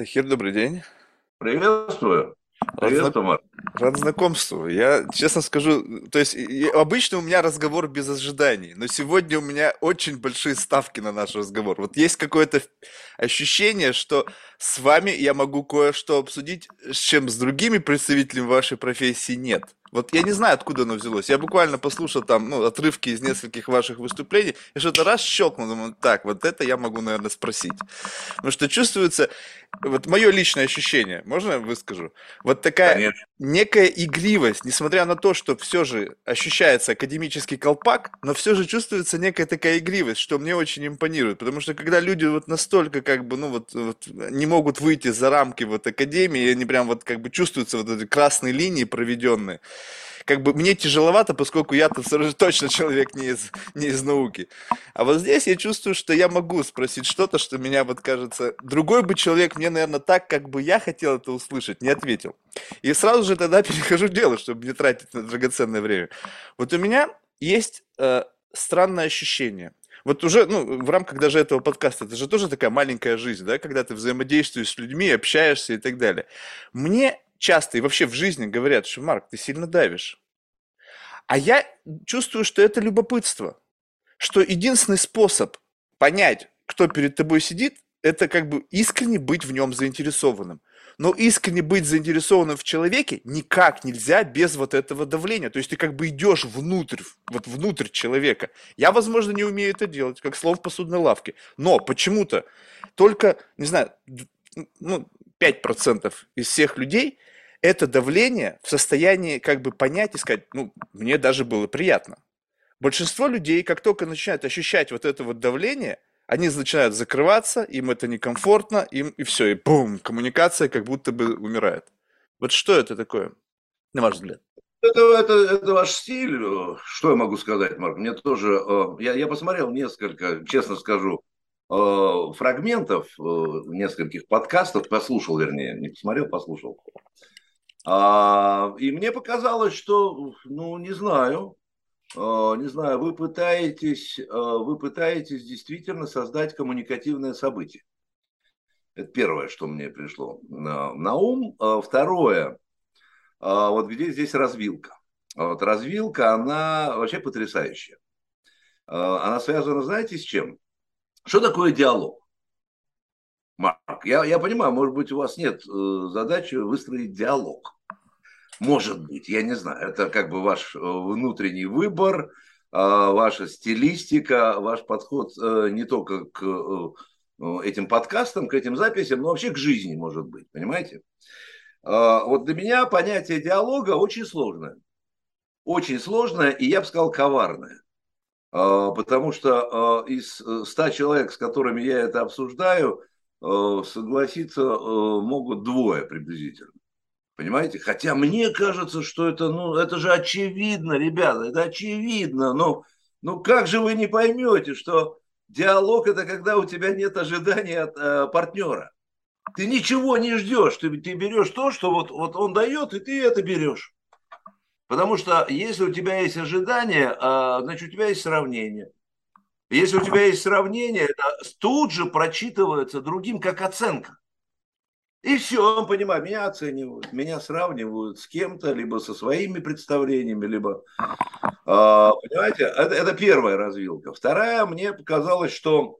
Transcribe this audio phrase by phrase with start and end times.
[0.00, 0.82] Тахир, добрый день.
[1.36, 2.34] Приветствую.
[2.80, 3.42] Приветствую, Марк.
[3.74, 4.66] Рад знакомству.
[4.66, 6.34] Я честно скажу, то есть
[6.74, 11.34] обычно у меня разговор без ожиданий, но сегодня у меня очень большие ставки на наш
[11.34, 11.78] разговор.
[11.78, 12.62] Вот есть какое-то
[13.18, 14.24] ощущение, что
[14.60, 19.64] с вами я могу кое-что обсудить, с чем с другими представителями вашей профессии нет.
[19.92, 21.28] Вот я не знаю, откуда оно взялось.
[21.28, 25.96] Я буквально послушал там ну, отрывки из нескольких ваших выступлений, и что-то раз щелкнул, думаю,
[26.00, 27.72] так, вот это я могу, наверное, спросить.
[28.36, 29.30] Потому что чувствуется,
[29.82, 32.12] вот мое личное ощущение, можно я выскажу?
[32.44, 33.26] Вот такая Конечно.
[33.38, 39.18] некая игривость, несмотря на то, что все же ощущается академический колпак, но все же чувствуется
[39.18, 41.38] некая такая игривость, что мне очень импонирует.
[41.38, 45.30] Потому что когда люди вот настолько как бы, ну вот, вот не могут выйти за
[45.30, 49.60] рамки вот академии, они прям вот как бы чувствуются вот эти красные линии проведенные,
[50.24, 52.02] как бы мне тяжеловато, поскольку я-то
[52.34, 54.48] точно человек не из, не из науки.
[54.92, 58.54] А вот здесь я чувствую, что я могу спросить что-то, что меня вот кажется...
[58.62, 62.36] Другой бы человек мне, наверное, так, как бы я хотел это услышать, не ответил.
[62.82, 66.08] И сразу же тогда перехожу к делу, чтобы не тратить на драгоценное время.
[66.58, 67.08] Вот у меня
[67.40, 69.72] есть э, странное ощущение.
[70.04, 73.58] Вот уже, ну, в рамках даже этого подкаста, это же тоже такая маленькая жизнь, да,
[73.58, 76.26] когда ты взаимодействуешь с людьми, общаешься и так далее.
[76.72, 80.20] Мне часто и вообще в жизни говорят, что, Марк, ты сильно давишь.
[81.26, 81.64] А я
[82.06, 83.60] чувствую, что это любопытство.
[84.16, 85.56] Что единственный способ
[85.98, 90.60] понять, кто перед тобой сидит, это как бы искренне быть в нем заинтересованным.
[91.00, 95.48] Но искренне быть заинтересованным в человеке никак нельзя без вот этого давления.
[95.48, 98.50] То есть ты как бы идешь внутрь, вот внутрь человека.
[98.76, 101.32] Я, возможно, не умею это делать, как слов в посудной лавке.
[101.56, 102.44] Но почему-то
[102.96, 103.92] только, не знаю,
[104.78, 107.18] ну, 5% из всех людей–
[107.62, 112.18] это давление в состоянии как бы понять и сказать, ну, мне даже было приятно.
[112.78, 115.98] Большинство людей, как только начинают ощущать вот это вот давление,
[116.30, 121.34] они начинают закрываться, им это некомфортно, им и все, и бум, коммуникация как будто бы
[121.34, 121.92] умирает.
[122.38, 123.32] Вот что это такое,
[123.94, 124.40] на ваш взгляд?
[124.80, 126.38] Это, это, это ваш стиль.
[126.84, 127.98] Что я могу сказать, Марк?
[127.98, 128.60] Мне тоже...
[128.64, 131.20] Э, я, я посмотрел несколько, честно скажу,
[131.68, 136.80] э, фрагментов э, нескольких подкастов, послушал, вернее, не посмотрел, послушал.
[137.84, 141.56] А, и мне показалось, что, ну, не знаю,
[142.16, 147.82] не знаю, вы пытаетесь, а, вы пытаетесь действительно создать коммуникативное событие.
[148.94, 151.56] Это первое, что мне пришло на ум.
[151.82, 152.58] Второе,
[153.38, 154.98] вот где здесь развилка.
[155.36, 157.98] Вот развилка, она вообще потрясающая.
[158.86, 160.58] Она связана, знаете, с чем?
[161.24, 162.20] Что такое диалог?
[163.60, 167.78] Марк, я, я понимаю, может быть, у вас нет э, задачи выстроить диалог.
[168.60, 169.88] Может быть, я не знаю.
[169.88, 172.28] Это как бы ваш э, внутренний выбор, э,
[172.72, 179.28] ваша стилистика, ваш подход э, не только к э, этим подкастам, к этим записям, но
[179.28, 181.00] вообще к жизни, может быть, понимаете?
[181.84, 184.76] Э, вот для меня понятие диалога очень сложное.
[185.64, 187.80] Очень сложное, и я бы сказал, коварное.
[188.52, 193.02] Э, потому что из ста человек, с которыми я это обсуждаю,
[193.40, 196.72] согласиться могут двое приблизительно.
[197.40, 197.78] Понимаете?
[197.78, 202.52] Хотя мне кажется, что это, ну, это же очевидно, ребята, это очевидно.
[202.52, 202.84] Но,
[203.22, 205.18] ну как же вы не поймете, что
[205.48, 208.92] диалог это когда у тебя нет ожиданий от э, партнера.
[209.56, 213.24] Ты ничего не ждешь, ты, ты берешь то, что вот, вот он дает, и ты
[213.24, 213.94] это берешь.
[214.86, 218.90] Потому что если у тебя есть ожидания, э, значит у тебя есть сравнение.
[219.70, 221.24] Если у тебя есть сравнение, это
[221.58, 224.19] тут же прочитывается другим как оценка.
[225.22, 230.82] И все, он понимает, меня оценивают, меня сравнивают с кем-то, либо со своими представлениями, либо...
[230.98, 234.12] Э, понимаете, это, это первая развилка.
[234.14, 235.98] Вторая, мне показалось, что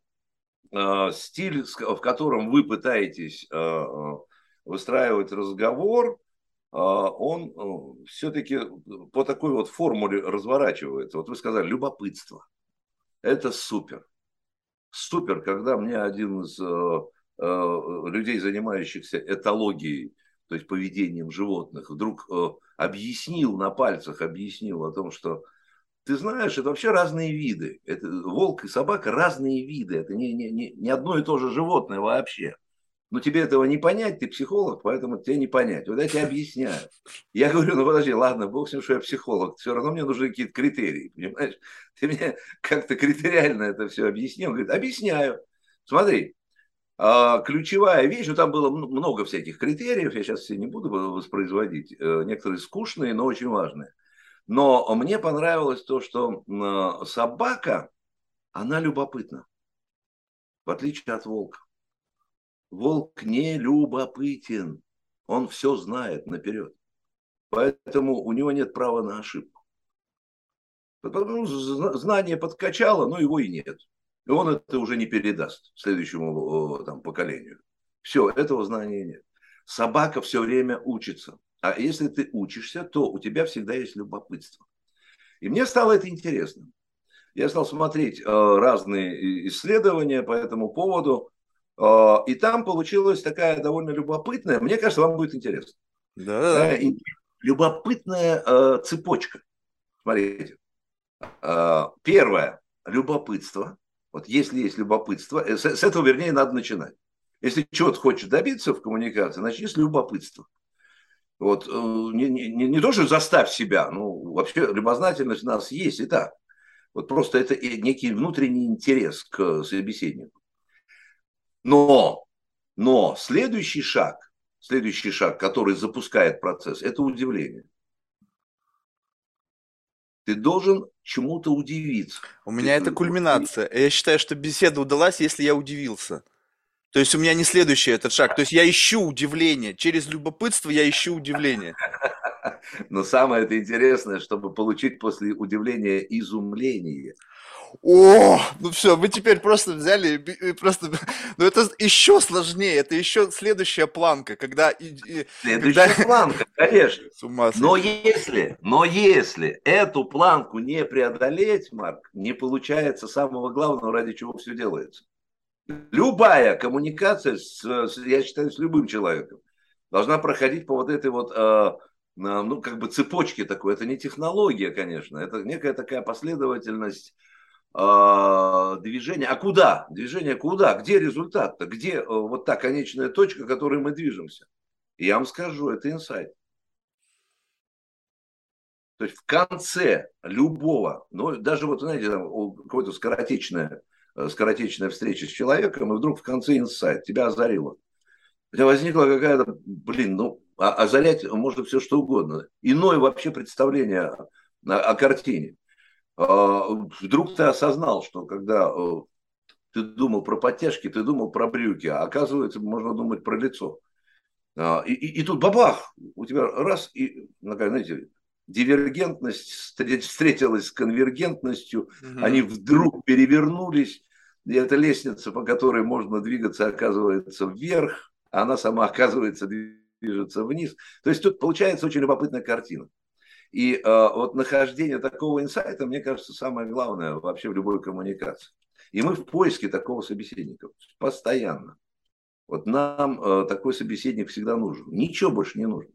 [0.73, 3.85] э, стиль, в котором вы пытаетесь э,
[4.65, 6.19] выстраивать разговор,
[6.73, 8.61] он все-таки
[9.13, 11.19] по такой вот формуле разворачивается.
[11.19, 12.47] Вот вы сказали, любопытство.
[13.23, 14.07] Это супер.
[14.91, 17.01] Супер, когда мне один из э, э,
[17.41, 20.15] людей, занимающихся этологией,
[20.49, 25.43] то есть поведением животных, вдруг э, объяснил на пальцах, объяснил о том, что
[26.05, 27.81] ты знаешь, это вообще разные виды.
[27.85, 29.99] Это, волк и собака разные виды.
[29.99, 32.57] Это не, не, не, одно и то же животное вообще
[33.11, 35.89] но тебе этого не понять, ты психолог, поэтому тебе не понять.
[35.89, 36.81] Вот я тебе объясняю.
[37.33, 40.29] Я говорю, ну подожди, ладно, бог с ним, что я психолог, все равно мне нужны
[40.29, 41.55] какие-то критерии, понимаешь?
[41.99, 44.51] Ты мне как-то критериально это все объяснил.
[44.51, 45.41] Он говорит, объясняю.
[45.85, 46.37] Смотри,
[47.45, 52.23] ключевая вещь, ну там было много всяких критериев, я сейчас все не буду воспроизводить, э,
[52.25, 53.95] некоторые скучные, но очень важные.
[54.47, 56.45] Но мне понравилось то, что
[57.07, 57.91] собака,
[58.53, 59.47] она любопытна,
[60.67, 61.61] в отличие от волка.
[62.71, 64.83] волк не любопытен.
[65.27, 66.75] Он все знает наперед.
[67.51, 69.63] Поэтому у него нет права на ошибку.
[71.03, 73.79] Знание подкачало, но его и нет.
[74.27, 77.61] И он это уже не передаст следующему там, поколению.
[78.03, 79.23] Все, этого знания нет.
[79.65, 81.39] Собака все время учится.
[81.61, 84.67] А если ты учишься, то у тебя всегда есть любопытство.
[85.41, 86.67] И мне стало это интересно.
[87.35, 91.31] Я стал смотреть э, разные исследования по этому поводу.
[91.79, 95.73] Э, и там получилась такая довольно любопытная, мне кажется, вам будет интересно.
[96.17, 96.73] Да, да.
[96.77, 96.93] Э,
[97.41, 99.41] любопытная э, цепочка.
[100.03, 100.57] Смотрите.
[101.43, 102.61] Э, первое.
[102.85, 103.79] Любопытство.
[104.13, 106.95] Вот если есть любопытство, э, с, с этого, вернее, надо начинать.
[107.41, 110.47] Если чего-то хочешь добиться в коммуникации, начни с любопытства.
[111.39, 116.01] Вот, э, не, не, не то, что заставь себя, ну, вообще любознательность у нас есть
[116.01, 116.33] и так.
[116.93, 120.41] Вот просто это некий внутренний интерес к собеседнику.
[121.63, 122.25] Но,
[122.77, 127.65] но следующий шаг, следующий шаг, который запускает процесс, это удивление.
[130.31, 132.21] Ты должен чему-то удивиться.
[132.45, 133.69] У меня это кульминация.
[133.73, 136.23] Я считаю, что беседа удалась, если я удивился.
[136.93, 138.37] То есть у меня не следующий этот шаг.
[138.37, 139.75] То есть я ищу удивление.
[139.75, 141.75] Через любопытство я ищу удивление.
[142.91, 147.17] Но самое это интересное, чтобы получить после удивления изумление.
[147.83, 150.91] О, ну все, мы теперь просто взяли и просто,
[151.39, 154.73] ну это еще сложнее, это еще следующая планка, когда
[155.43, 156.05] следующая когда...
[156.05, 157.05] планка, конечно.
[157.15, 163.93] С ума но если, но если эту планку не преодолеть, Марк, не получается самого главного,
[163.93, 165.05] ради чего все делается.
[165.93, 167.65] Любая коммуникация, с,
[168.05, 169.41] я считаю, с любым человеком
[169.91, 171.73] должна проходить по вот этой вот, э,
[172.17, 173.75] ну, как бы цепочке такой.
[173.75, 177.15] Это не технология, конечно, это некая такая последовательность
[177.75, 179.27] э, движения.
[179.27, 179.87] А куда?
[179.91, 180.75] Движение куда?
[180.75, 181.67] Где результат-то?
[181.67, 184.47] Где э, вот та конечная точка, к которой мы движемся?
[184.99, 186.33] я вам скажу, это инсайт.
[188.99, 193.83] То есть в конце любого, ну даже вот, знаете, какое-то скоротечное
[194.17, 197.77] Э, скоротечная встреча с человеком, и вдруг в конце инсайт, тебя озарило.
[198.53, 202.47] У тебя возникла какая-то, блин, ну, а, озарять можно все что угодно.
[202.63, 204.29] Иное вообще представление о,
[204.67, 205.57] о картине.
[206.21, 206.69] А,
[207.01, 208.93] вдруг ты осознал, что когда э,
[209.73, 213.81] ты думал про подтяжки, ты думал про брюки, а оказывается, можно думать про лицо.
[214.55, 218.11] А, и, и, и тут бабах, у тебя раз, и, знаете,
[218.49, 219.51] дивергентность
[220.03, 222.21] встретилась с конвергентностью, угу.
[222.23, 224.05] они вдруг перевернулись,
[224.45, 230.77] и эта лестница, по которой можно двигаться, оказывается вверх, а она сама оказывается движется вниз.
[231.03, 232.89] То есть тут получается очень любопытная картина.
[233.53, 238.53] И э, вот нахождение такого инсайта, мне кажется, самое главное вообще в любой коммуникации.
[238.93, 240.69] И мы в поиске такого собеседника
[240.99, 241.77] постоянно.
[242.47, 244.87] Вот нам э, такой собеседник всегда нужен.
[244.89, 245.93] Ничего больше не нужно.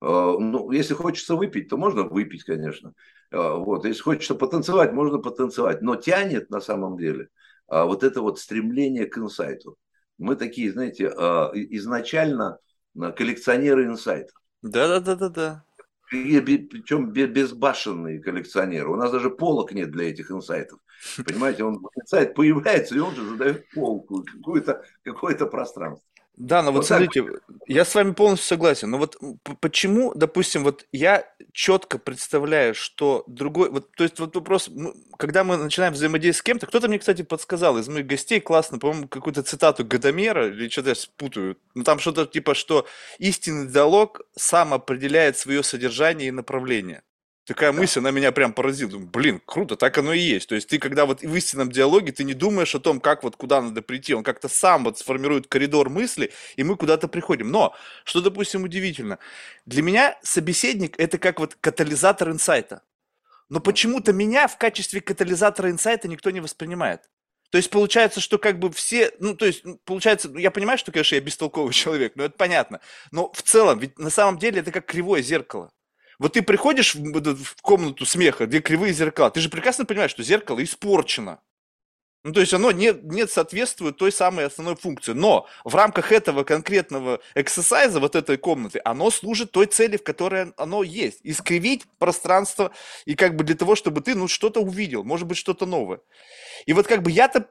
[0.00, 2.92] Э, ну, если хочется выпить, то можно выпить, конечно.
[3.30, 3.84] Э, вот.
[3.86, 5.82] Если хочется потанцевать, можно потанцевать.
[5.82, 7.28] Но тянет на самом деле
[7.70, 9.76] э, вот это вот стремление к инсайту.
[10.18, 12.58] Мы такие, знаете, изначально
[12.94, 14.40] коллекционеры инсайтов.
[16.10, 16.68] Да-да-да-да-да.
[16.70, 18.90] Причем безбашенные коллекционеры.
[18.90, 20.78] У нас даже полок нет для этих инсайтов.
[21.24, 26.06] Понимаете, он инсайт появляется, и он же задает полку, какое-то какое пространство.
[26.36, 27.42] Да, но вот, вот смотрите, так.
[27.68, 28.90] я с вами полностью согласен.
[28.90, 29.16] Но вот
[29.60, 34.68] почему, допустим, вот я четко представляю, что другой, вот, то есть вот вопрос,
[35.16, 39.06] когда мы начинаем взаимодействовать с кем-то, кто-то мне, кстати, подсказал из моих гостей, классно, по-моему,
[39.06, 42.86] какую-то цитату Гадомера, или что-то я спутаю, ну там что-то типа, что
[43.18, 47.02] истинный диалог сам определяет свое содержание и направление.
[47.46, 47.78] Такая да.
[47.78, 48.92] мысль, она меня прям поразила.
[48.92, 50.48] Думаю, блин, круто, так оно и есть.
[50.48, 53.36] То есть ты, когда вот в истинном диалоге, ты не думаешь о том, как вот
[53.36, 54.14] куда надо прийти.
[54.14, 57.50] Он как-то сам вот сформирует коридор мысли, и мы куда-то приходим.
[57.50, 57.74] Но,
[58.04, 59.18] что, допустим, удивительно,
[59.66, 62.82] для меня собеседник– это как вот катализатор инсайта.
[63.50, 67.02] Но почему-то меня в качестве катализатора инсайта никто не воспринимает.
[67.50, 70.90] То есть получается, что как бы все, ну то есть получается, ну, я понимаю, что,
[70.90, 72.80] конечно, я бестолковый человек, но это понятно.
[73.12, 75.70] Но в целом, ведь на самом деле это как кривое зеркало.
[76.18, 80.62] Вот ты приходишь в, комнату смеха, где кривые зеркала, ты же прекрасно понимаешь, что зеркало
[80.62, 81.40] испорчено.
[82.24, 85.12] Ну, то есть оно не, не соответствует той самой основной функции.
[85.12, 90.52] Но в рамках этого конкретного эксерсайза, вот этой комнаты, оно служит той цели, в которой
[90.56, 91.20] оно есть.
[91.22, 92.72] Искривить пространство
[93.04, 96.00] и как бы для того, чтобы ты ну, что-то увидел, может быть, что-то новое.
[96.66, 97.48] И вот как бы я-то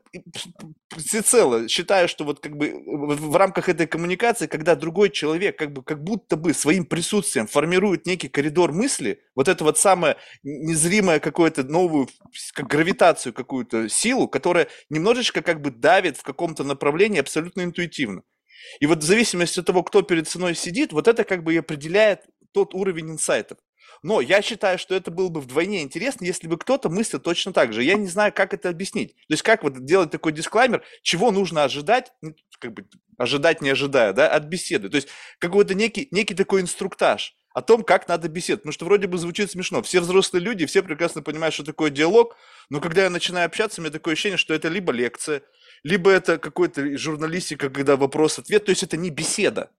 [0.97, 5.83] всецело считаю, что вот как бы в рамках этой коммуникации, когда другой человек как бы
[5.83, 11.63] как будто бы своим присутствием формирует некий коридор мысли, вот это вот самое незримое какое-то
[11.63, 12.09] новую,
[12.53, 18.23] как гравитацию какую-то силу, которая немножечко как бы давит в каком-то направлении абсолютно интуитивно.
[18.79, 21.57] И вот в зависимости от того, кто перед ценой сидит, вот это как бы и
[21.57, 22.21] определяет
[22.53, 23.57] тот уровень инсайтов.
[24.03, 27.71] Но я считаю, что это было бы вдвойне интересно, если бы кто-то мыслил точно так
[27.71, 27.83] же.
[27.83, 29.15] Я не знаю, как это объяснить.
[29.15, 32.85] То есть как вот делать такой дисклаймер, чего нужно ожидать, ну, как бы
[33.17, 34.89] ожидать не ожидая, да, от беседы.
[34.89, 35.07] То есть
[35.39, 38.63] какой-то некий, некий такой инструктаж о том, как надо беседовать.
[38.63, 39.81] Потому что вроде бы звучит смешно.
[39.81, 42.35] Все взрослые люди, все прекрасно понимают, что такое диалог,
[42.69, 45.43] но когда я начинаю общаться, у меня такое ощущение, что это либо лекция,
[45.83, 49.69] либо это какой-то журналистика, когда вопрос-ответ, то есть это не беседа.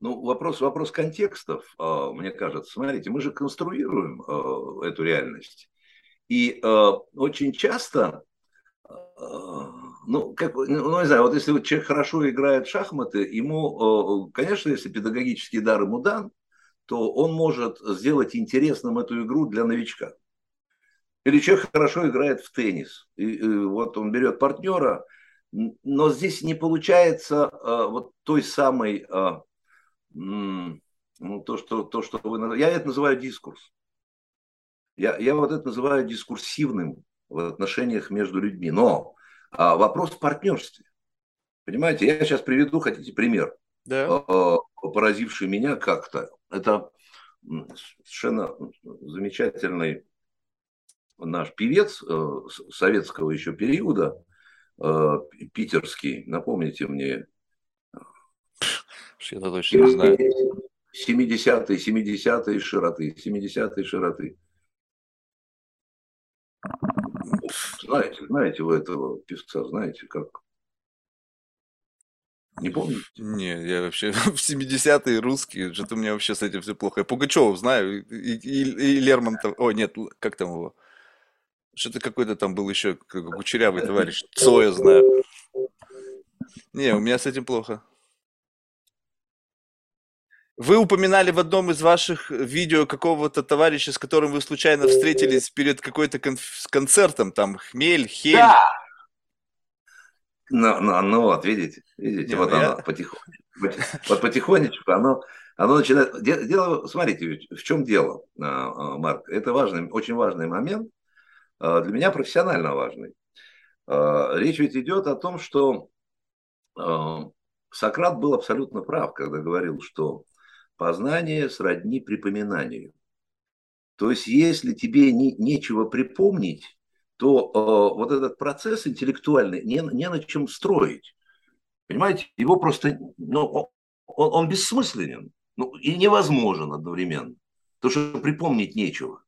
[0.00, 2.72] Ну, вопрос, вопрос контекстов, а, мне кажется.
[2.72, 5.70] Смотрите, мы же конструируем а, эту реальность.
[6.28, 8.24] И а, очень часто,
[10.06, 14.88] ну, как, ну, не знаю, вот если человек хорошо играет в шахматы, ему, конечно, если
[14.88, 16.32] педагогический дар ему дан,
[16.86, 20.14] то он может сделать интересным эту игру для новичка.
[21.24, 23.06] Или человек хорошо играет в теннис.
[23.16, 25.04] И, и вот он берет партнера,
[25.52, 29.06] но здесь не получается вот той самой
[30.12, 30.80] ну,
[31.44, 32.58] то, что, то, что вы...
[32.58, 33.72] Я это называю дискурс.
[34.96, 38.70] Я, я вот это называю дискурсивным в отношениях между людьми.
[38.70, 39.14] Но
[39.50, 40.84] а, вопрос в партнерстве.
[41.64, 44.06] Понимаете, я сейчас приведу, хотите, пример, да.
[44.08, 46.30] а, поразивший меня как-то.
[46.50, 46.90] Это
[47.42, 50.04] совершенно замечательный
[51.18, 52.40] наш певец э,
[52.70, 54.22] советского еще периода,
[54.82, 55.18] э,
[55.52, 57.26] питерский, напомните мне,
[59.20, 60.18] я это точно не знаю.
[61.06, 64.36] 70-е, 70-е широты, 70-е широты.
[67.82, 70.40] Знаете, знаете вы этого певца, знаете, как?
[72.60, 73.04] Не помните?
[73.16, 77.00] Не, я вообще в 70-е русские, что-то у меня вообще с этим все плохо.
[77.00, 80.74] Я Пугачева знаю, и, и, и Лермонтов, о, нет, как там его?
[81.74, 85.22] Что-то какой-то там был еще кучерявый товарищ, Цоя знаю.
[86.72, 87.82] Не, у меня с этим плохо.
[90.62, 95.80] Вы упоминали в одном из ваших видео какого-то товарища, с которым вы случайно встретились перед
[95.80, 96.36] какой-то кон-
[96.68, 98.34] концертом, там, хмель, хель.
[98.34, 98.58] Да.
[100.50, 102.76] Ну, ну, ну вот, видите, видите, Не, вот ну оно я...
[102.76, 105.22] потихонечку, вот потихонечку оно,
[105.56, 110.90] оно начинает, дело, смотрите, в чем дело, а, а, Марк, это важный, очень важный момент,
[111.58, 113.14] для меня профессионально важный.
[113.86, 115.88] Речь ведь идет о том, что
[117.70, 120.24] Сократ был абсолютно прав, когда говорил, что
[120.80, 122.94] Познание сродни припоминанию.
[123.96, 126.78] То есть, если тебе не, нечего припомнить,
[127.18, 131.14] то э, вот этот процесс интеллектуальный не, не на чем строить.
[131.86, 133.68] Понимаете, его просто, ну,
[134.06, 137.34] он, он бессмысленен ну, и невозможен одновременно.
[137.78, 139.22] Потому что припомнить нечего.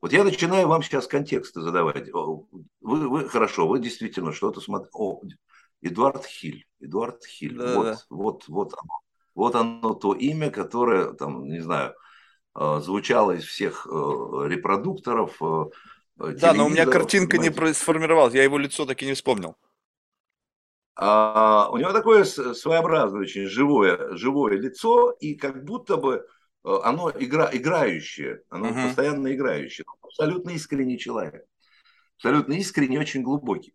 [0.00, 2.08] Вот я начинаю вам сейчас контексты задавать.
[2.12, 5.36] Вы, вы хорошо, вы действительно что-то смотрите.
[5.82, 6.64] Эдуард Хиль.
[6.78, 7.56] Эдуард Хиль.
[7.56, 7.98] Да, вот, да.
[8.10, 9.03] вот, вот оно.
[9.34, 11.94] Вот оно то имя, которое, там, не знаю,
[12.58, 15.40] э, звучало из всех э, репродукторов.
[15.42, 15.64] Э,
[16.16, 19.56] да, но у меня картинка не сформировалась, я его лицо так и не вспомнил.
[20.96, 26.24] А, у него такое своеобразное, очень живое, живое лицо, и как будто бы
[26.62, 28.86] оно игра, играющее, оно uh-huh.
[28.86, 29.84] постоянно играющее.
[30.00, 31.44] Абсолютно искренний человек.
[32.16, 33.74] Абсолютно искренний, очень глубокий.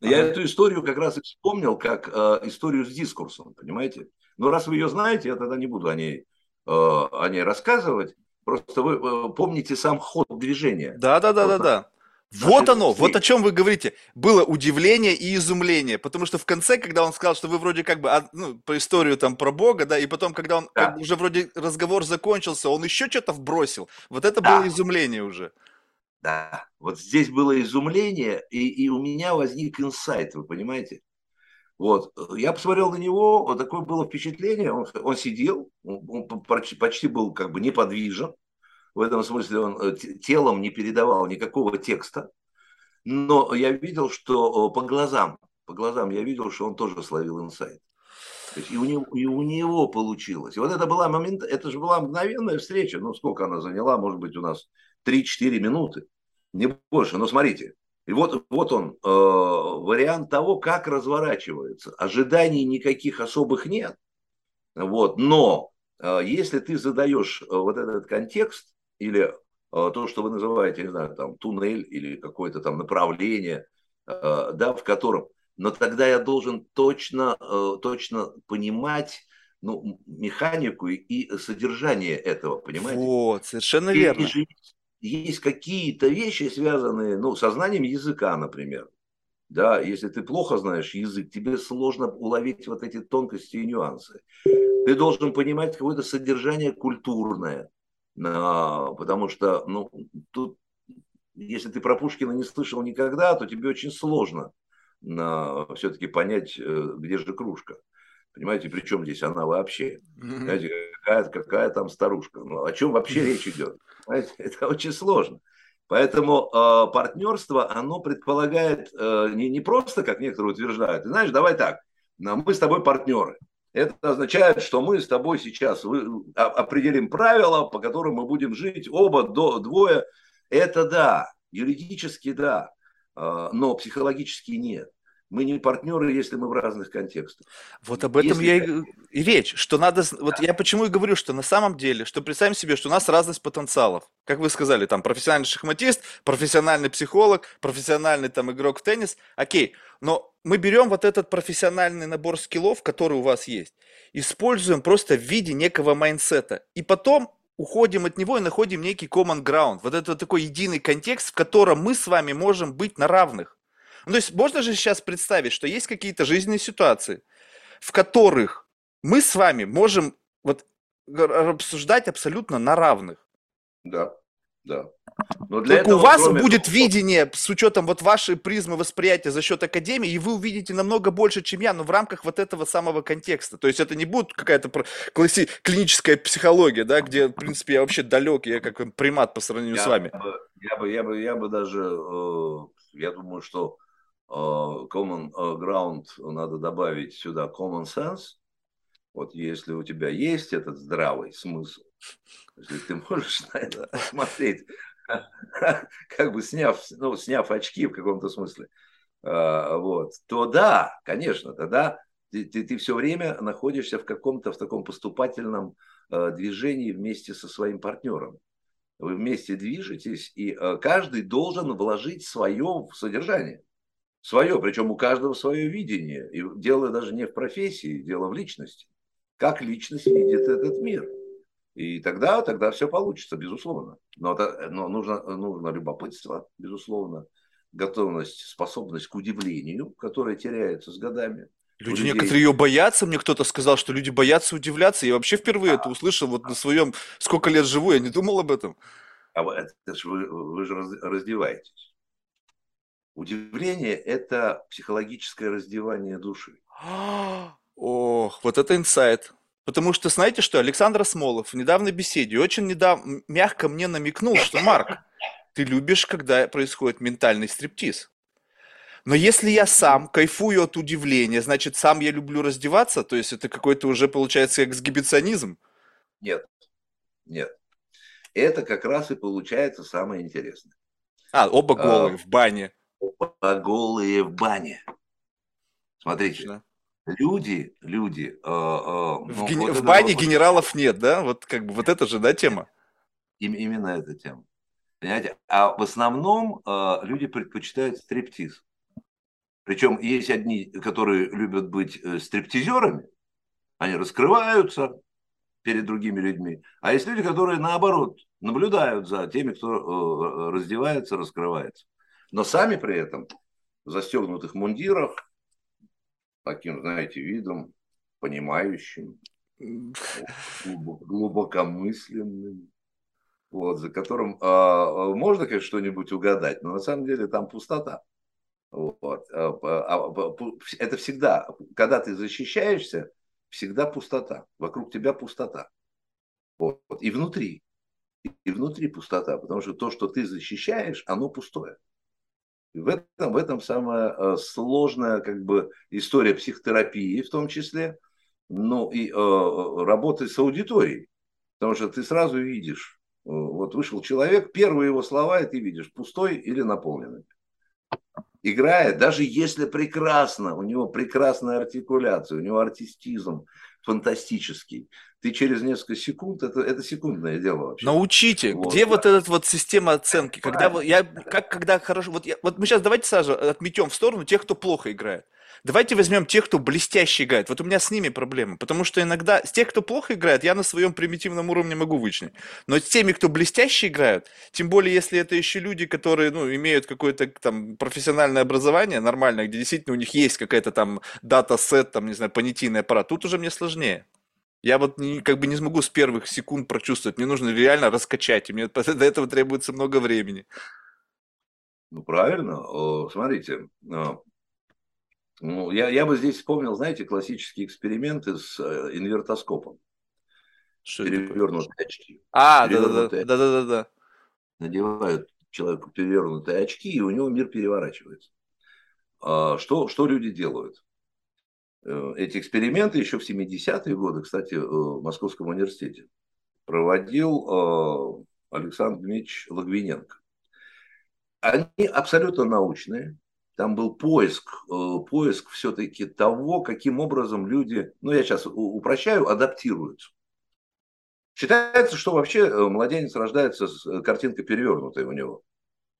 [0.00, 4.08] Я эту историю как раз и вспомнил, как э, историю с дискурсом, понимаете?
[4.38, 6.26] Но раз вы ее знаете, я тогда не буду о ней,
[6.66, 8.14] э, о ней рассказывать.
[8.44, 10.94] Просто вы э, помните сам ход движения.
[10.98, 11.90] Да, да, да, да, да.
[12.32, 13.94] Вот оно, вот о чем вы говорите.
[14.14, 18.00] Было удивление и изумление, потому что в конце, когда он сказал, что вы вроде как
[18.00, 20.86] бы, ну, по историю там про Бога, да, и потом, когда он да.
[20.86, 23.88] как бы, уже вроде разговор закончился, он еще что-то вбросил.
[24.10, 24.58] Вот это да.
[24.58, 25.52] было изумление уже.
[26.20, 31.02] Да, вот здесь было изумление, и, и у меня возник инсайт, вы понимаете?
[31.78, 32.12] Вот.
[32.36, 37.52] Я посмотрел на него, вот такое было впечатление, он, он сидел, он почти был как
[37.52, 38.34] бы неподвижен,
[38.94, 42.30] в этом смысле он э, телом не передавал никакого текста,
[43.04, 47.80] но я видел, что по глазам, по глазам я видел, что он тоже словил инсайт.
[48.54, 50.56] То есть и у него, и у него получилось.
[50.56, 52.98] И вот это была момент, это же была мгновенная встреча.
[52.98, 53.98] Ну, сколько она заняла?
[53.98, 54.66] Может быть, у нас
[55.04, 56.06] 3-4 минуты,
[56.54, 57.18] не больше.
[57.18, 57.74] Но смотрите,
[58.06, 61.92] и вот, вот он, э, вариант того, как разворачивается.
[61.98, 63.96] Ожиданий никаких особых нет.
[64.76, 69.32] Вот, но э, если ты задаешь э, вот этот контекст или э,
[69.72, 73.66] то, что вы называете, не знаю, там, туннель или какое-то там направление,
[74.06, 79.26] э, да, в котором, но тогда я должен точно, э, точно понимать,
[79.62, 83.00] ну, механику и содержание этого, понимаете?
[83.00, 84.26] Вот, совершенно верно.
[84.26, 84.46] И,
[85.00, 88.88] есть какие-то вещи, связанные ну, со знанием языка, например.
[89.48, 94.20] да, если ты плохо знаешь язык, тебе сложно уловить вот эти тонкости и нюансы.
[94.44, 97.70] Ты должен понимать какое-то содержание культурное,
[98.14, 99.90] потому что, ну,
[100.30, 100.58] тут,
[101.34, 104.52] если ты про Пушкина не слышал никогда, то тебе очень сложно
[105.02, 107.76] все-таки понять, э, где же кружка.
[108.32, 110.00] Понимаете, при чем здесь она вообще?
[110.16, 110.70] Знаете,
[111.06, 112.40] какая, какая там старушка?
[112.40, 113.76] Ну, о чем вообще речь идет?
[114.04, 115.38] Понимаете, это очень сложно.
[115.88, 121.56] Поэтому э, партнерство, оно предполагает э, не, не просто, как некоторые утверждают, ты знаешь, давай
[121.56, 121.78] так,
[122.18, 123.38] мы с тобой партнеры.
[123.72, 125.84] Это означает, что мы с тобой сейчас
[126.34, 130.04] определим правила, по которым мы будем жить оба, до, двое.
[130.48, 132.70] Это да, юридически да,
[133.14, 134.88] э, но психологически нет
[135.30, 137.46] мы не партнеры, если мы в разных контекстах.
[137.84, 138.44] Вот об этом если...
[138.44, 142.04] я и, и речь, что надо, вот я почему и говорю, что на самом деле,
[142.04, 146.90] что представим себе, что у нас разность потенциалов, как вы сказали, там профессиональный шахматист, профессиональный
[146.90, 152.82] психолог, профессиональный там игрок в теннис, окей, но мы берем вот этот профессиональный набор скиллов,
[152.82, 153.74] который у вас есть,
[154.12, 159.42] используем просто в виде некого майнсета, и потом уходим от него и находим некий common
[159.42, 163.55] ground, вот это такой единый контекст, в котором мы с вами можем быть на равных.
[164.06, 167.22] Ну, то есть можно же сейчас представить, что есть какие-то жизненные ситуации,
[167.80, 168.68] в которых
[169.02, 170.64] мы с вами можем вот
[171.08, 173.18] обсуждать абсолютно на равных.
[173.82, 174.14] Да,
[174.64, 174.86] да.
[175.48, 176.40] Но для Только этого, у вас кроме...
[176.42, 181.10] будет видение с учетом вот вашей призмы восприятия за счет академии, и вы увидите намного
[181.10, 183.58] больше, чем я, но в рамках вот этого самого контекста.
[183.58, 184.70] То есть это не будет какая-то
[185.12, 185.48] класси...
[185.62, 189.82] клиническая психология, да, где, в принципе, я вообще далек, я как примат по сравнению я
[189.82, 190.10] с вами.
[190.10, 192.58] Бы, я бы, я бы, я бы даже, э,
[192.92, 193.78] я думаю, что
[194.28, 198.36] common э, ground надо добавить сюда common sense.
[199.14, 201.82] Вот если у тебя есть этот здравый смысл,
[202.56, 204.66] если ты можешь на это посмотреть,
[206.16, 208.68] как бы сняв, ну, сняв очки в каком-то смысле,
[209.22, 211.98] э, вот, то да, конечно, тогда
[212.30, 215.76] ты, ты, ты все время находишься в каком-то в таком поступательном
[216.08, 218.38] движении вместе со своим партнером.
[218.98, 223.64] Вы вместе движетесь, и каждый должен вложить свое в содержание
[224.26, 226.28] свое, причем у каждого свое видение.
[226.32, 228.88] И дело даже не в профессии, дело в личности.
[229.36, 231.08] Как личность видит этот мир.
[231.74, 233.98] И тогда, тогда все получится, безусловно.
[234.16, 237.26] Но, это, но нужно, нужно любопытство, безусловно,
[237.70, 241.48] готовность, способность к удивлению, которая теряется с годами.
[241.78, 242.12] Люди людей...
[242.14, 245.06] некоторые ее боятся, мне кто-то сказал, что люди боятся удивляться.
[245.06, 248.40] Я вообще впервые а, это услышал вот на своем, сколько лет живу, я не думал
[248.40, 248.76] об этом.
[249.34, 251.95] А это, это вы, вы же раздеваетесь.
[253.16, 256.58] Удивление– это психологическое раздевание души.
[257.74, 259.32] Ох, вот это инсайт.
[259.64, 264.60] Потому что, знаете что, Александр Смолов в недавней беседе очень недавно, мягко мне намекнул, что,
[264.60, 264.98] Марк,
[265.54, 268.12] ты любишь, когда происходит ментальный стриптиз.
[269.06, 273.48] Но если я сам кайфую от удивления, значит, сам я люблю раздеваться, то есть это
[273.48, 275.56] какой-то уже получается эксгибиционизм?
[276.20, 276.44] Нет,
[277.24, 277.50] нет.
[278.34, 280.74] Это как раз и получается самое интересное.
[281.32, 282.72] А, оба голые а, в бане
[283.40, 284.84] голые в бане.
[285.98, 286.64] Смотрите, Точно.
[287.06, 288.38] люди, люди...
[288.44, 289.58] Э, э, в, ну, ген...
[289.58, 290.22] вот в бане вот...
[290.22, 291.22] генералов нет, да?
[291.22, 292.68] Вот как бы вот это же, да, тема?
[293.38, 294.44] Им, именно эта тема.
[295.00, 295.36] Понимаете?
[295.48, 298.64] А в основном э, люди предпочитают стриптиз.
[299.64, 303.08] Причем есть одни, которые любят быть э, стриптизерами,
[303.78, 305.00] они раскрываются
[305.62, 306.62] перед другими людьми.
[306.80, 311.84] А есть люди, которые наоборот наблюдают за теми, кто э, раздевается, раскрывается
[312.32, 313.28] но сами при этом
[313.84, 315.14] в застегнутых мундирах,
[316.44, 317.74] таким, знаете, видом,
[318.20, 319.18] понимающим,
[320.64, 322.70] глубокомысленным,
[323.50, 328.02] вот, за которым а, можно, конечно, что-нибудь угадать, но на самом деле там пустота.
[328.70, 329.26] Вот.
[329.32, 330.12] А,
[330.78, 333.10] это всегда, когда ты защищаешься,
[333.48, 334.46] всегда пустота.
[334.58, 335.70] Вокруг тебя пустота.
[336.58, 336.80] Вот.
[337.00, 337.62] И внутри.
[338.44, 341.76] И внутри пустота, потому что то, что ты защищаешь, оно пустое.
[342.80, 347.98] В этом, в этом самая э, сложная как бы, история психотерапии в том числе,
[348.48, 351.08] ну и э, работы с аудиторией.
[351.58, 355.92] Потому что ты сразу видишь, э, вот вышел человек, первые его слова, и ты видишь,
[355.92, 357.24] пустой или наполненный.
[358.42, 363.46] Играет, даже если прекрасно, у него прекрасная артикуляция, у него артистизм
[363.86, 367.86] фантастический, ты через несколько секунд, это, это секундное дело вообще.
[367.86, 368.90] Научите, вот, где да.
[368.90, 372.82] вот эта вот система оценки, когда я, как когда хорошо, вот, я, вот мы сейчас
[372.82, 375.24] давайте сразу отметем в сторону тех, кто плохо играет.
[375.66, 377.48] Давайте возьмем тех, кто блестяще играет.
[377.48, 378.56] Вот у меня с ними проблема.
[378.56, 382.34] Потому что иногда с тех, кто плохо играет, я на своем примитивном уровне могу вычленить.
[382.68, 386.86] Но с теми, кто блестяще играют, тем более, если это еще люди, которые ну, имеют
[386.86, 392.14] какое-то там профессиональное образование нормальное, где действительно у них есть какая-то там дата-сет, там, не
[392.14, 394.06] знаю, понятийный аппарат, тут уже мне сложнее.
[394.62, 397.18] Я вот не, как бы не смогу с первых секунд прочувствовать.
[397.18, 400.46] Мне нужно реально раскачать, и мне до этого требуется много времени.
[401.90, 402.62] Ну, правильно.
[403.10, 403.68] Смотрите,
[405.40, 409.78] ну, я, я бы здесь вспомнил, знаете, классические эксперименты с э, инвертоскопом.
[410.82, 412.22] Что перевернутые очки.
[412.32, 413.24] А, да-да-да.
[413.24, 413.88] Да-да-да.
[414.58, 418.30] Надевают человеку перевернутые очки, и у него мир переворачивается.
[419.20, 420.84] А что, что люди делают?
[421.84, 426.08] Э, эти эксперименты еще в 70-е годы, кстати, в Московском университете
[426.64, 430.18] проводил э, Александр Дмитриевич Логвиненко.
[431.40, 433.16] Они абсолютно научные,
[433.56, 440.10] там был поиск, э, поиск все-таки того, каким образом люди, ну я сейчас упрощаю, адаптируются.
[441.34, 445.42] Считается, что вообще э, младенец рождается с э, картинкой перевернутой у него.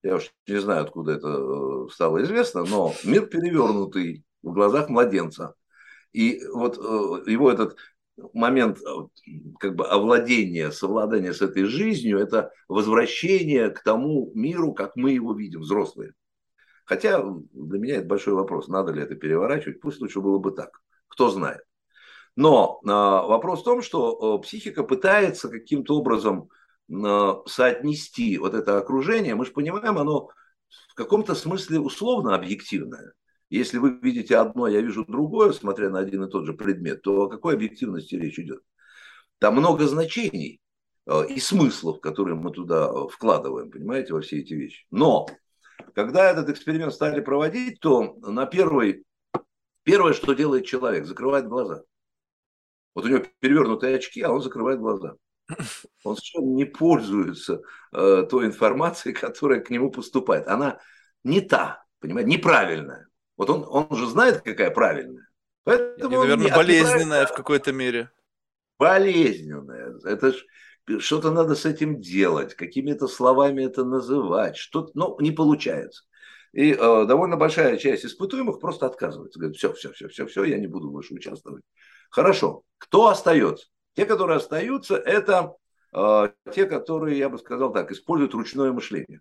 [0.02, 5.54] Я уж не знаю, откуда это стало известно, но мир перевернутый в глазах младенца.
[6.12, 6.76] И вот
[7.26, 7.76] его этот
[8.32, 8.78] момент
[9.58, 15.34] как бы овладения, совладания с этой жизнью, это возвращение к тому миру, как мы его
[15.34, 16.12] видим, взрослые.
[16.86, 20.80] Хотя для меня это большой вопрос, надо ли это переворачивать, пусть лучше было бы так,
[21.08, 21.62] кто знает.
[22.36, 26.48] Но э, вопрос в том, что э, психика пытается каким-то образом
[26.88, 30.28] э, соотнести вот это окружение, мы же понимаем, оно
[30.90, 33.14] в каком-то смысле условно объективное.
[33.50, 37.22] Если вы видите одно, я вижу другое, смотря на один и тот же предмет, то
[37.22, 38.62] о какой объективности речь идет?
[39.40, 40.60] Там много значений
[41.06, 44.86] э, и смыслов, которые мы туда вкладываем, понимаете, во все эти вещи.
[44.92, 45.26] Но
[45.94, 49.04] когда этот эксперимент стали проводить, то на первый,
[49.82, 51.82] первое, что делает человек, закрывает глаза.
[52.94, 55.14] Вот у него перевернутые очки, а он закрывает глаза.
[56.02, 57.60] Он совершенно не пользуется
[57.92, 60.48] э, той информацией, которая к нему поступает.
[60.48, 60.80] Она
[61.24, 63.08] не та, понимаете, неправильная.
[63.36, 65.28] Вот он, он же знает, какая правильная.
[65.64, 68.10] Поэтому И, наверное, болезненная в какой-то мере.
[68.78, 69.94] Болезненная.
[70.04, 70.44] Это ж
[70.98, 76.04] что-то надо с этим делать, какими-то словами это называть, что-то, ну, не получается.
[76.52, 79.38] И э, довольно большая часть испытуемых просто отказывается.
[79.38, 81.62] Говорит, все, все, все, все, все, я не буду больше участвовать.
[82.10, 82.62] Хорошо.
[82.78, 83.66] Кто остается?
[83.94, 85.54] Те, которые остаются, это
[85.92, 89.20] э, те, которые, я бы сказал так, используют ручное мышление.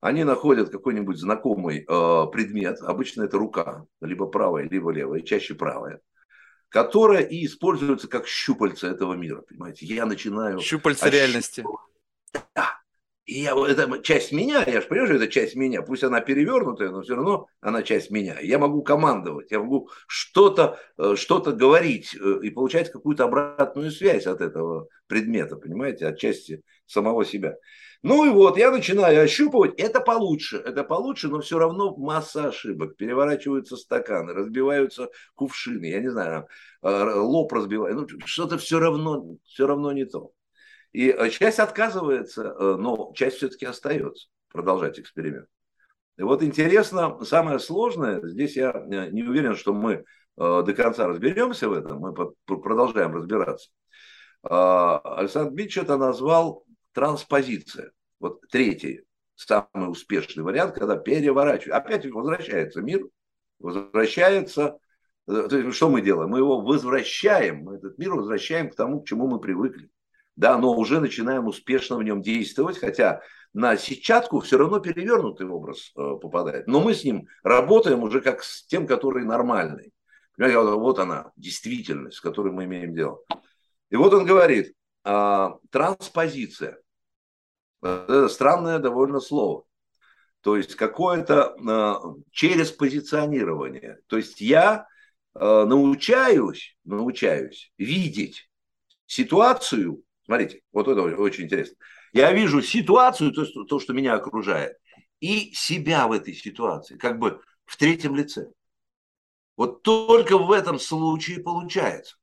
[0.00, 6.00] Они находят какой-нибудь знакомый э, предмет, обычно это рука, либо правая, либо левая, чаще правая
[6.72, 9.84] которая и используется как щупальца этого мира, понимаете?
[9.84, 10.58] Я начинаю...
[10.60, 11.62] Щупальца реальности.
[12.54, 12.80] Да.
[13.26, 16.90] И я, это часть меня, я же понимаю, что это часть меня, пусть она перевернутая,
[16.90, 18.40] но все равно она часть меня.
[18.40, 24.26] Я могу командовать, я могу что-то э, что говорить э, и получать какую-то обратную связь
[24.26, 27.56] от этого предмета, понимаете, от части самого себя.
[28.02, 32.96] Ну и вот, я начинаю ощупывать, это получше, это получше, но все равно масса ошибок.
[32.96, 36.48] Переворачиваются стаканы, разбиваются кувшины, я не знаю,
[36.82, 40.32] э, лоб разбивает, ну, что-то все равно, все равно не то.
[40.90, 45.46] И э, часть отказывается, э, но часть все-таки остается продолжать эксперимент.
[46.18, 50.04] И вот интересно, самое сложное, здесь я не уверен, что мы
[50.36, 53.70] до конца разберемся в этом, мы продолжаем разбираться.
[54.42, 57.92] Александр Бич это назвал транспозиция.
[58.20, 59.02] Вот третий,
[59.34, 61.74] самый успешный вариант, когда переворачивает.
[61.74, 63.06] Опять возвращается мир,
[63.58, 64.78] возвращается.
[65.28, 66.30] Э, то есть, что мы делаем?
[66.30, 69.90] Мы его возвращаем, мы этот мир возвращаем к тому, к чему мы привыкли.
[70.34, 73.20] Да, но уже начинаем успешно в нем действовать, хотя
[73.52, 76.66] на сетчатку все равно перевернутый образ э, попадает.
[76.66, 79.92] Но мы с ним работаем уже как с тем, который нормальный.
[80.36, 83.20] Понимаете, вот она, действительность, с которой мы имеем дело.
[83.90, 84.74] И вот он говорит,
[85.04, 86.78] транспозиция.
[87.82, 89.64] Это странное довольно слово.
[90.42, 93.98] То есть какое-то а, через позиционирование.
[94.08, 94.86] То есть я
[95.34, 98.50] а, научаюсь, научаюсь видеть
[99.06, 100.02] ситуацию.
[100.24, 101.76] Смотрите, вот это очень интересно.
[102.12, 104.76] Я вижу ситуацию, то, есть то, что меня окружает,
[105.20, 108.50] и себя в этой ситуации, как бы в третьем лице.
[109.56, 112.16] Вот только в этом случае получается.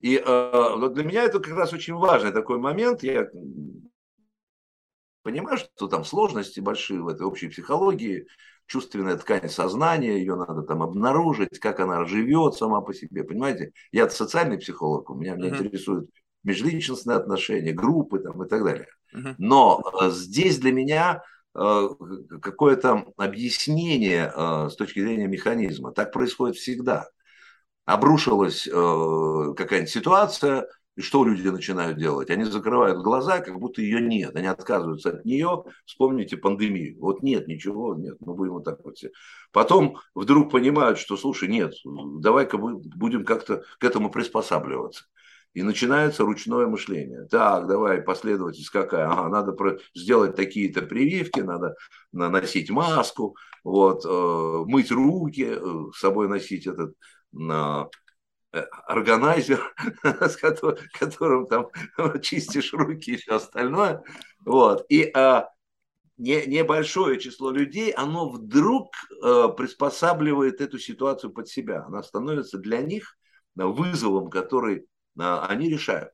[0.00, 3.02] И э, для меня это как раз очень важный такой момент.
[3.02, 3.28] Я
[5.22, 8.26] понимаю, что там сложности большие в этой общей психологии,
[8.66, 13.72] чувственная ткань сознания, ее надо там обнаружить, как она живет сама по себе, понимаете?
[13.90, 15.64] Я социальный психолог, у меня, меня uh-huh.
[15.64, 16.10] интересуют
[16.44, 18.86] межличностные отношения, группы там и так далее.
[19.14, 19.34] Uh-huh.
[19.38, 21.22] Но э, здесь для меня
[21.54, 24.30] какое-то объяснение
[24.70, 25.90] с точки зрения механизма.
[25.90, 27.08] Так происходит всегда.
[27.88, 30.66] Обрушилась какая-нибудь ситуация,
[30.98, 32.28] и что люди начинают делать?
[32.28, 34.34] Они закрывают глаза, как будто ее нет.
[34.34, 35.62] Они отказываются от нее.
[35.86, 36.98] Вспомните пандемию.
[37.00, 39.10] Вот нет, ничего, нет, мы будем вот так вот все.
[39.52, 45.04] Потом вдруг понимают, что, слушай, нет, давай-ка мы будем как-то к этому приспосабливаться.
[45.54, 47.28] И начинается ручное мышление.
[47.30, 49.08] Так, давай, последовательность какая?
[49.08, 51.74] Ага, надо сделать такие-то прививки, надо
[52.12, 57.17] наносить маску, вот, э, мыть руки, э, с собой носить этот Э,
[58.52, 59.60] органайзер,
[60.20, 61.68] с которым, которым там
[62.22, 64.02] чистишь руки и все остальное.
[64.44, 64.86] Вот.
[64.88, 65.48] И а,
[66.16, 71.84] не, небольшое число людей, оно вдруг а, приспосабливает эту ситуацию под себя.
[71.86, 73.16] Она становится для них
[73.54, 74.86] вызовом, который
[75.18, 76.10] а, они решают.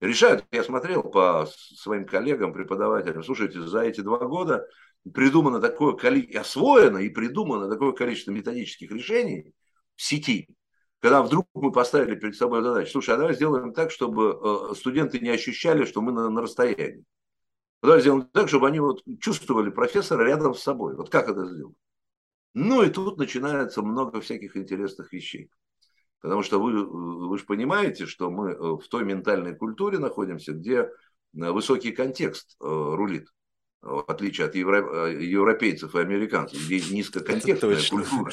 [0.00, 4.66] Решают, я смотрел по своим коллегам, преподавателям, слушайте, за эти два года
[5.14, 9.54] придумано такое количество, освоено и придумано такое количество методических решений
[9.96, 10.48] в сети,
[11.02, 15.18] когда вдруг мы поставили перед собой задачу, слушай, а давай сделаем так, чтобы э, студенты
[15.18, 17.04] не ощущали, что мы на, на расстоянии.
[17.82, 20.94] Давай сделаем так, чтобы они вот чувствовали профессора рядом с собой.
[20.94, 21.74] Вот как это сделать?
[22.54, 25.50] Ну и тут начинается много всяких интересных вещей.
[26.20, 30.76] Потому что вы, вы же понимаете, что мы э, в той ментальной культуре находимся, где
[30.76, 30.88] э,
[31.32, 33.26] высокий контекст рулит,
[33.80, 38.30] в отличие от европейцев и американцев, где низкоконтекстная культура.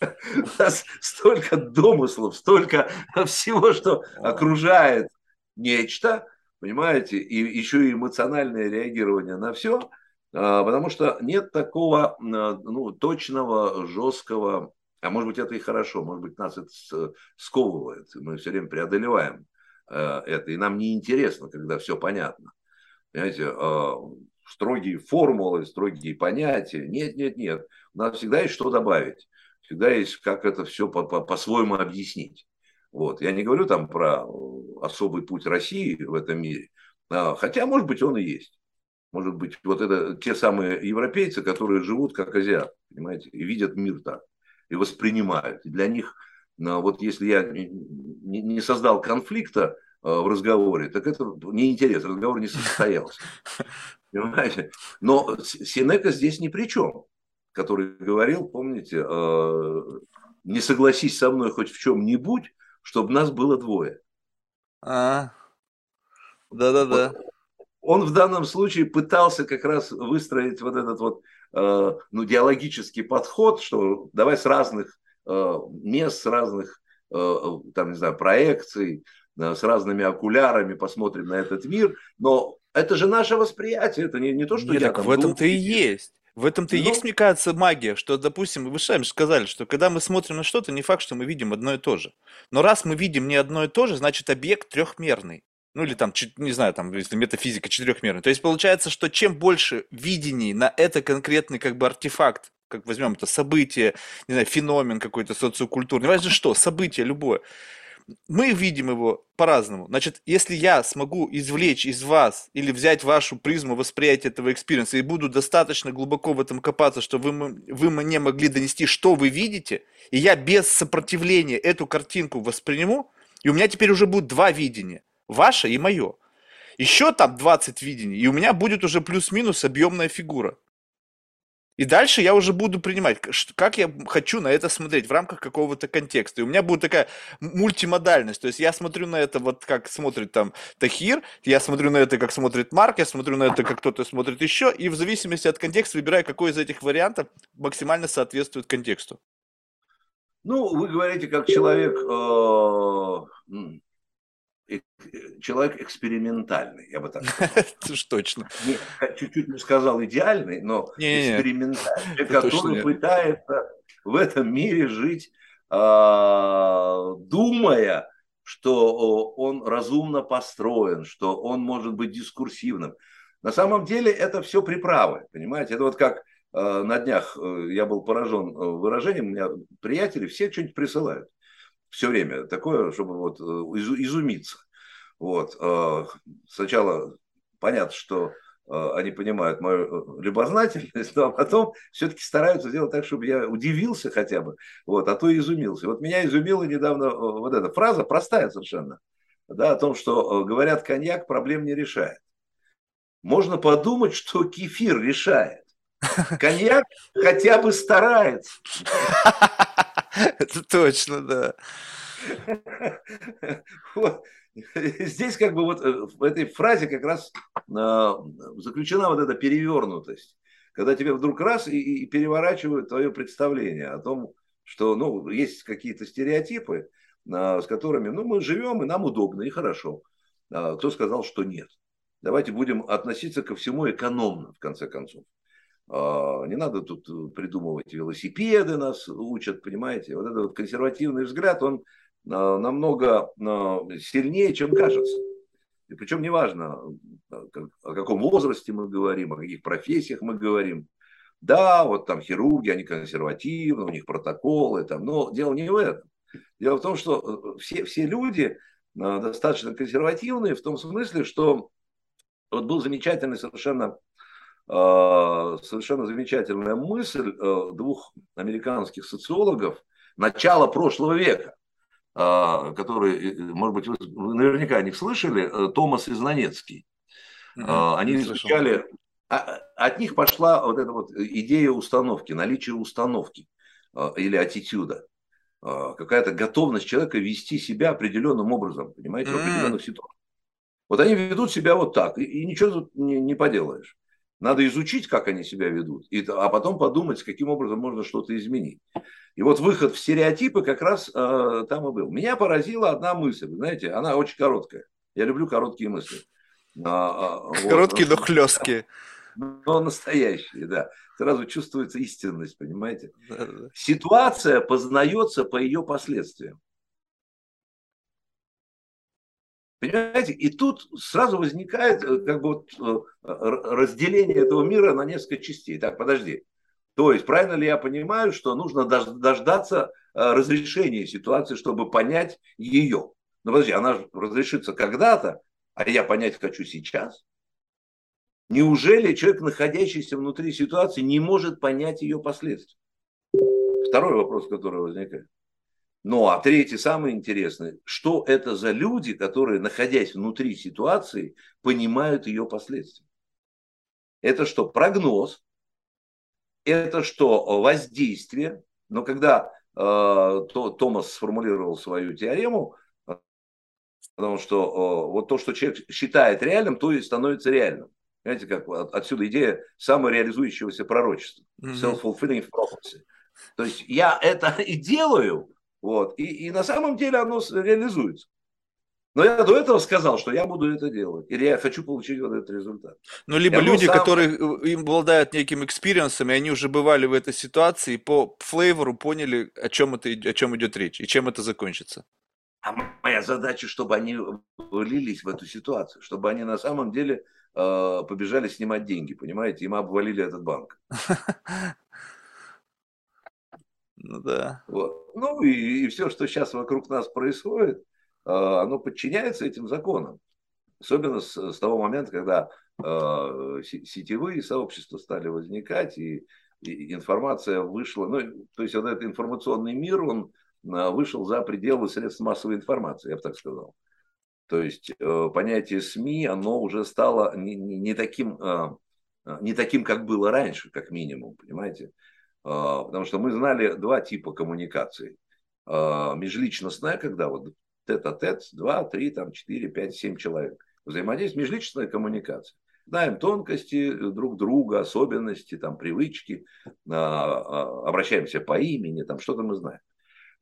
[0.00, 2.90] У нас столько домыслов, столько
[3.26, 5.08] всего, что окружает
[5.56, 6.26] нечто,
[6.60, 9.90] понимаете, и еще и эмоциональное реагирование на все,
[10.32, 16.22] а, потому что нет такого ну, точного, жесткого, а может быть это и хорошо, может
[16.22, 19.46] быть нас это сковывает, мы все время преодолеваем
[19.90, 22.52] э, это, и нам не интересно, когда все понятно.
[23.12, 23.96] Понимаете, а,
[24.46, 29.26] строгие формулы, строгие понятия, нет, нет, нет, у нас всегда есть что добавить
[29.70, 32.46] всегда есть как это все по-своему объяснить.
[32.90, 33.20] Вот.
[33.20, 34.26] Я не говорю там про
[34.82, 36.70] особый путь России в этом мире,
[37.08, 38.58] а, хотя, может быть, он и есть.
[39.12, 44.00] Может быть, вот это те самые европейцы, которые живут как азиаты, понимаете, и видят мир
[44.04, 44.22] так,
[44.68, 45.64] и воспринимают.
[45.64, 46.14] И для них,
[46.58, 52.48] ну, вот если я не создал конфликта а, в разговоре, так это неинтересно, разговор не
[52.48, 53.20] состоялся.
[54.10, 54.72] Понимаете?
[55.00, 57.04] Но Синека здесь ни при чем
[57.52, 59.82] который говорил, помните, э,
[60.44, 64.00] не согласись со мной хоть в чем-нибудь, чтобы нас было двое.
[64.82, 65.32] А,
[66.50, 67.10] да-да-да.
[67.10, 67.26] Вот
[67.82, 71.22] он в данном случае пытался как раз выстроить вот этот вот
[71.54, 76.80] э, ну, диалогический подход, что давай с разных э, мест, с разных
[77.12, 79.04] там, не знаю, проекций,
[79.36, 84.44] с разными окулярами посмотрим на этот мир, но это же наше восприятие, это не, не
[84.44, 85.06] то, что Нет, я так там...
[85.06, 86.19] в этом-то и есть.
[86.36, 90.00] В этом-то и есть, мне кажется, магия, что, допустим, вы сами сказали, что когда мы
[90.00, 92.12] смотрим на что-то, не факт, что мы видим одно и то же.
[92.50, 95.42] Но раз мы видим не одно и то же, значит объект трехмерный.
[95.74, 98.22] Ну или там, не знаю, там, если метафизика четырехмерная.
[98.22, 103.12] То есть получается, что чем больше видений на это конкретный как бы артефакт, как возьмем
[103.12, 103.94] это событие,
[104.28, 107.40] не знаю, феномен какой-то социокультурный, важно что, событие любое,
[108.28, 109.86] мы видим его по-разному.
[109.86, 115.02] Значит, если я смогу извлечь из вас или взять вашу призму восприятия этого experience'а и
[115.02, 119.82] буду достаточно глубоко в этом копаться, что вы, вы мне могли донести, что вы видите,
[120.10, 123.10] и я без сопротивления эту картинку восприму,
[123.42, 126.14] и у меня теперь уже будет два видения, ваше и мое.
[126.78, 130.56] Еще там 20 видений, и у меня будет уже плюс-минус объемная фигура.
[131.76, 133.20] И дальше я уже буду принимать,
[133.54, 136.42] как я хочу на это смотреть в рамках какого-то контекста.
[136.42, 137.08] И у меня будет такая
[137.40, 138.40] мультимодальность.
[138.42, 142.18] То есть я смотрю на это вот как смотрит там Тахир, я смотрю на это
[142.18, 145.58] как смотрит Марк, я смотрю на это как кто-то смотрит еще, и в зависимости от
[145.58, 149.18] контекста выбираю, какой из этих вариантов максимально соответствует контексту.
[150.44, 153.70] Ну, вы говорите как человек, э,
[155.40, 157.50] человек экспериментальный, я бы так сказал.
[157.56, 158.48] Это точно.
[159.16, 163.70] Чуть-чуть не сказал идеальный, но экспериментальный, который пытается
[164.04, 165.30] в этом мире жить,
[165.68, 168.08] а, думая,
[168.42, 172.94] что он разумно построен, что он может быть дискурсивным.
[173.42, 175.74] На самом деле это все приправы, понимаете?
[175.74, 179.48] Это вот как а, на днях э, я был поражен э, выражением, у меня
[179.80, 181.28] приятели все что-нибудь присылают
[181.90, 184.58] все время такое, чтобы вот э, изумиться.
[185.18, 185.56] Вот.
[185.60, 186.06] Э,
[186.48, 187.16] сначала
[187.58, 188.32] понятно, что
[188.68, 194.40] э, они понимают мою любознательность, но потом все-таки стараются сделать так, чтобы я удивился хотя
[194.40, 195.86] бы, вот, а то и изумился.
[195.86, 198.98] Вот меня изумила недавно вот эта фраза, простая совершенно,
[199.48, 202.18] да, о том, что, говорят, коньяк проблем не решает.
[203.22, 205.64] можно подумать, что кефир решает.
[206.40, 208.52] Коньяк хотя бы старается.
[210.14, 211.54] Это точно, да.
[213.94, 214.24] Вот.
[214.74, 218.12] Здесь как бы вот э, в этой фразе как раз э,
[218.56, 220.36] заключена вот эта перевернутость,
[220.72, 226.04] когда тебе вдруг раз и, и переворачивают твое представление о том, что ну, есть какие-то
[226.04, 226.88] стереотипы,
[227.32, 230.02] э, с которыми ну, мы живем, и нам удобно, и хорошо.
[230.52, 231.68] А кто сказал, что нет?
[232.22, 235.24] Давайте будем относиться ко всему экономно, в конце концов.
[235.92, 240.16] А, не надо тут придумывать велосипеды, нас учат, понимаете.
[240.16, 241.82] Вот этот вот консервативный взгляд, он
[242.30, 245.18] а, намного а, сильнее, чем кажется.
[245.88, 246.78] И причем неважно,
[247.30, 250.86] о каком возрасте мы говорим, о каких профессиях мы говорим.
[251.40, 256.08] Да, вот там хирурги, они консервативны, у них протоколы, там, но дело не в этом.
[256.60, 258.56] Дело в том, что э, все, все люди
[258.94, 261.70] достаточно консервативные в том смысле, что
[262.50, 263.96] вот был замечательный совершенно,
[264.72, 269.82] совершенно замечательная мысль э, двух американских социологов
[270.16, 271.56] начала прошлого века.
[272.14, 276.84] А, который, может быть, вы наверняка о них слышали, э, Томас Изнанецкий.
[277.56, 277.96] Mm-hmm.
[277.96, 278.84] Они изучали,
[279.28, 283.46] а, от них пошла вот эта вот идея установки, наличие установки
[283.94, 285.06] а, или аттитюда.
[285.62, 290.16] Какая-то готовность человека вести себя определенным образом, понимаете, в определенных ситуациях.
[290.88, 293.94] Вот они ведут себя вот так, и, и ничего тут не, не поделаешь.
[294.40, 298.80] Надо изучить, как они себя ведут, и, а потом подумать, каким образом можно что-то изменить.
[299.36, 302.10] И вот выход в стереотипы как раз э, там и был.
[302.10, 304.84] Меня поразила одна мысль, знаете, она очень короткая.
[305.14, 306.20] Я люблю короткие мысли.
[306.84, 308.86] А, а, короткие, вот, но хлесткие.
[309.36, 310.90] Но настоящие, да.
[311.16, 313.12] Сразу чувствуется истинность, понимаете?
[313.74, 316.60] Ситуация познается по ее последствиям.
[319.80, 320.34] Понимаете?
[320.34, 325.78] И тут сразу возникает э, как бы вот э, разделение этого мира на несколько частей.
[325.78, 326.44] Так, подожди.
[326.94, 333.10] То есть, правильно ли я понимаю, что нужно дождаться э, разрешения ситуации, чтобы понять ее?
[333.42, 335.40] Ну, подожди, она же разрешится когда-то,
[335.74, 337.24] а я понять хочу сейчас.
[338.50, 342.76] Неужели человек, находящийся внутри ситуации, не может понять ее последствия?
[343.88, 345.26] Второй вопрос, который возникает.
[346.02, 352.46] Ну, а третий, самый интересный, что это за люди, которые, находясь внутри ситуации, понимают ее
[352.46, 353.06] последствия?
[354.22, 355.42] Это что, прогноз?
[356.64, 362.76] это что воздействие, но когда э, то, Томас сформулировал свою теорему,
[364.16, 367.88] потому что э, вот то, что человек считает реальным, то и становится реальным.
[368.22, 371.44] Знаете, как от, отсюда идея самореализующегося пророчества.
[371.62, 373.00] Self-fulfilling prophecy.
[373.56, 375.48] То есть я это и делаю,
[375.82, 378.28] вот, и, и на самом деле оно реализуется.
[379.14, 381.26] Но я до этого сказал, что я буду это делать.
[381.30, 382.96] Или я хочу получить вот этот результат.
[383.26, 383.98] Ну, либо я люди, сам...
[383.98, 388.36] которые э, им обладают неким experience'ом, и они уже бывали в этой ситуации, и по
[388.38, 392.04] flavor'у поняли, о чем, это, о чем идет речь, и чем это закончится.
[392.62, 394.16] А моя задача, чтобы они
[394.58, 399.64] влились в эту ситуацию, чтобы они на самом деле э, побежали снимать деньги, понимаете?
[399.64, 400.78] Им обвалили этот банк.
[404.02, 404.64] Ну да.
[404.66, 405.14] Вот.
[405.14, 407.82] Ну и, и все, что сейчас вокруг нас происходит,
[408.24, 410.18] а, оно подчиняется этим законам.
[410.80, 412.48] Особенно с, с того момента, когда
[412.82, 416.26] э, сетевые сообщества стали возникать, и,
[416.62, 420.32] и информация вышла, ну, то есть вот этот информационный мир, он
[420.64, 423.74] э, вышел за пределы средств массовой информации, я бы так сказал.
[424.46, 428.70] То есть э, понятие СМИ, оно уже стало не, не, не, таким, э,
[429.42, 431.92] не таким, как было раньше, как минимум, понимаете?
[432.44, 435.16] Э, потому что мы знали два типа коммуникации.
[435.66, 437.54] Э, межличностная, когда вот
[437.86, 440.62] тет-а-тет, 2, 3, там, 4, 5, 7 человек.
[440.84, 442.56] Взаимодействие, межличностная коммуникация.
[442.86, 446.44] Знаем тонкости друг друга, особенности, там, привычки,
[446.88, 449.80] а, а, обращаемся по имени, там, что-то мы знаем.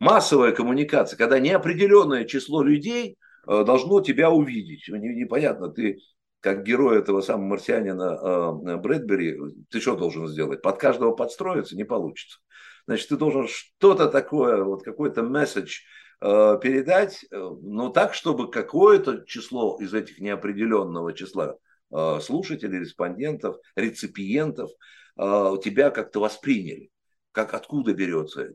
[0.01, 4.89] Массовая коммуникация, когда неопределенное число людей а, должно тебя увидеть.
[4.89, 5.99] Непонятно, ты
[6.41, 9.39] как герой этого самого марсианина Брэдбери,
[9.71, 10.63] ты что должен сделать?
[10.63, 12.39] Под каждого подстроиться не получится.
[12.87, 15.81] Значит, ты должен что-то такое, вот какой-то месседж
[16.21, 21.57] Э, передать, э, но так, чтобы какое-то число из этих неопределенного числа
[21.93, 24.71] э, слушателей, респондентов, реципиентов
[25.17, 26.91] тебя как-то восприняли.
[27.33, 28.55] Как откуда берется это?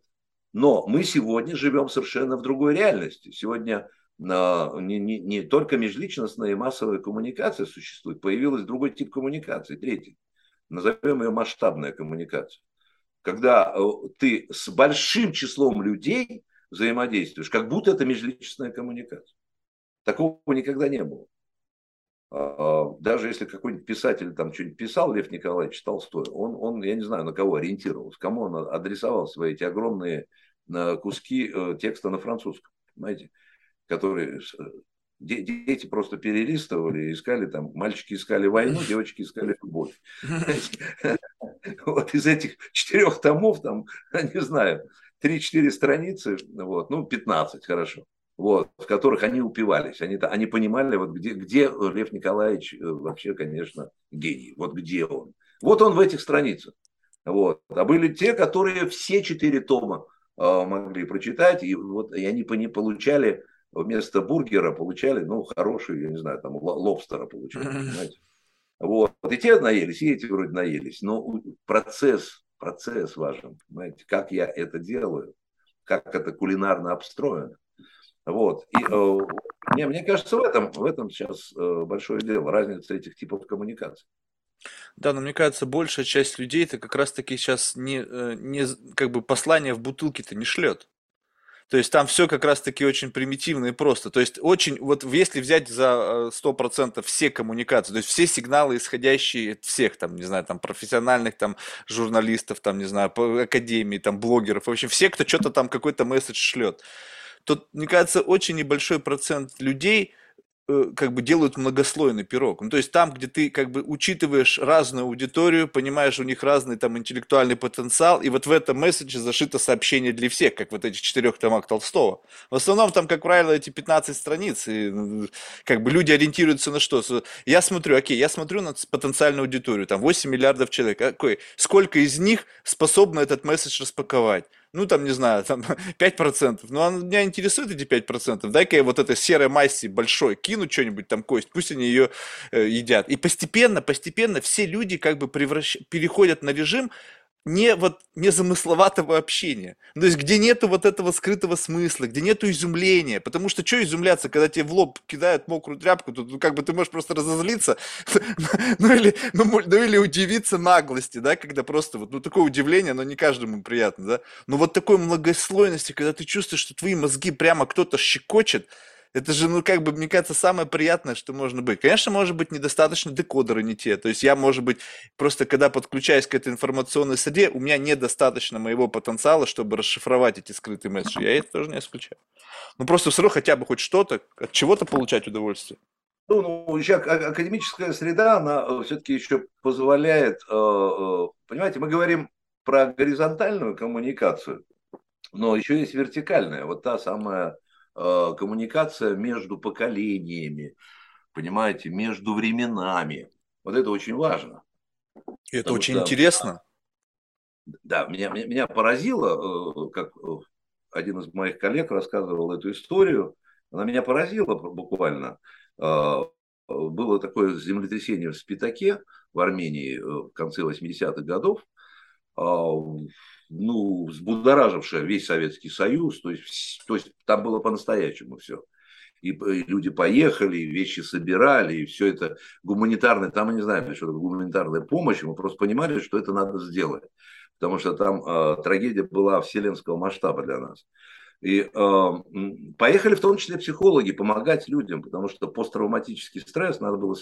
[0.53, 3.31] Но мы сегодня живем совершенно в другой реальности.
[3.31, 3.89] Сегодня
[4.19, 10.17] не, не, не только межличностная и массовая коммуникация существует, появился другой тип коммуникации, третий.
[10.69, 12.61] Назовем ее масштабная коммуникация.
[13.21, 13.75] Когда
[14.17, 16.43] ты с большим числом людей
[16.73, 19.35] взаимодействуешь, как будто это межличностная коммуникация.
[20.03, 21.25] Такого никогда не было.
[22.31, 27.03] А, даже если какой-нибудь писатель там что-нибудь писал, Лев Николаевич Толстой, он, он, я не
[27.03, 30.25] знаю, на кого ориентировался, кому он адресовал свои эти огромные
[30.73, 33.29] э, куски э, текста на французском, понимаете,
[33.87, 34.63] которые э,
[35.19, 39.99] дети просто перелистывали, искали там, мальчики искали войну, девочки искали любовь.
[41.85, 43.85] Вот из этих четырех томов, там,
[44.33, 44.89] не знаю,
[45.23, 48.05] 3-4 страницы, вот, ну, 15, хорошо
[48.37, 50.01] вот, в которых они упивались.
[50.01, 54.53] Они, они понимали, вот где, где Лев Николаевич э, вообще, конечно, гений.
[54.57, 55.33] Вот где он.
[55.61, 56.73] Вот он в этих страницах.
[57.25, 57.61] Вот.
[57.69, 60.05] А были те, которые все четыре тома
[60.37, 66.09] э, могли прочитать, и, вот, и они не получали вместо бургера, получали, ну, хороший, я
[66.09, 68.19] не знаю, там, лобстера получали, понимаете.
[68.79, 69.13] Вот.
[69.29, 71.01] И те наелись, и эти вроде наелись.
[71.01, 75.33] Но процесс, процесс важен, понимаете, как я это делаю,
[75.83, 77.55] как это кулинарно обстроено.
[78.25, 78.65] Вот.
[78.71, 79.17] И э,
[79.73, 84.07] мне, мне кажется, в этом, в этом сейчас э, большое дело, разница этих типов коммуникаций.
[84.95, 88.65] Да, но мне кажется, большая часть людей это как раз-таки сейчас не, э, не
[88.95, 90.87] как бы послание в бутылке-то не шлет.
[91.73, 94.11] То есть там все как раз-таки очень примитивно и просто.
[94.11, 99.53] То есть очень, вот если взять за 100% все коммуникации, то есть все сигналы, исходящие
[99.53, 101.57] от всех, там, не знаю, там, профессиональных там
[101.87, 103.11] журналистов, там, не знаю,
[103.41, 106.83] академии, там, блогеров, в общем, все, кто что-то там какой-то месседж шлет
[107.43, 110.22] то, мне кажется, очень небольшой процент людей э,
[110.67, 112.61] как бы делают многослойный пирог.
[112.61, 116.77] Ну, то есть там, где ты как бы учитываешь разную аудиторию, понимаешь у них разный
[116.77, 121.01] там интеллектуальный потенциал, и вот в этом месседже зашито сообщение для всех, как вот этих
[121.01, 122.21] четырех томах Толстого.
[122.49, 124.93] В основном там, как правило, эти 15 страниц, и
[125.65, 127.03] как бы люди ориентируются на что?
[127.45, 132.19] Я смотрю, окей, я смотрю на потенциальную аудиторию, там 8 миллиардов человек, какой, сколько из
[132.19, 134.45] них способны этот месседж распаковать?
[134.73, 135.61] Ну, там, не знаю, там
[135.99, 136.65] 5%.
[136.69, 138.49] Ну, а меня интересует эти 5%.
[138.49, 142.09] Дай-ка я вот этой серой массе большой кину что-нибудь там кость, пусть они ее
[142.51, 143.07] э, едят.
[143.07, 145.77] И постепенно, постепенно все люди как бы превращ...
[145.89, 146.91] переходят на режим,
[147.45, 149.75] не вот незамысловатого общения.
[149.95, 153.19] То есть, где нету вот этого скрытого смысла, где нету изумления.
[153.19, 156.63] Потому что что изумляться, когда тебе в лоб кидают мокрую тряпку, тут ну, как бы
[156.63, 157.77] ты можешь просто разозлиться,
[158.79, 163.03] ну или, ну, ну или удивиться наглости, да, когда просто вот, ну такое удивление, оно
[163.03, 164.19] не каждому приятно, да.
[164.47, 168.67] Но вот такой многослойности, когда ты чувствуешь, что твои мозги прямо кто-то щекочет,
[169.13, 171.81] это же, ну, как бы, мне кажется, самое приятное, что можно быть.
[171.81, 173.95] Конечно, может быть, недостаточно декодеры не те.
[173.95, 174.79] То есть я, может быть,
[175.17, 180.51] просто когда подключаюсь к этой информационной среде, у меня недостаточно моего потенциала, чтобы расшифровать эти
[180.51, 181.21] скрытые месседжи.
[181.21, 182.17] Я это тоже не исключаю.
[182.79, 185.77] Ну, просто все равно хотя бы хоть что-то, от чего-то получать удовольствие.
[186.27, 192.29] Ну, ну, еще академическая среда, она э, все-таки еще позволяет, э, э, понимаете, мы говорим
[192.63, 194.63] про горизонтальную коммуникацию,
[195.33, 197.57] но еще есть вертикальная, вот та самая
[197.93, 200.75] коммуникация между поколениями,
[201.33, 203.29] понимаете, между временами.
[203.63, 204.63] Вот это очень важно.
[205.51, 206.63] Это Потому очень что, интересно.
[207.83, 210.39] Да, меня, меня, меня поразило, э, как э,
[210.91, 213.35] один из моих коллег рассказывал эту историю,
[213.71, 215.39] она меня поразила буквально.
[215.77, 218.99] Было такое землетрясение в Спитаке
[219.33, 221.65] в Армении в конце 80-х годов
[223.53, 228.63] ну, взбудоражившая весь Советский Союз, то есть, то есть там было по-настоящему все.
[229.21, 234.07] И, люди поехали, и вещи собирали, и все это гуманитарное, там мы не знаем, что
[234.07, 237.03] это гуманитарная помощь, мы просто понимали, что это надо сделать,
[237.57, 240.85] потому что там э, трагедия была вселенского масштаба для нас.
[241.39, 242.11] И э,
[242.77, 247.15] поехали в том числе психологи помогать людям, потому что посттравматический стресс надо было.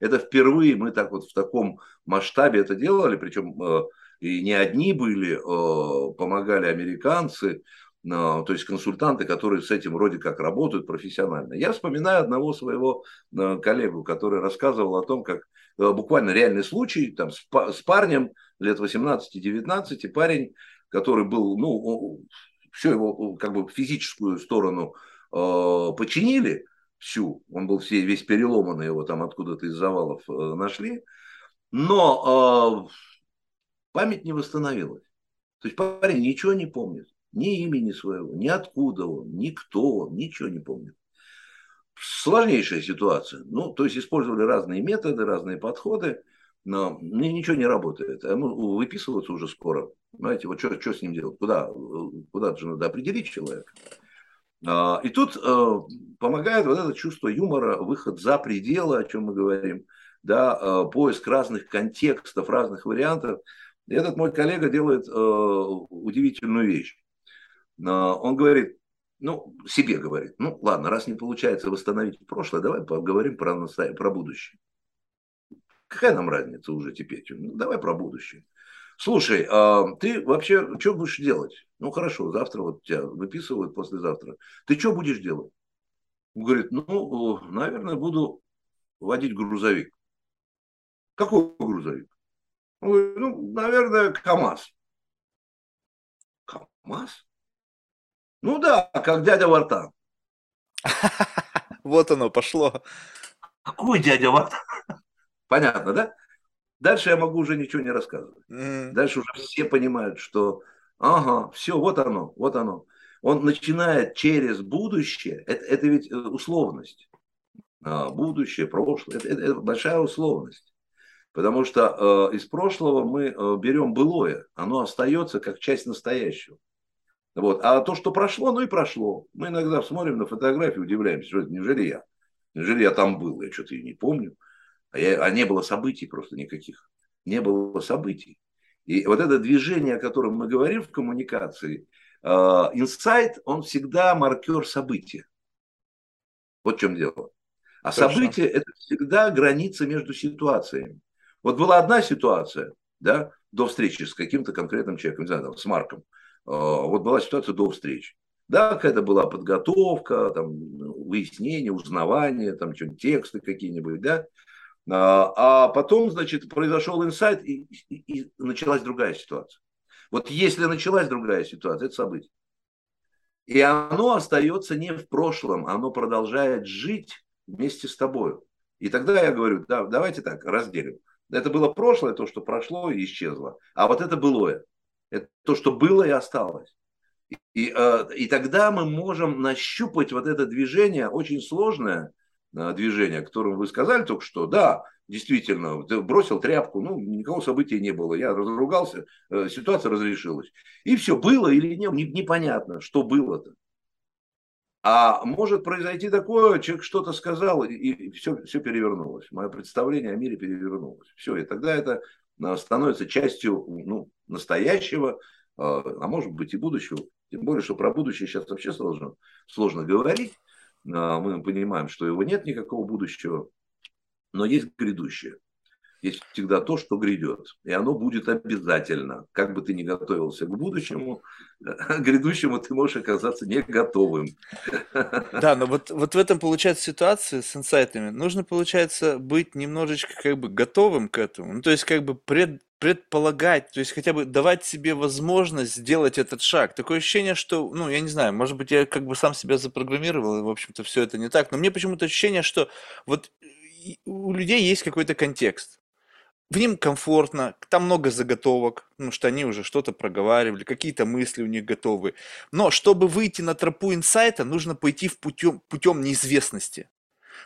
[0.00, 3.82] Это впервые мы так вот в таком масштабе это делали, причем э,
[4.20, 7.58] и не одни были, э, помогали американцы, э,
[8.04, 11.54] то есть консультанты, которые с этим вроде как работают профессионально.
[11.54, 13.04] Я вспоминаю одного своего
[13.36, 15.42] э, коллегу, который рассказывал о том, как
[15.76, 20.52] буквально реальный случай там, с парнем лет 18-19, парень,
[20.88, 22.20] который был, ну,
[22.72, 24.94] все его как бы физическую сторону
[25.30, 26.64] починили,
[26.98, 31.04] всю, он был все, весь переломанный, его там откуда-то из завалов нашли,
[31.70, 32.88] но
[33.92, 35.04] память не восстановилась.
[35.60, 40.14] То есть парень ничего не помнит, ни имени своего, ни откуда он, ни кто он,
[40.14, 40.94] ничего не помнит.
[42.00, 43.42] Сложнейшая ситуация.
[43.44, 46.22] Ну, то есть использовали разные методы, разные подходы,
[46.64, 48.24] но ничего не работает.
[48.24, 49.90] А ему выписываться уже скоро.
[50.12, 51.38] Знаете, вот что, что с ним делать?
[51.38, 51.68] Куда?
[52.30, 53.72] Куда же надо определить человека?
[54.66, 55.80] А, и тут э,
[56.18, 59.84] помогает вот это чувство юмора, выход за пределы, о чем мы говорим,
[60.22, 63.40] да, э, поиск разных контекстов, разных вариантов.
[63.88, 66.98] Этот мой коллега делает э, удивительную вещь.
[67.78, 68.78] Э, он говорит,
[69.18, 73.92] ну, себе говорит, ну, ладно, раз не получается восстановить прошлое, давай поговорим про, настоя...
[73.94, 74.58] про будущее.
[75.88, 77.24] Какая нам разница уже теперь?
[77.30, 78.44] Ну, давай про будущее.
[78.98, 81.54] Слушай, а ты вообще что будешь делать?
[81.78, 84.36] Ну, хорошо, завтра вот тебя выписывают, послезавтра.
[84.66, 85.52] Ты что будешь делать?
[86.34, 88.42] Он говорит, ну, наверное, буду
[89.00, 89.94] водить грузовик.
[91.14, 92.17] Какой грузовик?
[92.80, 94.72] Он говорит, ну, наверное, КАМАЗ.
[96.44, 97.26] КАМАЗ?
[98.42, 99.92] Ну да, как дядя Вартан.
[101.84, 102.82] Вот оно, пошло.
[103.62, 104.60] Какой дядя Вартан?
[105.46, 106.14] Понятно, да?
[106.80, 108.44] Дальше я могу уже ничего не рассказывать.
[108.50, 108.92] Mm.
[108.92, 110.62] Дальше уже все понимают, что
[110.98, 112.86] ага, все, вот оно, вот оно.
[113.22, 117.08] Он начинает через будущее, это, это ведь э, условность.
[117.82, 120.72] А, будущее, прошлое, это, это, это большая условность.
[121.32, 126.58] Потому что э, из прошлого мы э, берем былое, оно остается как часть настоящего.
[127.34, 127.60] Вот.
[127.62, 129.26] А то, что прошло, ну и прошло.
[129.34, 132.04] Мы иногда смотрим на фотографии, удивляемся, что это неужели я?
[132.54, 133.40] Неужели я там был?
[133.42, 134.34] Я что-то и не помню.
[134.90, 136.90] А, я, а не было событий просто никаких.
[137.24, 138.38] Не было событий.
[138.86, 141.86] И вот это движение, о котором мы говорим в коммуникации,
[142.22, 145.26] э, инсайт, он всегда маркер события.
[146.64, 147.30] Вот в чем дело.
[147.82, 148.08] А Точно.
[148.08, 151.00] событие– это всегда граница между ситуациями.
[151.48, 155.64] Вот была одна ситуация, да, до встречи с каким-то конкретным человеком, не знаю, там, с
[155.64, 156.00] Марком.
[156.00, 158.16] Э, вот была ситуация до встречи.
[158.48, 160.50] Да, какая-то была подготовка, там,
[161.08, 164.26] выяснение, узнавание, там, что-нибудь, тексты какие-нибудь, да.
[164.90, 165.32] А,
[165.64, 169.62] а потом, значит, произошел инсайт, и, и, и началась другая ситуация.
[170.10, 172.30] Вот если началась другая ситуация, это событие.
[173.46, 177.14] И оно остается не в прошлом, оно продолжает жить
[177.46, 178.38] вместе с тобой.
[178.80, 180.98] И тогда я говорю, да, давайте так, разделим.
[181.30, 183.58] Это было прошлое, то, что прошло и исчезло.
[183.74, 184.64] А вот это былое.
[185.10, 186.74] Это то, что было и осталось.
[187.54, 192.12] И, э, и тогда мы можем нащупать вот это движение, очень сложное,
[192.52, 197.92] движение, о котором вы сказали только что, да, действительно, бросил тряпку, ну, никакого события не
[197.92, 200.50] было, я разругался, э, ситуация разрешилась.
[200.84, 203.52] И все, было или нет, непонятно, что было-то.
[204.90, 209.30] А может произойти такое, человек что-то сказал, и все, все перевернулось.
[209.30, 211.12] Мое представление о мире перевернулось.
[211.14, 212.00] Все, и тогда это
[212.42, 215.16] э, становится частью ну, настоящего, э,
[215.58, 217.00] а может быть и будущего.
[217.30, 219.12] Тем более, что про будущее сейчас вообще сложно,
[219.46, 220.32] сложно говорить.
[220.90, 223.50] А, мы понимаем, что его нет никакого будущего,
[224.32, 225.36] но есть грядущее.
[226.00, 227.56] Есть всегда то, что грядет.
[227.64, 229.24] И оно будет обязательно.
[229.32, 231.22] Как бы ты ни готовился к будущему,
[231.60, 234.28] к грядущему ты можешь оказаться не готовым.
[235.32, 238.10] Да, но вот, вот в этом получается ситуация с инсайтами.
[238.10, 241.54] Нужно, получается, быть немножечко как бы готовым к этому.
[241.54, 246.16] Ну, то есть как бы пред, предполагать, то есть хотя бы давать себе возможность сделать
[246.16, 246.74] этот шаг.
[246.74, 250.38] Такое ощущение, что, ну, я не знаю, может быть, я как бы сам себя запрограммировал,
[250.38, 252.68] и, в общем-то, все это не так, но мне почему-то ощущение, что
[253.04, 253.32] вот
[254.04, 255.80] у людей есть какой-то контекст.
[256.50, 261.46] В нем комфортно, там много заготовок, ну что они уже что-то проговаривали, какие-то мысли у
[261.46, 262.14] них готовы.
[262.52, 266.88] Но чтобы выйти на тропу инсайта, нужно пойти в путем, путем неизвестности.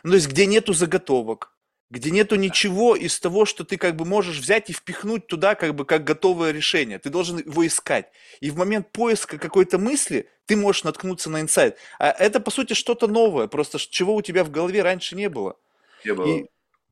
[0.03, 1.53] Ну, то есть, где нету заготовок,
[1.89, 5.75] где нету ничего из того, что ты как бы можешь взять и впихнуть туда как
[5.75, 6.97] бы как готовое решение.
[6.97, 8.09] Ты должен его искать.
[8.39, 11.77] И в момент поиска какой-то мысли ты можешь наткнуться на инсайт.
[11.99, 15.55] А это, по сути, что-то новое, просто чего у тебя в голове раньше не было.
[16.03, 16.27] Не было.
[16.27, 16.45] И,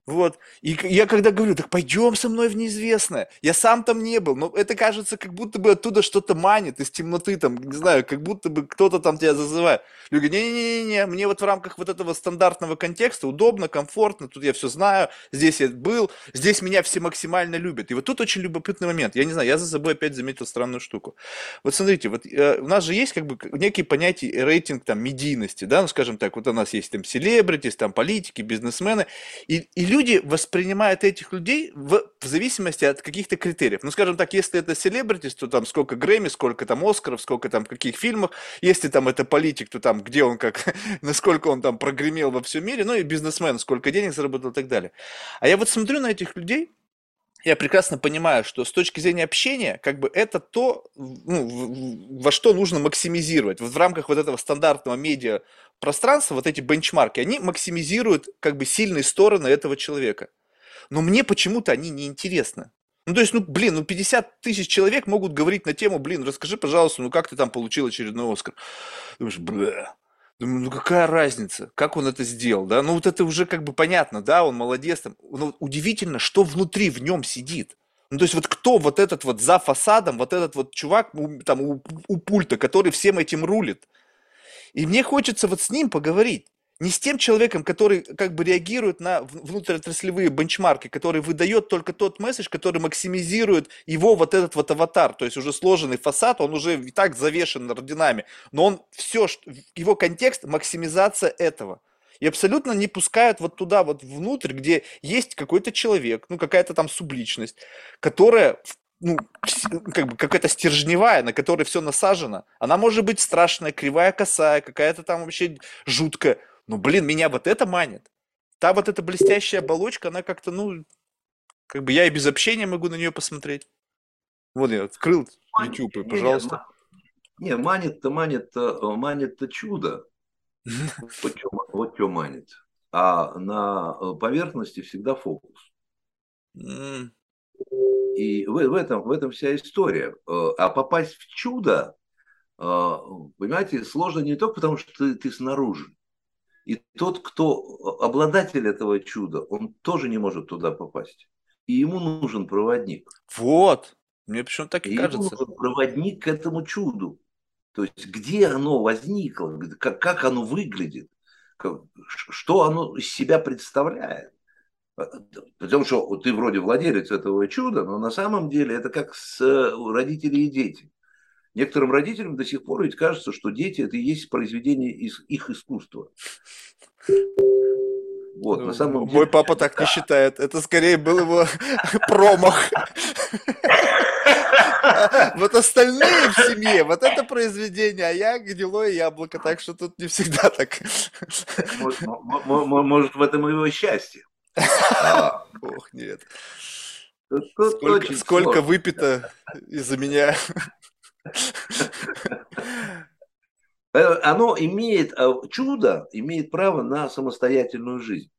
[0.08, 0.40] вот.
[0.62, 3.30] И я когда говорю, так пойдем со мной в неизвестное.
[3.42, 6.90] Я сам там не был, но это кажется, как будто бы оттуда что-то манит из
[6.90, 9.82] темноты, там, не знаю, как будто бы кто-то там тебя зазывает.
[10.10, 14.54] Люди говорят, не-не-не, мне вот в рамках вот этого стандартного контекста удобно, комфортно, тут я
[14.54, 17.92] все знаю, здесь я был, здесь меня все максимально любят.
[17.92, 19.16] И вот тут очень любопытный момент.
[19.16, 21.16] Я не знаю, я за собой опять заметил странную штуку.
[21.64, 25.66] Вот смотрите, вот э, у нас же есть как бы некий понятие рейтинг там медийности,
[25.66, 29.06] да, ну скажем так, вот у нас есть там селебритис, там политики, бизнесмены,
[29.48, 33.84] и, и люди воспринимают этих людей в, в зависимости от каких-то критериев.
[33.84, 37.66] Ну, скажем так, если это селебритис, то там сколько Грэмми, сколько там Оскаров, сколько там
[37.66, 38.32] каких фильмах.
[38.62, 42.66] Если там это политик, то там где он как, насколько он там прогремел во всем
[42.66, 42.86] мире.
[42.86, 44.92] Ну и бизнесмен, сколько денег заработал и так далее.
[45.42, 46.72] А я вот смотрю на этих людей,
[47.44, 52.54] я прекрасно понимаю, что с точки зрения общения, как бы это то, ну, во что
[52.54, 53.62] нужно максимизировать.
[53.62, 55.42] Вот в рамках вот этого стандартного медиа
[55.80, 60.30] пространства, вот эти бенчмарки, они максимизируют как бы сильные стороны этого человека.
[60.90, 62.72] Но мне почему-то они не интересны.
[63.08, 66.56] Ну, то есть, ну, блин, ну, 50 тысяч человек могут говорить на тему, блин, расскажи,
[66.56, 68.54] пожалуйста, ну, как ты там получил очередной Оскар?
[69.18, 69.96] Думаешь, бля,
[70.42, 72.82] Думаю, ну какая разница, как он это сделал, да?
[72.82, 75.02] Ну вот это уже как бы понятно, да, он молодец.
[75.02, 75.16] Там.
[75.22, 77.78] Но удивительно, что внутри в нем сидит.
[78.10, 81.12] Ну, то есть вот кто вот этот вот за фасадом, вот этот вот чувак
[81.46, 83.88] там у, у пульта, который всем этим рулит.
[84.74, 86.48] И мне хочется вот с ним поговорить.
[86.82, 92.20] Не с тем человеком, который как бы реагирует на внутриотраслевые бенчмарки, который выдает только тот
[92.20, 96.82] месседж, который максимизирует его вот этот вот аватар, то есть уже сложенный фасад, он уже
[96.82, 99.28] и так завешен орденами, но он все,
[99.76, 101.82] его контекст максимизация этого
[102.20, 106.90] и абсолютно не пускают вот туда, вот внутрь, где есть какой-то человек, ну, какая-то там
[106.90, 107.58] субличность,
[108.00, 108.58] которая
[109.02, 109.18] ну,
[109.94, 112.46] как бы какая-то стержневая, на которой все насажено.
[112.60, 116.38] Она может быть страшная, кривая, косая, какая-то там вообще жуткая.
[116.72, 118.10] Но, блин, меня вот это манит.
[118.58, 120.86] Та вот эта блестящая оболочка, она как-то, ну,
[121.68, 123.68] как бы я и без общения могу на нее посмотреть.
[124.56, 125.28] Вот я открыл
[125.62, 126.66] YouTube, и, пожалуйста.
[127.40, 130.06] Не, манит-то, манит-то, манит-то чудо.
[131.22, 132.50] Вот что, вот манит.
[132.94, 135.74] А на э, поверхности всегда фокус.
[136.56, 140.16] И в, в, этом, в этом вся история.
[140.26, 141.98] Э, а попасть в чудо,
[142.60, 142.64] э,
[143.38, 145.94] понимаете, сложно не только потому, что ты, ты снаружи.
[146.66, 151.28] И тот, кто обладатель этого чуда, он тоже не может туда попасть.
[151.68, 153.10] И ему нужен проводник.
[153.36, 153.96] Вот.
[154.28, 155.18] Мне почему-то так и, и кажется.
[155.18, 157.20] Ему нужен проводник к этому чуду.
[157.74, 161.10] То есть где оно возникло, как, как оно выглядит,
[161.58, 164.34] как, что оно из себя представляет.
[165.58, 170.42] Потому что ты вроде владелец этого чуда, но на самом деле это как с родители
[170.42, 170.92] и дети.
[171.54, 175.50] Некоторым родителям до сих пор ведь кажется, что дети это и есть произведение из их
[175.50, 176.10] искусства.
[178.42, 179.18] Вот, на самом деле...
[179.18, 180.40] Мой папа так не считает.
[180.40, 181.46] Это скорее был его
[182.08, 182.72] промах.
[185.36, 190.08] Вот остальные в семье, вот это произведение, а я гнилое яблоко, так что тут не
[190.08, 190.80] всегда так.
[191.80, 194.24] Может, в этом его счастье.
[194.56, 196.22] Ох, нет.
[197.30, 199.32] Сколько, сколько выпито
[199.68, 200.36] из-за меня.
[203.94, 208.32] Э, оно имеет, э, чудо имеет право на самостоятельную жизнь.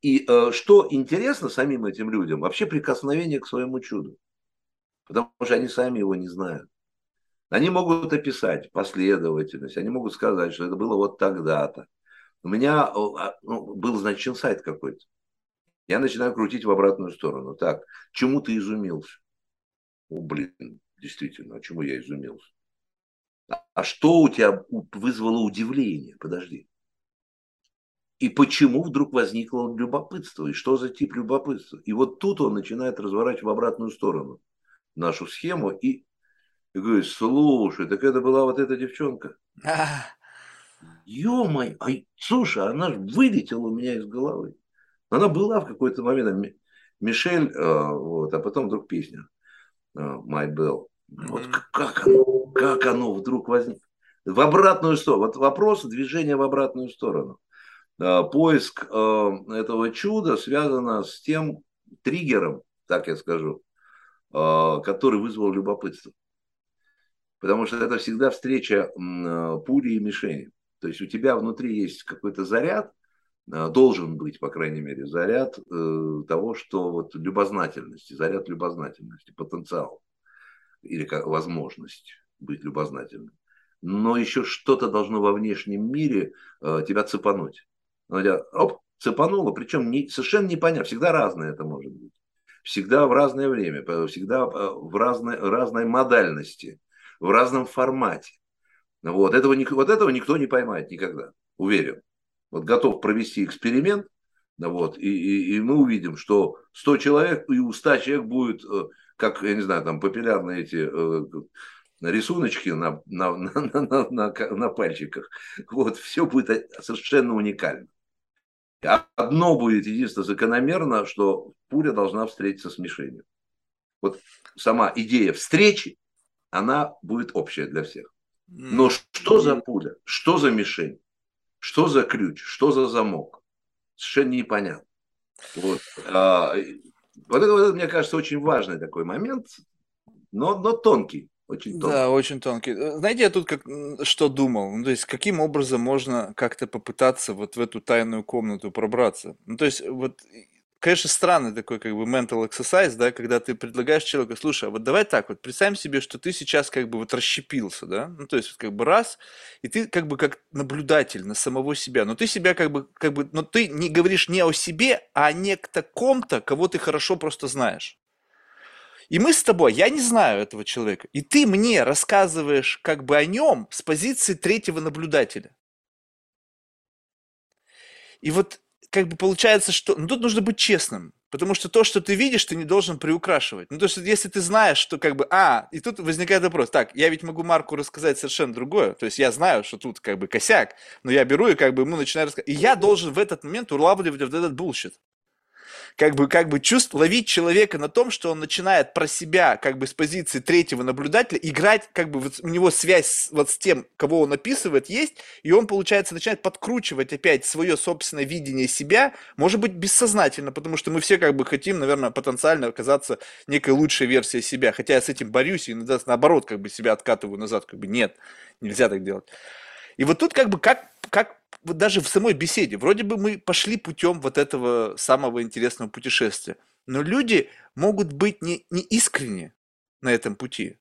[0.00, 4.16] И э, что интересно самим этим людям, вообще прикосновение к своему чуду
[5.12, 6.68] потому что они сами его не знают.
[7.50, 11.86] Они могут описать последовательность, они могут сказать, что это было вот тогда-то.
[12.42, 15.04] У меня а, ну, был значен сайт какой-то.
[15.86, 17.54] Я начинаю крутить в обратную сторону.
[17.54, 17.82] Так,
[18.12, 19.18] чему ты изумился?
[20.08, 22.48] О, блин, действительно, а чему я изумился?
[23.48, 26.16] А, а что у тебя вызвало удивление?
[26.18, 26.68] Подожди.
[28.20, 30.46] И почему вдруг возникло любопытство?
[30.46, 31.80] И что за тип любопытства?
[31.84, 34.40] И вот тут он начинает разворачивать в обратную сторону
[34.94, 36.04] нашу схему и,
[36.72, 39.36] и говорит, слушай, так это была вот эта девчонка.
[41.04, 44.54] Ё-моё, а, слушай, она же вылетела у меня из головы.
[45.10, 46.54] Она была в какой-то момент,
[47.00, 49.26] Мишель, э, вот, а потом вдруг песня
[49.96, 50.86] My Bell.
[51.16, 53.82] Вот как оно, как оно вдруг возникло.
[54.24, 55.26] В обратную сторону.
[55.26, 57.38] Вот вопрос движения в обратную сторону.
[58.00, 61.62] Э, поиск этого чуда связано с тем
[62.02, 63.62] триггером, так я скажу,
[64.32, 66.12] а, который вызвал любопытство.
[67.38, 70.50] Потому что это всегда встреча а, пули и мишени.
[70.80, 72.92] То есть у тебя внутри есть какой-то заряд,
[73.50, 80.00] а, должен быть, по крайней мере, заряд э, того, что вот любознательности, заряд любознательности, потенциал
[80.82, 83.32] или как возможность быть любознательным.
[83.80, 87.66] Но еще что-то должно во внешнем мире тебя цепануть.
[88.08, 92.12] Оно тебя, оп, цепануло, причем не, совершенно непонятно, всегда разное это может быть
[92.62, 96.80] всегда в разное время, всегда э, в разной, разной модальности,
[97.20, 98.32] в разном формате.
[99.02, 102.02] Вот этого, вот этого никто не поймает никогда, уверен.
[102.50, 104.06] Вот готов провести эксперимент,
[104.58, 108.88] вот, и, и, и мы увидим, что 100 человек, и у 100 человек будет, э,
[109.16, 111.26] как, я не знаю, там популярные эти э,
[112.00, 115.28] рисуночки на, на, на, на, на, на пальчиках.
[115.70, 117.88] Вот, все будет совершенно уникально.
[119.14, 123.24] Одно будет единственно закономерно, что пуля должна встретиться с мишенью.
[124.00, 124.20] Вот
[124.56, 125.96] сама идея встречи,
[126.50, 128.12] она будет общая для всех.
[128.48, 129.94] Но что за пуля?
[130.04, 130.98] Что за мишень?
[131.60, 132.42] Что за ключ?
[132.42, 133.41] Что за замок?
[133.96, 134.84] Совершенно непонятно.
[135.56, 135.80] Вот.
[136.06, 136.54] А,
[137.26, 139.46] вот, это, вот это, мне кажется, очень важный такой момент,
[140.30, 141.28] но, но тонкий.
[141.48, 141.96] Очень тонкий.
[141.96, 142.70] Да, очень тонкий.
[142.70, 143.62] Э, знаете, я тут как,
[144.04, 144.74] что думал?
[144.76, 149.36] Ну, то есть, каким образом можно как-то попытаться вот в эту тайную комнату пробраться?
[149.46, 150.20] Ну, то есть, вот,
[150.82, 154.82] конечно, странный такой как бы mental exercise, да, когда ты предлагаешь человеку, слушай, а вот
[154.84, 158.36] давай так, вот представим себе, что ты сейчас как бы вот расщепился, да, ну, то
[158.36, 159.18] есть, вот, как бы раз,
[159.62, 163.14] и ты как бы как наблюдатель на самого себя, но ты себя как бы, как
[163.14, 167.16] бы, но ты не говоришь не о себе, а не к таком-то, кого ты хорошо
[167.16, 167.98] просто знаешь.
[169.08, 173.16] И мы с тобой, я не знаю этого человека, и ты мне рассказываешь как бы
[173.16, 175.52] о нем с позиции третьего наблюдателя.
[178.22, 178.61] И вот
[178.92, 179.96] как бы получается, что...
[179.96, 181.14] Ну, тут нужно быть честным.
[181.30, 183.70] Потому что то, что ты видишь, ты не должен приукрашивать.
[183.70, 186.94] Ну, то есть, если ты знаешь, что как бы, а, и тут возникает вопрос, так,
[186.94, 188.92] я ведь могу Марку рассказать совершенно другое.
[188.92, 191.82] То есть, я знаю, что тут как бы косяк, но я беру и как бы
[191.82, 192.50] ему начинаю рассказывать.
[192.50, 194.94] И я должен в этот момент улавливать вот этот bullshit
[195.96, 199.78] как бы, как бы чувств, ловить человека на том, что он начинает про себя, как
[199.78, 203.86] бы с позиции третьего наблюдателя, играть, как бы вот у него связь вот с тем,
[203.96, 209.60] кого он описывает, есть, и он, получается, начинает подкручивать опять свое собственное видение себя, может
[209.60, 214.42] быть, бессознательно, потому что мы все как бы хотим, наверное, потенциально оказаться некой лучшей версией
[214.42, 217.86] себя, хотя я с этим борюсь и наоборот, как бы себя откатываю назад, как бы
[217.86, 218.16] нет,
[218.60, 219.24] нельзя так делать.
[219.96, 223.38] И вот тут как бы как, как вот даже в самой беседе, вроде бы мы
[223.38, 229.54] пошли путем вот этого самого интересного путешествия, но люди могут быть не, не искренне
[230.00, 230.78] на этом пути.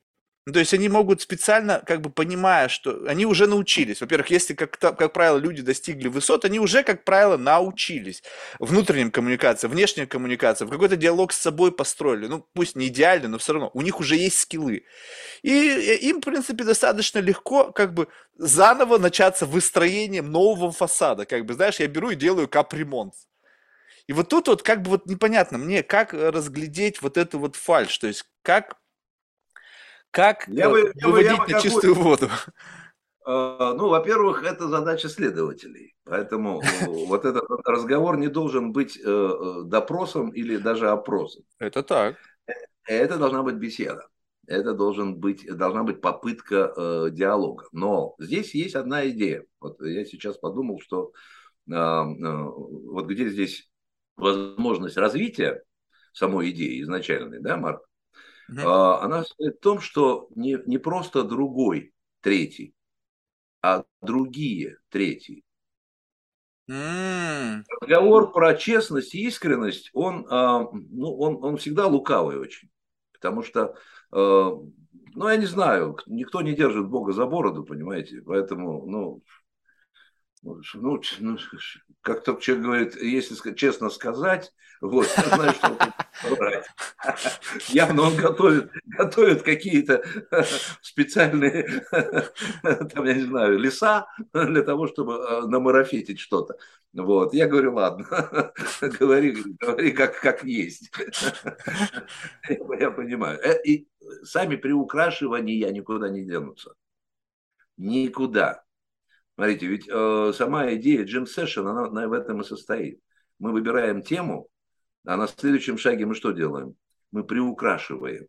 [0.48, 4.02] Ну, то есть они могут специально, как бы понимая, что они уже научились.
[4.02, 8.24] Во-первых, если, как, как правило, люди достигли высот, они уже, как правило, научились.
[8.58, 12.26] Внутренним коммуникациям, внешним коммуникациям, какой-то диалог с собой построили.
[12.26, 13.70] Ну, пусть не идеально, но все равно.
[13.76, 14.84] У них уже есть скиллы.
[15.44, 21.26] И им, в принципе, достаточно легко как бы заново начаться выстроением нового фасада.
[21.26, 23.14] Как бы, знаешь, я беру и делаю капремонт.
[24.08, 27.96] И вот тут вот как бы вот непонятно мне, как разглядеть вот эту вот фальш,
[28.00, 28.81] то есть как
[30.12, 32.30] как я бы, выводить я бы, на чистую воду?
[33.26, 35.96] А, ну, во-первых, это задача следователей.
[36.04, 41.44] Поэтому э, вот этот разговор не должен быть э, э, допросом или даже опросом.
[41.60, 42.18] Это так.
[42.86, 44.08] Это должна быть беседа.
[44.48, 47.66] Это должен быть, должна быть попытка э, диалога.
[47.72, 49.46] Но здесь есть одна идея.
[49.60, 51.12] Вот я сейчас подумал, что
[51.70, 53.70] э, э, вот где здесь
[54.18, 55.64] возможность развития
[56.12, 57.88] самой идеи изначальной, да, Марк?
[58.52, 58.68] Угу.
[58.68, 62.76] Она состоит в том, что не, не просто другой третий,
[63.62, 65.44] а другие третьи.
[66.70, 67.64] Mm.
[67.82, 72.70] Разговор про честность и искренность, он, а, ну, он, он всегда лукавый очень.
[73.14, 73.76] Потому что,
[74.12, 74.52] а,
[75.14, 78.22] ну, я не знаю, никто не держит Бога за бороду, понимаете?
[78.22, 79.22] Поэтому, ну,
[80.44, 81.38] ну, ну,
[82.02, 85.78] как только человек говорит, если честно сказать, вот, я знаю, что он
[87.70, 90.04] Явно он готовит, готовит какие-то
[90.82, 91.86] специальные,
[92.62, 96.58] там, я не знаю, леса для того, чтобы э, намарафетить что-то.
[96.94, 98.06] Вот, я говорю, ладно,
[99.00, 100.92] говори, говори как, как есть.
[102.50, 103.40] Я понимаю.
[103.44, 103.88] Э, и
[104.24, 106.74] сами приукрашивания никуда не денутся.
[107.78, 108.64] Никуда.
[109.42, 113.00] Смотрите, ведь э, сама идея Jim Session, она, она в этом и состоит.
[113.40, 114.50] Мы выбираем тему,
[115.04, 116.76] а на следующем шаге мы что делаем?
[117.10, 118.28] Мы приукрашиваем.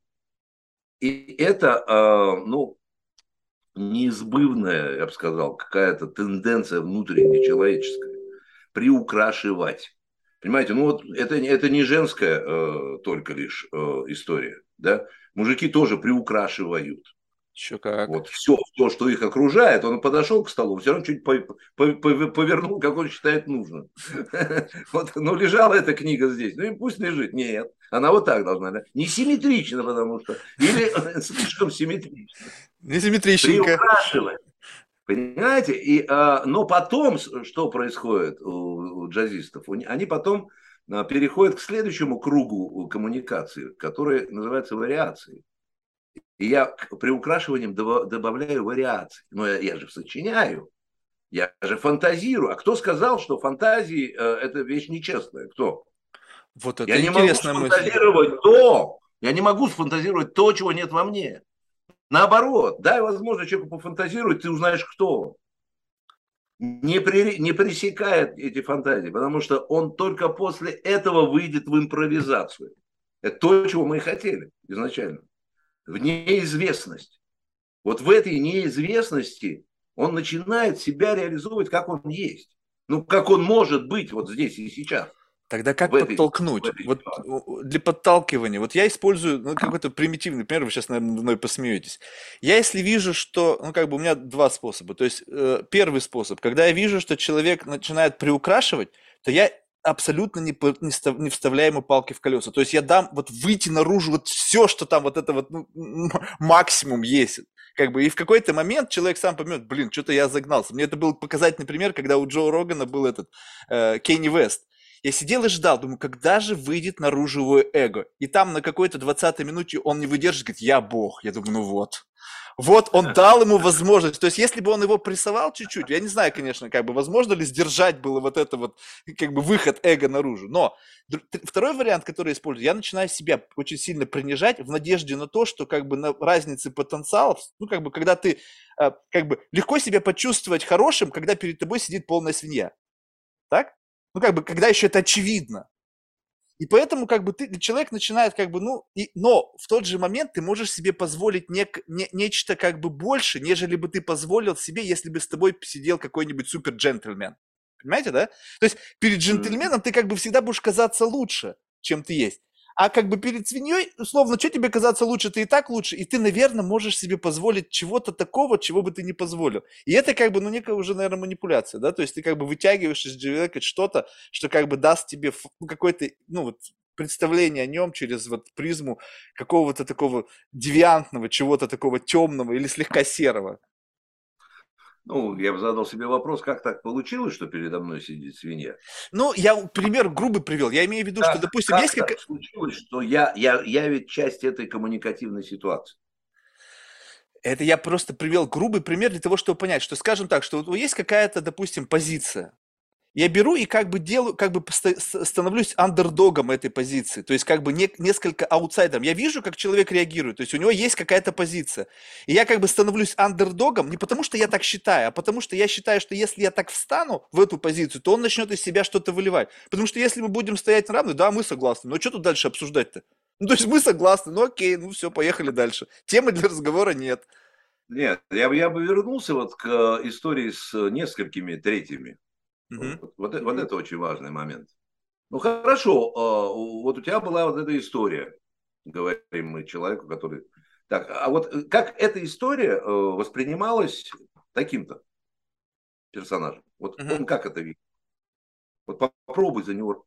[1.01, 2.79] И это, э, ну,
[3.75, 8.17] неизбывная, я бы сказал, какая-то тенденция внутренняя, человеческая.
[8.73, 9.95] Приукрашивать.
[10.41, 14.63] Понимаете, ну вот это, это не женская э, только лишь э, история.
[14.79, 15.05] Да?
[15.35, 17.05] Мужики тоже приукрашивают.
[17.55, 18.09] Еще как.
[18.09, 22.97] Вот все, все, что их окружает, он подошел к столу, все равно чуть повернул, как
[22.97, 23.91] он считает нужным.
[24.93, 27.35] Вот, ну, лежала эта книга здесь, ну и пусть лежит.
[27.35, 28.83] Нет, она вот так должна?
[28.95, 32.51] Не симметрично, потому что, или слишком симметрично.
[32.81, 33.79] Не симметричненько.
[35.05, 35.75] Понимаете?
[35.75, 39.69] И, а, но потом, что происходит у, у джазистов?
[39.69, 40.49] Они потом
[40.91, 45.43] а, переходят к следующему кругу коммуникации, который называется вариацией.
[46.43, 49.23] И я приукрашиванием добавляю вариации.
[49.31, 50.71] Но я, я же сочиняю,
[51.31, 52.51] я же фантазирую.
[52.51, 55.47] А кто сказал, что фантазии э, это вещь нечестная?
[55.47, 55.85] Кто?
[56.57, 61.05] Вот это я не могу сфантазировать то, я не могу сфантазировать то, чего нет во
[61.05, 61.43] мне.
[62.11, 65.37] Наоборот, дай возможность человеку пофантазировать, ты узнаешь, кто.
[66.59, 72.75] Не, при, не пресекает эти фантазии, потому что он только после этого выйдет в импровизацию.
[73.21, 75.21] Это то, чего мы и хотели изначально
[75.87, 77.21] в неизвестность.
[77.85, 79.67] Вот в этой неизвестности
[79.97, 82.51] он начинает себя реализовывать, как он есть.
[82.89, 85.09] Ну, как он может быть вот здесь и сейчас.
[85.53, 86.67] Тогда как в подтолкнуть?
[86.67, 87.03] Этой, вот
[87.65, 88.59] для подталкивания.
[88.59, 92.01] Вот я использую ну, какой-то примитивный пример, вы сейчас, наверное, мной посмеетесь.
[92.41, 94.95] Я если вижу, что, ну как бы у меня два способа.
[94.95, 98.89] То есть э, первый способ, когда я вижу, что человек начинает приукрашивать,
[99.23, 99.53] то я
[99.83, 102.51] абсолютно не, не, не вставляя ему палки в колеса.
[102.51, 106.11] То есть я дам вот выйти наружу вот все, что там вот это вот ну,
[106.39, 107.41] максимум есть.
[107.75, 110.75] Как бы, и в какой-то момент человек сам поймет, блин, что-то я загнался.
[110.75, 113.31] Мне это был показательный пример, когда у Джо Рогана был этот
[113.69, 114.63] э, Кенни Вест.
[115.03, 118.07] Я сидел и ждал, думаю, когда же выйдет наружу его эго.
[118.21, 121.25] И там на какой-то 20-й минуте он не выдержит, говорит, я бог.
[121.25, 122.05] Я думаю, ну вот.
[122.57, 124.21] Вот он дал ему возможность.
[124.21, 127.33] То есть, если бы он его прессовал чуть-чуть, я не знаю, конечно, как бы возможно
[127.33, 128.79] ли сдержать было вот это вот,
[129.19, 130.49] как бы выход эго наружу.
[130.49, 130.77] Но
[131.45, 135.45] второй вариант, который я использую, я начинаю себя очень сильно принижать в надежде на то,
[135.45, 138.39] что как бы на разнице потенциалов, ну как бы когда ты
[138.81, 142.73] э, как бы легко себя почувствовать хорошим, когда перед тобой сидит полная свинья.
[143.49, 143.75] Так?
[144.15, 145.69] Ну как бы когда еще это очевидно.
[146.59, 149.99] И поэтому как бы ты, человек начинает как бы, ну, и, но в тот же
[149.99, 154.55] момент ты можешь себе позволить нек, не, нечто как бы больше, нежели бы ты позволил
[154.57, 157.35] себе, если бы с тобой сидел какой-нибудь супер джентльмен.
[157.83, 158.27] Понимаете, да?
[158.61, 162.41] То есть перед джентльменом ты как бы всегда будешь казаться лучше, чем ты есть.
[162.75, 166.05] А как бы перед свиньей, условно, что тебе казаться лучше, ты и так лучше, и
[166.05, 169.63] ты, наверное, можешь себе позволить чего-то такого, чего бы ты не позволил.
[169.85, 172.47] И это как бы, ну, некая уже, наверное, манипуляция, да, то есть ты как бы
[172.47, 176.59] вытягиваешь из человека что-то, что как бы даст тебе ну, какое-то, ну, вот,
[176.95, 178.99] представление о нем через вот призму
[179.35, 183.59] какого-то такого девиантного, чего-то такого темного или слегка серого.
[185.05, 188.77] Ну, я бы задал себе вопрос, как так получилось, что передо мной сидит свинья?
[189.11, 190.71] Ну, я пример грубый привел.
[190.71, 192.21] Я имею в виду, как, что, допустим, как есть как...
[192.21, 195.97] случилось, что я, я, я ведь часть этой коммуникативной ситуации.
[197.43, 200.77] Это я просто привел грубый пример для того, чтобы понять, что, скажем так, что вот
[200.77, 202.57] есть какая-то, допустим, позиция,
[203.15, 207.63] я беру и как бы делаю, как бы становлюсь андердогом этой позиции, то есть как
[207.63, 209.03] бы не, несколько аутсайдером.
[209.03, 211.87] Я вижу, как человек реагирует, то есть у него есть какая-то позиция.
[212.27, 215.57] И я как бы становлюсь андердогом не потому, что я так считаю, а потому что
[215.57, 218.83] я считаю, что если я так встану в эту позицию, то он начнет из себя
[218.85, 219.49] что-то выливать.
[219.71, 223.03] Потому что если мы будем стоять равны, да, мы согласны, но что тут дальше обсуждать-то?
[223.41, 225.87] Ну, то есть мы согласны, ну окей, ну все, поехали дальше.
[226.07, 227.25] Темы для разговора нет.
[227.89, 232.19] Нет, я, я бы вернулся вот к истории с несколькими третьими.
[232.73, 232.85] Угу.
[233.01, 234.69] Вот, вот, вот это очень важный момент.
[235.31, 238.35] Ну хорошо, а, вот у тебя была вот эта история,
[238.85, 240.45] говорим мы человеку, который...
[240.89, 244.11] Так, а вот э, как эта история э, воспринималась
[244.53, 245.03] таким-то
[246.11, 246.63] персонажем?
[246.79, 247.15] Вот угу.
[247.15, 247.79] он как это видит?
[248.87, 250.05] Вот попробуй за него.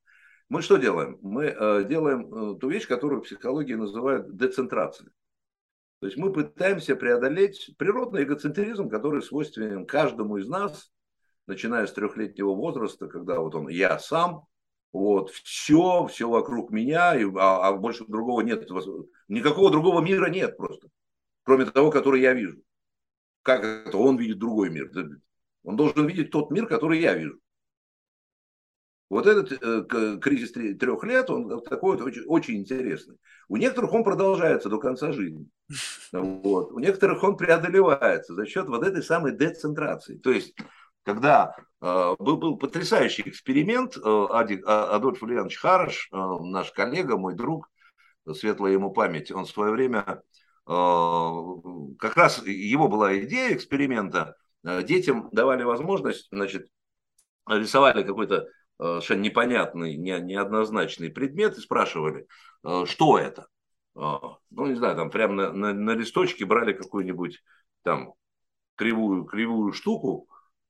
[0.50, 1.18] Мы что делаем?
[1.22, 5.12] Мы э, делаем ту вещь, которую в психологии называют децентрацией.
[6.02, 10.92] То есть мы пытаемся преодолеть природный эгоцентризм, который свойственен каждому из нас,
[11.48, 14.46] начиная с трехлетнего возраста, когда вот он, я сам,
[14.92, 18.68] вот, все, все вокруг меня, и, а, а больше другого нет,
[19.28, 20.88] никакого другого мира нет просто,
[21.44, 22.62] кроме того, который я вижу.
[23.42, 24.90] Как это он видит другой мир?
[25.64, 27.40] Он должен видеть тот мир, который я вижу.
[29.10, 33.18] Вот этот э, кризис трех лет, он такой вот очень, очень интересный.
[33.48, 35.48] У некоторых он продолжается до конца жизни.
[36.12, 36.72] Вот.
[36.72, 40.18] У некоторых он преодолевается за счет вот этой самой децентрации.
[40.18, 40.56] То есть
[41.06, 47.36] когда э, был, был потрясающий эксперимент, э, а, Адольф Ульянович Хараш, э, наш коллега, мой
[47.36, 47.70] друг,
[48.34, 50.24] светлая ему память, он в свое время,
[50.68, 50.72] э,
[52.00, 54.36] как раз его была идея эксперимента,
[54.66, 56.68] э, детям давали возможность, значит,
[57.48, 58.48] рисовали какой-то э,
[58.80, 62.28] совершенно непонятный, не, неоднозначный предмет и спрашивали,
[62.86, 63.48] что это.
[63.94, 67.42] Ну, не знаю, там прямо на, на, на листочке брали какую-нибудь
[67.84, 68.16] там
[68.76, 70.28] кривую, кривую штуку,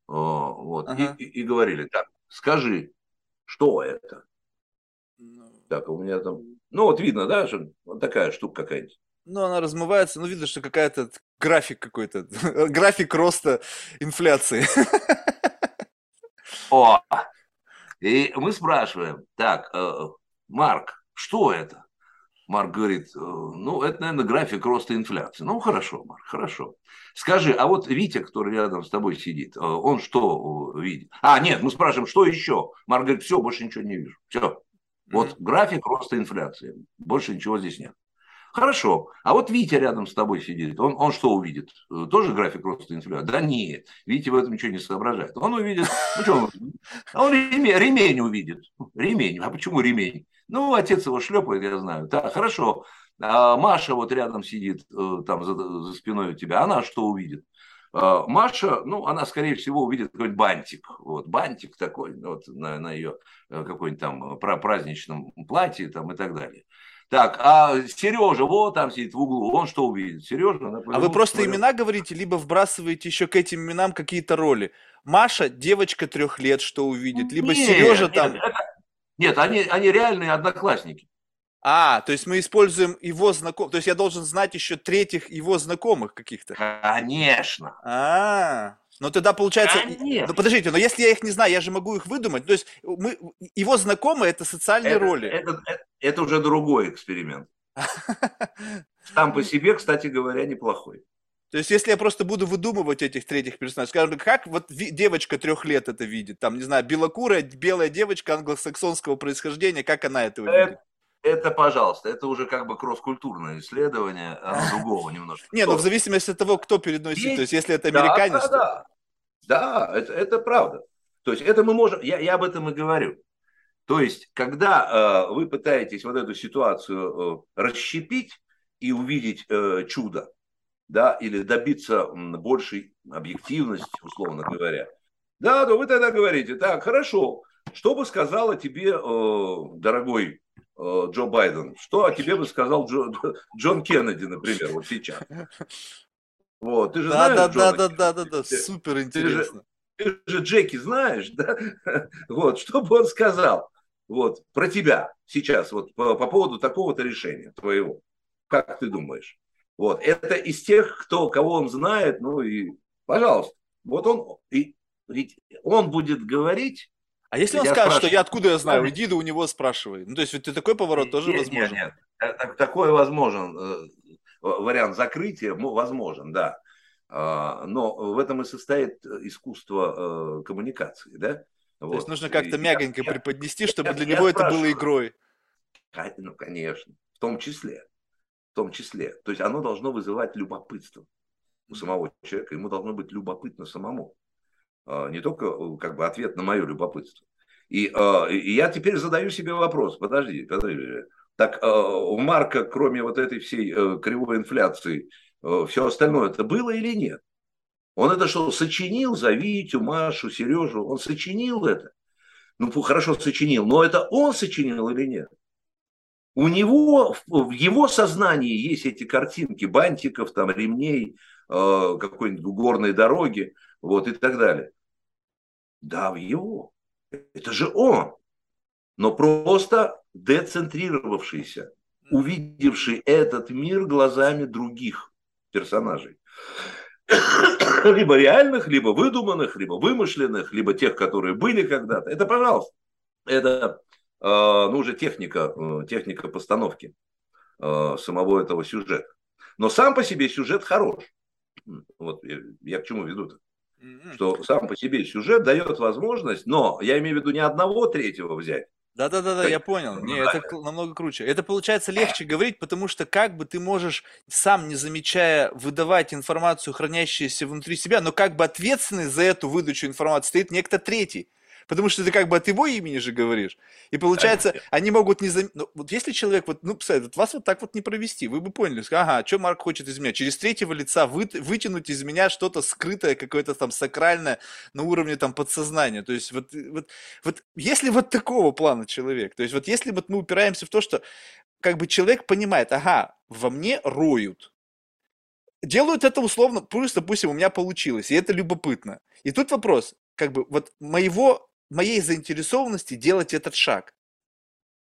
[0.08, 1.16] вот, ага.
[1.18, 2.92] и, и, и говорили, так, скажи,
[3.46, 4.24] что это?
[5.18, 5.52] Ну...
[5.68, 9.00] Так, у меня там, ну вот видно, да, что вот такая штука какая-нибудь.
[9.26, 12.28] Ну, она размывается, ну, видно, что какая-то график какой-то,
[12.70, 13.62] график роста
[14.00, 14.66] инфляции.
[16.70, 17.02] О,
[18.00, 19.94] и мы спрашиваем, так, э,
[20.48, 21.85] Марк, что это?
[22.48, 25.44] Марк говорит, «Э, ну, это, наверное, график роста инфляции.
[25.44, 26.76] Ну, хорошо, Марк, хорошо.
[27.16, 31.10] Скажи, а вот Витя, который рядом с тобой сидит, э, он что э, видит?
[31.22, 32.72] А, нет, мы спрашиваем, что еще?
[32.88, 34.18] Марк говорит, все, больше ничего не вижу.
[34.28, 34.62] Все.
[35.12, 35.36] Вот mm-hmm.
[35.40, 36.76] график роста инфляции.
[36.98, 37.94] Больше ничего здесь нет.
[38.54, 39.10] Хорошо.
[39.24, 40.80] А вот Витя рядом с тобой сидит.
[40.80, 41.72] Он, он что увидит?
[41.90, 43.28] Тоже график роста инфляции?
[43.28, 43.88] Да нет.
[44.06, 45.32] Витя в этом ничего не соображает.
[45.36, 45.88] Он увидит...
[46.18, 46.50] Ну, что он,
[47.14, 48.64] он ремень, ремень увидит.
[48.96, 49.40] Ремень.
[49.40, 50.26] А почему ремень?
[50.48, 52.08] Ну, отец его шлепает, я знаю.
[52.08, 52.86] Да, хорошо.
[53.22, 56.62] А Маша вот рядом сидит, э, там за, за спиной у тебя.
[56.62, 57.46] Она что увидит?
[57.94, 60.88] А Маша, ну, она, скорее всего, увидит какой-нибудь бантик.
[61.00, 63.18] Вот, бантик такой, вот, на, на ее
[63.50, 66.64] э, какой-нибудь там праздничном платье там, и так далее.
[67.10, 70.26] Так, а Сережа, вот там сидит в углу, он что увидит?
[70.26, 70.84] Сережа?
[70.88, 71.56] А вы просто смотрел.
[71.56, 74.72] имена говорите, либо вбрасываете еще к этим именам какие-то роли.
[75.04, 78.34] Маша, девочка трех лет, что увидит, либо нет, Сережа там.
[78.34, 78.58] Нет, это,
[79.18, 81.08] нет, они, они реальные одноклассники.
[81.68, 85.58] А, то есть мы используем его знакомых, то есть я должен знать еще третьих его
[85.58, 86.54] знакомых каких-то.
[86.54, 87.76] Конечно.
[87.84, 89.80] А, Но тогда получается...
[89.80, 90.28] Конечно.
[90.28, 92.46] Ну подождите, но если я их не знаю, я же могу их выдумать.
[92.46, 93.18] То есть мы,
[93.56, 95.28] его знакомые это социальные это, роли.
[95.28, 97.50] Это, это, это уже другой эксперимент.
[99.16, 101.04] Сам по себе, кстати говоря, неплохой.
[101.56, 105.64] То есть, если я просто буду выдумывать этих третьих персонажей, скажем, как вот девочка трех
[105.64, 110.80] лет это видит, там, не знаю, белокурая, белая девочка англосаксонского происхождения, как она это, видит?
[111.22, 115.48] Это, пожалуйста, это уже как бы кросс-культурное исследование, оно другого немножко.
[115.54, 118.50] Не, ну в зависимости от того, кто перед мной сидит, то есть, если это американец...
[118.50, 118.86] Да,
[119.48, 120.82] да, да, это, это правда.
[121.24, 123.16] То есть, это мы можем, я, я об этом и говорю.
[123.86, 128.42] То есть, когда э, вы пытаетесь вот эту ситуацию э, расщепить
[128.82, 130.28] и увидеть э, чудо,
[130.88, 134.88] да, или добиться большей объективности, условно говоря,
[135.40, 140.42] да, то вы тогда говорите, так, хорошо, что бы сказала тебе, э, дорогой
[140.78, 143.12] э, Джо Байден, что о тебе бы сказал Джо,
[143.58, 145.22] Джон Кеннеди, например, вот сейчас?
[146.62, 149.64] Вот, ты же да, знаешь, да, Джона да, да, да, да, да, супер интересно.
[149.98, 151.58] Ты же, ты же Джеки знаешь, да?
[152.30, 153.70] Вот, что бы он сказал?
[154.08, 158.02] Вот, про тебя сейчас, вот по, по поводу такого-то решения твоего.
[158.48, 159.38] Как ты думаешь?
[159.78, 162.72] Вот, это из тех, кто, кого он знает, ну и,
[163.06, 163.54] пожалуйста,
[163.84, 164.76] вот он, и,
[165.08, 166.90] ведь он будет говорить.
[167.30, 170.06] А если он скажет, что я откуда я знаю, иди да у него спрашивай.
[170.06, 171.76] Ну, то есть, ведь такой поворот тоже нет, возможен.
[171.76, 173.88] Нет, нет, такой возможен, э,
[174.42, 176.58] вариант закрытия возможен, да.
[177.10, 181.44] А, но в этом и состоит искусство э, коммуникации, да?
[181.80, 181.96] То вот.
[181.96, 185.14] есть нужно как-то мягонько я, преподнести, чтобы я, для я него это было игрой.
[186.18, 187.84] Ну, конечно, в том числе
[188.56, 189.14] в том числе.
[189.26, 191.06] То есть оно должно вызывать любопытство
[191.68, 194.14] у самого человека, ему должно быть любопытно самому.
[194.86, 197.28] А, не только э, как бы ответ на мое любопытство.
[197.68, 201.04] И, а, и я теперь задаю себе вопрос, подожди, подожди,
[201.36, 205.10] так а, у Марка, кроме вот этой всей э, кривой инфляции,
[205.44, 207.20] э, все остальное это было или нет?
[207.96, 210.86] Он это что, сочинил за Витю, Машу, Сережу?
[210.86, 211.92] Он сочинил это?
[212.58, 215.28] Ну, хорошо сочинил, но это он сочинил или нет?
[216.36, 221.16] У него, в его сознании есть эти картинки бантиков, там, ремней,
[221.50, 224.72] э, какой-нибудь горной дороги, вот и так далее.
[225.82, 226.72] Да, в его.
[227.34, 228.16] Это же он.
[228.98, 231.72] Но просто децентрировавшийся,
[232.12, 235.14] увидевший этот мир глазами других
[235.52, 236.18] персонажей.
[237.86, 242.10] Либо реальных, либо выдуманных, либо вымышленных, либо тех, которые были когда-то.
[242.10, 242.74] Это, пожалуйста,
[243.26, 243.80] это
[244.22, 246.96] ну, уже техника, э, техника постановки
[247.60, 249.08] э, самого этого сюжета.
[249.58, 251.04] Но сам по себе сюжет хорош.
[252.00, 253.38] Вот я, я к чему веду-то?
[254.16, 258.36] Что сам по себе сюжет дает возможность, но я имею в виду не одного третьего
[258.36, 260.00] взять, да, да, да, да, я понял.
[260.00, 261.26] Не, это намного круче.
[261.26, 266.74] Это получается легче говорить, потому что как бы ты можешь, сам не замечая, выдавать информацию,
[266.74, 271.28] хранящуюся внутри себя, но как бы ответственный за эту выдачу информации стоит некто третий
[271.68, 273.58] потому что ты как бы от его имени же говоришь.
[273.92, 275.56] И получается, они могут не заметить.
[275.56, 278.42] Ну, вот если человек, вот, ну, представляете, вот вас вот так вот не провести, вы
[278.42, 280.14] бы поняли, ага, что Марк хочет из меня?
[280.14, 284.40] Через третьего лица вы, вытянуть из меня что-то скрытое, какое-то там сакральное
[284.74, 286.04] на уровне там подсознания.
[286.04, 286.90] То есть вот, вот,
[287.24, 290.82] вот если вот такого плана человек, то есть вот если вот мы упираемся в то,
[290.82, 291.02] что
[291.62, 294.54] как бы человек понимает, ага, во мне роют,
[295.64, 299.00] делают это условно, плюс, допустим, у меня получилось, и это любопытно.
[299.24, 303.94] И тут вопрос, как бы вот моего моей заинтересованности делать этот шаг.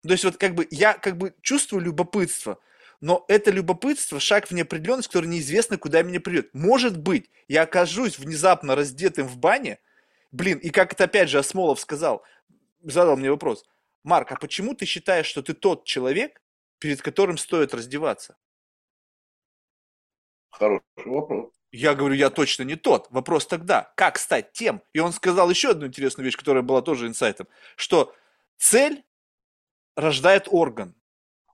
[0.03, 2.59] То есть вот как бы я как бы чувствую любопытство,
[3.01, 6.53] но это любопытство шаг в неопределенность, который неизвестно, куда меня приведет.
[6.53, 9.80] Может быть, я окажусь внезапно раздетым в бане,
[10.32, 12.24] блин, и как это опять же Осмолов сказал,
[12.84, 13.65] задал мне вопрос,
[14.03, 16.41] Марк, а почему ты считаешь, что ты тот человек,
[16.80, 18.38] перед которым стоит раздеваться?
[20.49, 21.51] Хороший вопрос.
[21.72, 23.07] Я говорю, я точно не тот.
[23.11, 24.82] Вопрос тогда, как стать тем?
[24.93, 27.47] И он сказал еще одну интересную вещь, которая была тоже инсайтом,
[27.78, 28.13] что
[28.57, 29.03] цель
[29.95, 30.95] рождает орган.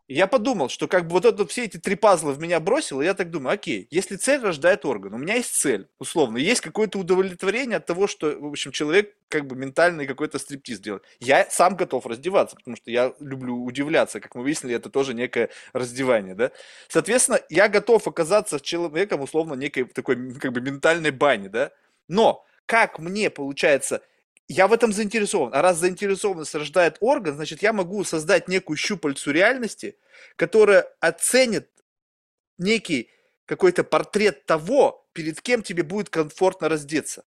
[0.07, 3.13] Я подумал, что как бы вот это все эти три пазла в меня бросило, я
[3.13, 7.75] так думаю, окей, если цель рождает орган, у меня есть цель, условно, есть какое-то удовлетворение
[7.77, 11.03] от того, что, в общем, человек как бы ментальный какой-то стриптиз делает.
[11.19, 15.49] Я сам готов раздеваться, потому что я люблю удивляться, как мы выяснили, это тоже некое
[15.73, 16.51] раздевание, да.
[16.87, 21.71] Соответственно, я готов оказаться человеком, условно, некой такой как бы ментальной бане, да.
[22.07, 24.01] Но как мне, получается,
[24.47, 25.53] я в этом заинтересован.
[25.53, 29.97] А раз заинтересованность рождает орган, значит, я могу создать некую щупальцу реальности,
[30.35, 31.69] которая оценит
[32.57, 33.09] некий
[33.45, 37.23] какой-то портрет того, перед кем тебе будет комфортно раздеться.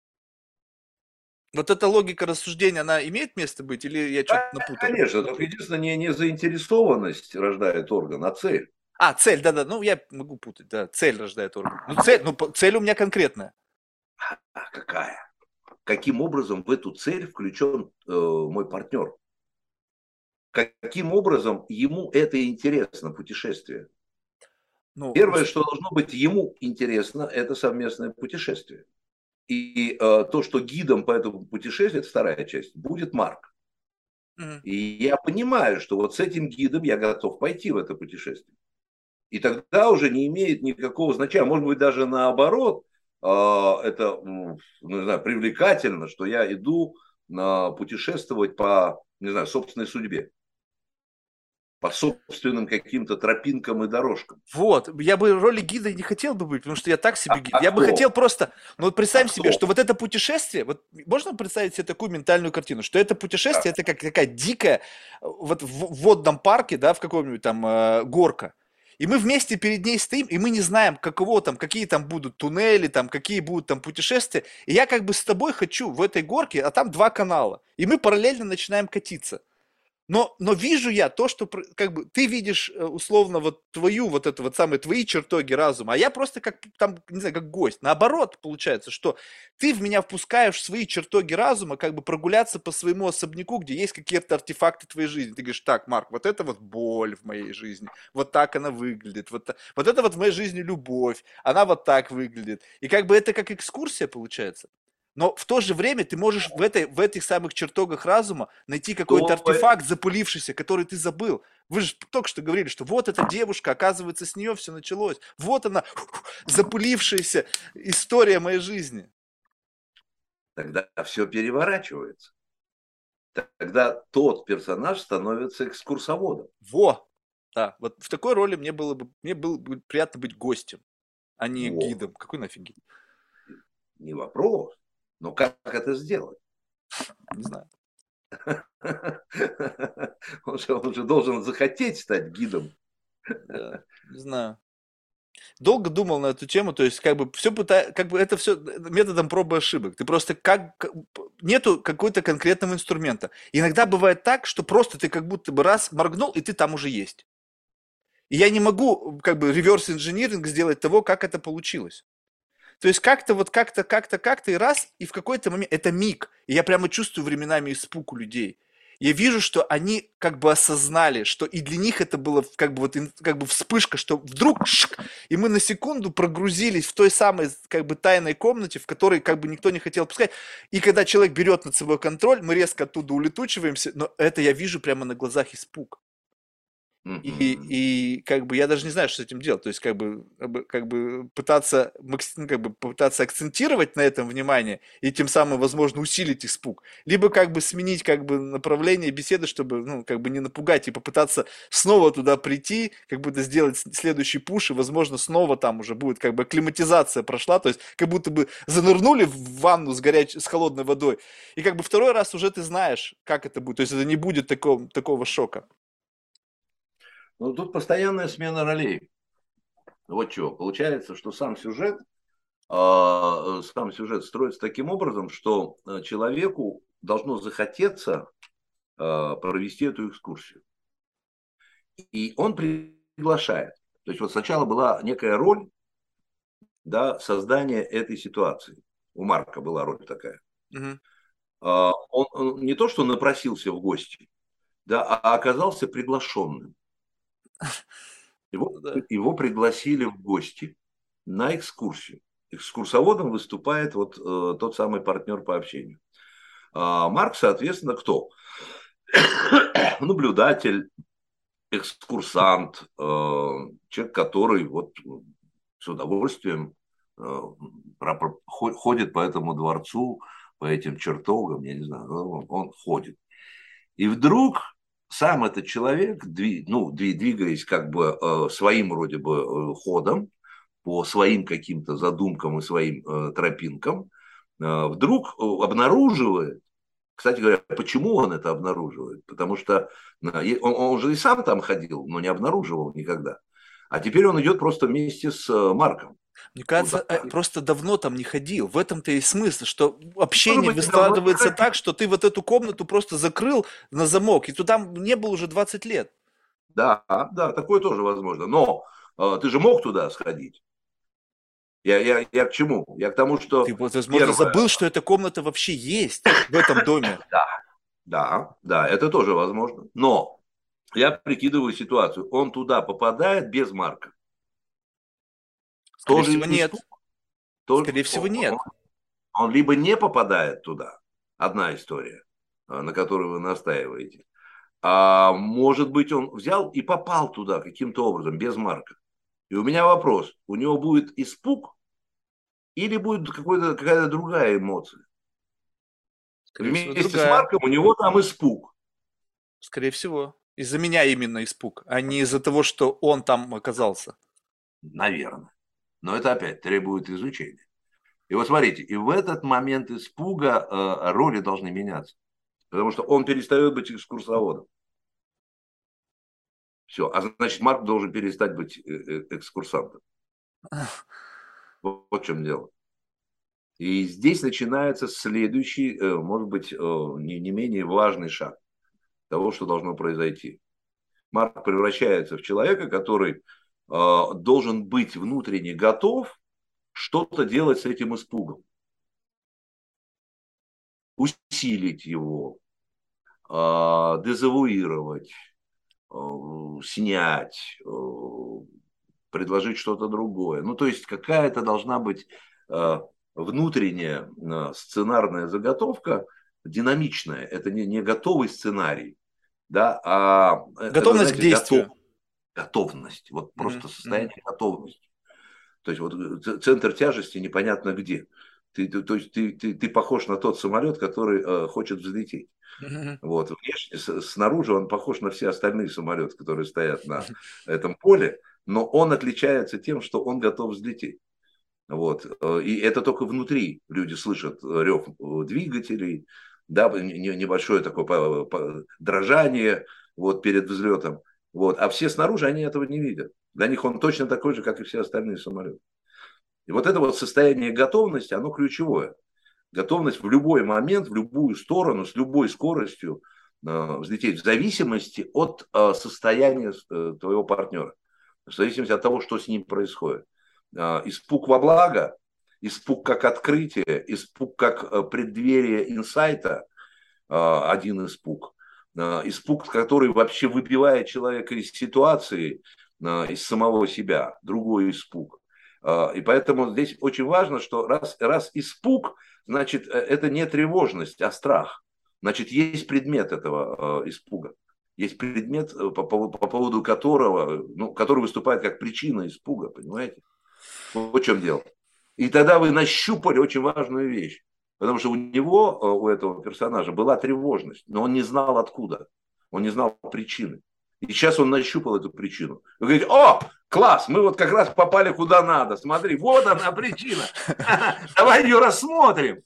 [1.54, 4.88] Вот эта логика рассуждения, она имеет место быть или я что-то напутал?
[4.88, 8.72] Конечно, только единственное, не, не заинтересованность рождает орган, а цель.
[9.00, 11.80] А, цель, да-да, ну я могу путать, да, цель рождает орган.
[11.88, 13.54] Ну цель, ну цель у меня конкретная.
[14.54, 15.29] А какая?
[15.90, 19.16] Каким образом в эту цель включен э, мой партнер?
[20.52, 23.88] Каким образом ему это интересно, путешествие?
[24.94, 28.86] Ну, Первое, что должно быть ему интересно, это совместное путешествие.
[29.48, 33.52] И э, то, что гидом по этому путешествию, это вторая часть, будет Марк.
[34.40, 34.62] Mm-hmm.
[34.66, 38.56] И я понимаю, что вот с этим гидом я готов пойти в это путешествие.
[39.32, 42.86] И тогда уже не имеет никакого значения, может быть, даже наоборот,
[43.22, 46.96] это, ну, не знаю, привлекательно, что я иду
[47.28, 50.32] путешествовать по, не знаю, собственной судьбе
[51.80, 54.42] по собственным каким-то тропинкам и дорожкам.
[54.54, 57.40] Вот, я бы роли гида не хотел бы быть, потому что я так себе а,
[57.40, 57.54] гид.
[57.54, 57.80] А я кто?
[57.80, 59.58] бы хотел просто, ну вот представим а себе, кто?
[59.58, 63.74] что вот это путешествие, вот можно представить себе такую ментальную картину, что это путешествие, а.
[63.74, 64.82] это как такая дикая,
[65.22, 68.54] вот в водном парке, да, в каком-нибудь там э, горка.
[69.00, 72.38] И мы вместе перед ней стоим, и мы не знаем, каково там, какие там будут
[72.38, 74.44] туннели, там, какие будут там путешествия.
[74.66, 77.62] И я как бы с тобой хочу в этой горке, а там два канала.
[77.78, 79.42] И мы параллельно начинаем катиться.
[80.10, 84.26] Но, но вижу я то, что как бы ты видишь э, условно вот твою вот
[84.26, 87.84] это вот самые твои чертоги разума, а я просто как там, не знаю, как гость.
[87.84, 89.18] Наоборот, получается, что
[89.58, 93.94] ты в меня впускаешь свои чертоги разума, как бы прогуляться по своему особняку, где есть
[93.94, 95.34] какие-то артефакты твоей жизни.
[95.34, 99.30] Ты говоришь, так, Марк, вот это вот боль в моей жизни, вот так она выглядит,
[99.30, 102.64] вот, вот это вот в моей жизни любовь, она вот так выглядит.
[102.80, 104.70] И как бы это как экскурсия получается.
[105.20, 108.96] Но в то же время ты можешь в, этой, в этих самых чертогах разума найти
[108.96, 111.44] какой-то артефакт запылившийся, который ты забыл.
[111.68, 115.20] Вы же только что говорили, что вот эта девушка, оказывается, с нее все началось.
[115.38, 115.84] Вот она,
[116.46, 119.12] запылившаяся история моей жизни.
[120.54, 122.32] Тогда все переворачивается.
[123.34, 126.48] Тогда тот персонаж становится экскурсоводом.
[126.62, 127.10] Во!
[127.54, 130.80] Да, вот в такой роли мне было бы, мне было бы приятно быть гостем,
[131.36, 131.82] а не Во.
[131.82, 132.14] гидом.
[132.14, 132.78] Какой нафиг гид?
[133.98, 134.80] Не вопрос.
[135.20, 136.38] Но как это сделать?
[137.36, 137.68] Не знаю.
[140.46, 142.72] Он же, он же должен захотеть стать гидом.
[143.48, 144.60] Да, не знаю.
[145.60, 148.56] Долго думал на эту тему, то есть как бы все пытаюсь, как бы это все
[148.56, 149.96] методом пробы ошибок.
[149.96, 150.86] Ты просто как
[151.42, 153.30] нету какой-то конкретного инструмента.
[153.52, 156.90] Иногда бывает так, что просто ты как будто бы раз моргнул и ты там уже
[156.90, 157.26] есть.
[158.30, 162.06] И я не могу как бы реверс инжиниринг сделать того, как это получилось.
[162.80, 166.30] То есть как-то вот как-то, как-то, как-то и раз, и в какой-то момент, это миг,
[166.48, 168.58] и я прямо чувствую временами испуг у людей.
[169.00, 172.82] Я вижу, что они как бы осознали, что и для них это было как бы
[172.82, 174.98] вот как бы вспышка, что вдруг шик,
[175.30, 179.40] и мы на секунду прогрузились в той самой как бы тайной комнате, в которой как
[179.40, 180.32] бы никто не хотел пускать.
[180.72, 184.82] И когда человек берет над собой контроль, мы резко оттуда улетучиваемся, но это я вижу
[184.82, 186.02] прямо на глазах испуг.
[187.24, 187.60] И,
[188.18, 189.64] и как бы я даже не знаю, что с этим делать.
[189.64, 190.26] То есть как бы,
[190.68, 196.02] как бы пытаться, ну, как бы пытаться акцентировать на этом внимание и тем самым, возможно,
[196.02, 196.84] усилить испуг.
[197.06, 200.92] Либо как бы сменить как бы направление беседы, чтобы, ну, как бы не напугать и
[200.92, 206.20] попытаться снова туда прийти, как будто сделать следующий пуш, и, возможно, снова там уже будет
[206.20, 210.48] как бы акклиматизация прошла, то есть как будто бы занырнули в ванну с горячей, с
[210.48, 211.18] холодной водой,
[211.56, 214.16] и как бы второй раз уже ты знаешь, как это будет, то есть это не
[214.16, 215.66] будет такого, такого шока.
[217.40, 219.10] Ну, тут постоянная смена ролей.
[220.08, 220.52] Вот чего.
[220.52, 221.98] Получается, что сам сюжет,
[222.70, 228.28] э, сам сюжет строится таким образом, что э, человеку должно захотеться
[228.98, 230.62] э, провести эту экскурсию.
[232.12, 233.74] И он приглашает.
[234.04, 235.70] То есть вот сначала была некая роль
[236.84, 238.82] да, создания этой ситуации.
[239.14, 240.42] У Марка была роль такая.
[240.72, 241.00] Угу.
[241.62, 244.30] Он, он не то, что напросился в гости,
[244.86, 246.74] да, а оказался приглашенным.
[248.52, 248.94] Его, ну да.
[249.10, 250.76] его пригласили в гости
[251.26, 252.22] на экскурсию.
[252.52, 256.00] Экскурсоводом выступает вот э, тот самый партнер по общению.
[256.74, 258.30] А Марк, соответственно, кто?
[260.00, 260.90] Наблюдатель,
[261.72, 263.04] экскурсант, э,
[263.90, 264.94] человек, который вот
[265.78, 266.74] с удовольствием
[267.18, 267.42] э,
[268.48, 270.22] ходит по этому дворцу,
[270.58, 273.18] по этим чертогам, я не знаю, он, он ходит.
[273.96, 274.60] И вдруг
[275.10, 280.30] сам этот человек, ну, двигаясь как бы э, своим вроде бы э, ходом,
[280.84, 284.10] по своим каким-то задумкам и своим э, тропинкам,
[284.60, 286.62] вдруг обнаруживает,
[287.16, 289.26] кстати говоря, почему он это обнаруживает?
[289.26, 289.90] Потому что
[290.22, 293.40] он, он же и сам там ходил, но не обнаруживал никогда.
[293.90, 296.18] А теперь он идет просто вместе с Марком.
[296.56, 298.68] Мне кажется, вот просто давно там не ходил.
[298.68, 303.66] В этом-то и смысл, что общение выстраивается так, что ты вот эту комнату просто закрыл
[303.92, 306.12] на замок, и туда не был уже 20 лет.
[306.70, 308.48] Да, да, такое тоже возможно.
[308.48, 308.86] Но
[309.18, 310.62] э, ты же мог туда сходить.
[311.84, 312.86] Я, я, я к чему?
[312.98, 313.64] Я к тому, что...
[313.64, 314.34] Ты, возможно, первое...
[314.34, 317.20] забыл, что эта комната вообще есть в этом доме.
[317.32, 317.46] Да,
[318.06, 319.84] да, да, это тоже возможно.
[319.94, 320.40] Но
[320.96, 322.28] я прикидываю ситуацию.
[322.30, 324.14] Он туда попадает без Марка.
[326.10, 326.74] Скорее тоже всего, нет.
[327.66, 327.84] Тоже...
[327.86, 328.54] Скорее всего, нет.
[328.54, 328.60] Он,
[329.34, 331.00] он либо не попадает туда,
[331.38, 332.24] одна история,
[332.68, 334.26] а, на которую вы настаиваете.
[334.82, 338.96] А может быть, он взял и попал туда каким-то образом, без Марка.
[339.50, 341.76] И у меня вопрос, у него будет испуг
[342.76, 345.06] или будет какая-то другая эмоция?
[346.44, 348.74] Скорее Вместе всего, с Марком у него там испуг.
[349.60, 350.36] Скорее всего.
[350.56, 354.18] Из-за меня именно испуг, а не из-за того, что он там оказался.
[354.82, 355.52] Наверное.
[356.02, 357.66] Но это опять требует изучения.
[358.28, 362.16] И вот смотрите, и в этот момент испуга э, роли должны меняться.
[362.70, 364.68] Потому что он перестает быть экскурсоводом.
[366.90, 367.08] Все.
[367.12, 370.02] А значит, Марк должен перестать быть э, э, экскурсантом.
[371.82, 372.70] Вот в чем дело.
[373.78, 378.58] И здесь начинается следующий, э, может быть, не, не менее важный шаг
[379.30, 380.60] того, что должно произойти.
[381.32, 383.44] Марк превращается в человека, который
[383.90, 386.40] должен быть внутренне готов
[386.92, 388.64] что-то делать с этим испугом.
[391.16, 392.58] Усилить его,
[393.50, 395.32] дезавуировать,
[396.12, 396.18] Э,
[396.84, 397.90] снять, э,
[399.30, 400.64] предложить что-то другое.
[400.64, 402.26] Ну, то есть какая-то должна быть
[402.70, 403.00] э,
[403.36, 404.28] внутренняя
[404.74, 406.26] сценарная заготовка,
[406.66, 407.46] динамичная.
[407.46, 409.18] Это не, не готовый сценарий,
[409.70, 410.66] да, а...
[410.76, 411.82] Готовность это, знаете, к действию.
[411.84, 411.98] Готов,
[412.60, 413.92] готовность, вот просто mm-hmm.
[413.92, 415.10] состояние готовности.
[415.84, 418.28] То есть вот центр тяжести непонятно где.
[418.74, 422.50] Ты, то есть ты, ты, ты похож на тот самолет, который э, хочет взлететь.
[423.22, 423.52] Вот.
[423.52, 427.26] Внешне, снаружи он похож на все остальные самолеты, которые стоят на
[427.66, 431.20] этом поле, но он отличается тем, что он готов взлететь.
[431.88, 432.26] Вот.
[432.64, 436.28] И это только внутри люди слышат рев двигателей,
[436.68, 438.46] да, небольшое такое
[439.00, 441.22] дрожание вот, перед взлетом.
[441.54, 441.80] Вот.
[441.80, 443.32] А все снаружи, они этого не видят.
[443.54, 445.80] Для них он точно такой же, как и все остальные самолеты.
[446.68, 449.16] И вот это вот состояние готовности, оно ключевое
[449.72, 453.22] готовность в любой момент, в любую сторону, с любой скоростью
[453.66, 457.94] э, взлететь в зависимости от э, состояния э, твоего партнера,
[458.46, 460.26] в зависимости от того, что с ним происходит.
[460.72, 462.16] Испуг во благо,
[462.62, 466.64] испуг как открытие, испуг как преддверие инсайта,
[467.28, 468.54] один испуг,
[468.96, 472.62] испуг, который вообще выбивает человека из ситуации,
[473.02, 475.40] из самого себя, другой испуг.
[475.84, 479.16] И поэтому здесь очень важно, что раз, раз испуг–
[479.50, 481.84] значит, э, это не тревожность, а страх.
[482.22, 484.54] Значит, есть предмет этого э, испуга.
[484.96, 490.22] Есть предмет, э, по, по, по поводу которого, ну, который выступает как причина испуга, понимаете?
[490.94, 491.64] Вот в чем дело.
[492.16, 494.44] И тогда вы нащупали очень важную вещь.
[494.80, 499.08] Потому что у него, у этого персонажа, была тревожность, но он не знал откуда.
[499.52, 500.62] Он не знал причины.
[501.02, 502.62] И сейчас он нащупал эту причину.
[502.80, 505.76] Вы говорите, о, класс, мы вот как раз попали куда надо.
[505.78, 507.24] Смотри, вот она причина.
[508.16, 509.42] Давай ее рассмотрим.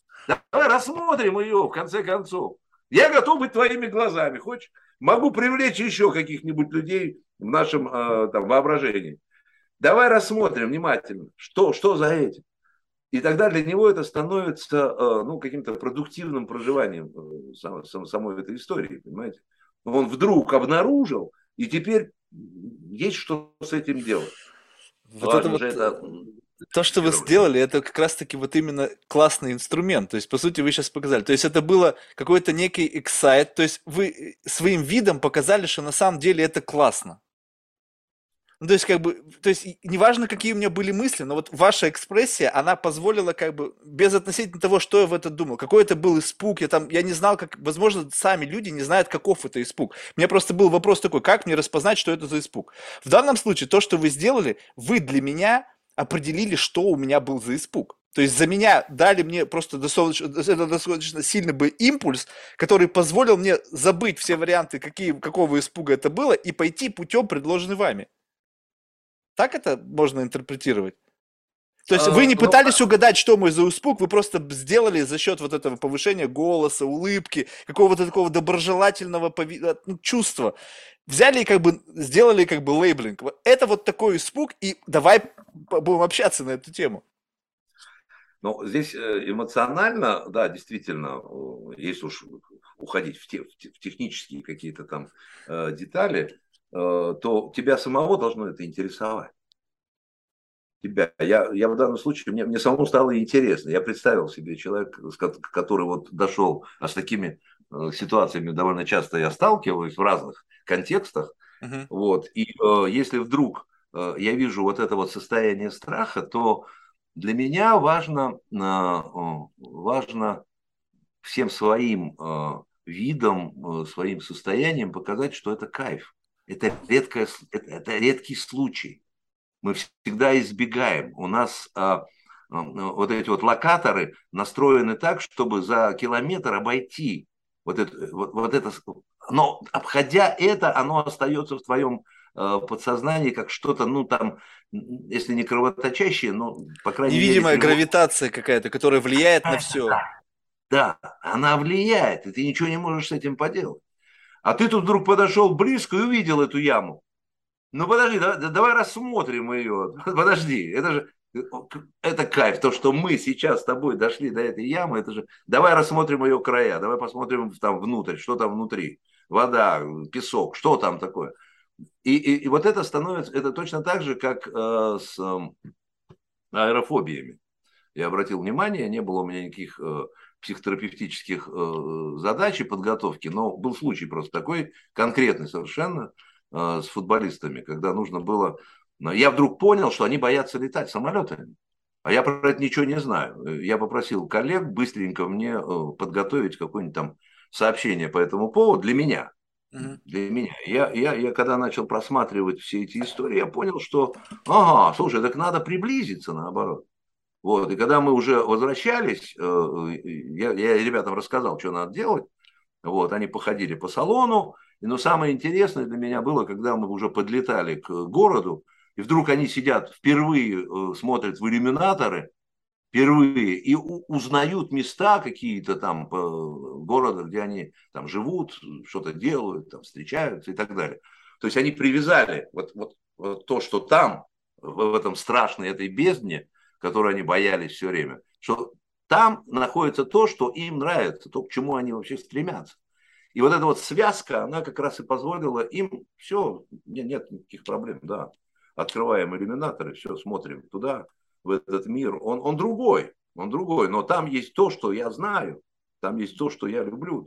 [0.52, 2.58] Давай рассмотрим ее, в конце концов.
[2.90, 4.38] Я готов быть твоими глазами.
[4.38, 4.72] Хочешь?
[5.00, 9.20] Могу привлечь еще каких-нибудь людей в нашем э, там, воображении.
[9.80, 12.44] Давай рассмотрим внимательно, что, что за этим.
[13.14, 18.56] И тогда для него это становится э, ну, каким-то продуктивным проживанием э, самой, самой этой
[18.56, 19.40] истории, понимаете?
[19.85, 22.10] Он вдруг обнаружил, и теперь
[22.90, 24.34] есть что с этим делать.
[25.11, 26.02] Вот это, вот, это
[26.73, 30.10] то, что вы сделали, это как раз-таки вот именно классный инструмент.
[30.10, 31.22] То есть, по сути, вы сейчас показали.
[31.22, 33.53] То есть, это было какой-то некий эксайт.
[33.53, 37.19] То есть, вы своим видом показали, что на самом деле это классно.
[38.64, 41.49] Ну, то есть, как бы, то есть, неважно, какие у меня были мысли, но вот
[41.52, 45.84] ваша экспрессия, она позволила, как бы, без относительно того, что я в это думал, какой
[45.84, 49.44] это был испуг, я там, я не знал, как, возможно, сами люди не знают, каков
[49.44, 49.95] это испуг.
[50.15, 52.73] У меня просто был вопрос такой, как мне распознать, что это за испуг.
[53.03, 55.68] В данном случае, то, что вы сделали, вы для меня
[55.98, 57.98] определили, что у меня был за испуг.
[58.14, 63.57] То есть за меня дали мне просто достаточно, достаточно сильный бы импульс, который позволил мне
[63.72, 68.07] забыть все варианты, какие, какого испуга это было, и пойти путем, предложенный вами.
[69.36, 70.96] Так это можно интерпретировать?
[71.88, 74.42] То есть а, вы не ну, пытались ну, угадать, что мой за испуг, вы просто
[74.52, 79.60] сделали за счет вот этого повышения голоса, улыбки, какого-то такого доброжелательного пови...
[79.62, 80.56] Э, ну, чувства.
[81.08, 83.22] Взяли и как бы сделали как бы лейблинг.
[83.44, 85.22] Это вот такой испуг, и давай
[85.54, 87.04] будем общаться на эту тему.
[88.42, 91.22] Ну, здесь э, эмоционально, да, действительно,
[91.76, 92.24] если уж
[92.78, 95.10] уходить в, те, в технические какие-то там
[95.48, 96.43] э, детали, Э,
[96.74, 99.32] то тебя самого должно это интересовать.
[100.84, 101.14] тебя.
[101.20, 103.70] Я, я в данном случае, мне, мне самому стало интересно.
[103.70, 105.02] Я представил себе человека,
[105.52, 107.40] который вот дошел, а с такими
[107.72, 111.34] э, ситуациями довольно часто я сталкиваюсь в разных контекстах.
[111.64, 111.88] Uh-huh.
[111.90, 112.28] Вот.
[112.36, 116.66] И э, если вдруг э, я вижу вот это вот состояние страха, то
[117.16, 119.02] для меня важно, э,
[119.58, 120.44] важно
[121.22, 126.14] всем своим э, видом, э, своим состоянием показать, что это кайф.
[126.45, 129.03] Это, редкое, это, это редкий случай
[129.64, 131.14] мы всегда избегаем.
[131.18, 132.06] У нас а,
[132.49, 137.28] вот эти вот локаторы настроены так, чтобы за километр обойти
[137.65, 138.72] вот это, вот, вот это.
[139.32, 142.03] Но обходя это, оно остается в твоем
[142.36, 144.40] э, подсознании как что-то, ну там,
[144.72, 147.57] если не кровоточащее, но по крайней Невидимая мере.
[147.57, 149.90] Невидимая гравитация какая-то, которая влияет на все.
[150.70, 153.82] Да, она влияет, и ты ничего не можешь с этим поделать.
[154.44, 157.02] А ты тут вдруг подошел близко и увидел эту яму.
[157.72, 159.95] Ну подожди, давай, давай рассмотрим ее.
[160.06, 161.10] Подожди, это же
[162.02, 165.74] это кайф, то, что мы сейчас с тобой дошли до этой ямы, это же, давай
[165.74, 168.99] рассмотрим ее края, давай посмотрим там внутрь, что там внутри,
[169.30, 171.34] вода, песок, что там такое.
[172.03, 175.74] И, и, и вот это становится, это точно так же, как э, с э,
[176.52, 177.40] аэрофобиями.
[177.95, 180.03] Я обратил внимание, не было у меня никаких э,
[180.44, 186.11] психотерапевтических э, задач и подготовки, но был случай просто такой конкретный совершенно,
[186.53, 188.57] Э, с футболистами, когда нужно было...
[188.99, 191.56] Я вдруг понял, что они боятся летать самолетами.
[192.03, 193.60] А я про это ничего не знаю.
[193.61, 197.18] Я попросил коллег быстренько мне э, подготовить какое-нибудь там
[197.49, 199.32] сообщение по этому поводу для меня.
[199.72, 200.53] Для меня.
[200.68, 204.14] Я, я, я когда начал просматривать все эти истории, я понял, что,
[204.48, 206.86] ага, слушай, так надо приблизиться наоборот.
[207.44, 212.24] Вот, и когда мы уже возвращались, э, я, я ребятам рассказал, что надо делать.
[212.82, 217.10] Вот, они походили по салону, и, но самое интересное для меня было, когда мы уже
[217.10, 218.64] подлетали к городу,
[218.95, 222.32] и вдруг они сидят, впервые э, смотрят в иллюминаторы,
[222.88, 230.52] впервые, и узнают места какие-то там города, где они там живут, что-то делают, там встречаются
[230.52, 230.99] и так далее.
[231.41, 234.26] То есть они привязали вот, вот, вот то, что там,
[234.61, 236.48] в этом страшной этой бездне,
[236.84, 238.74] которой они боялись все время, что
[239.08, 242.76] там находится то, что им нравится, то, к чему они вообще стремятся.
[243.34, 247.64] И вот эта вот связка, она как раз и позволила им, все, нет, нет никаких
[247.64, 248.32] проблем, да.
[248.76, 251.06] Открываем иллюминаторы, все, смотрим туда,
[251.46, 252.16] в этот мир.
[252.22, 255.62] Он, он другой, он другой, но там есть то, что я знаю,
[256.02, 257.24] там есть то, что я люблю.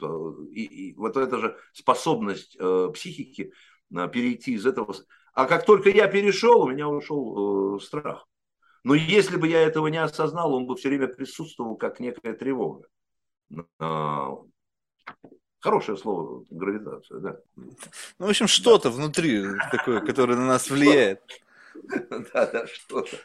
[0.51, 3.55] И, и вот эта же способность э, психики
[3.91, 4.95] э, перейти из этого.
[5.33, 8.29] А как только я перешел, у меня ушел э, страх.
[8.87, 12.87] Но если бы я этого не осознал, он бы все время присутствовал как некая тревога.
[13.81, 14.39] А,
[15.59, 17.41] Хорошее слово гравитация, да.
[17.57, 19.43] Ну, в общем, что-то внутри
[19.73, 21.21] такое, которое на нас влияет.
[22.33, 23.17] Да, да, что-то.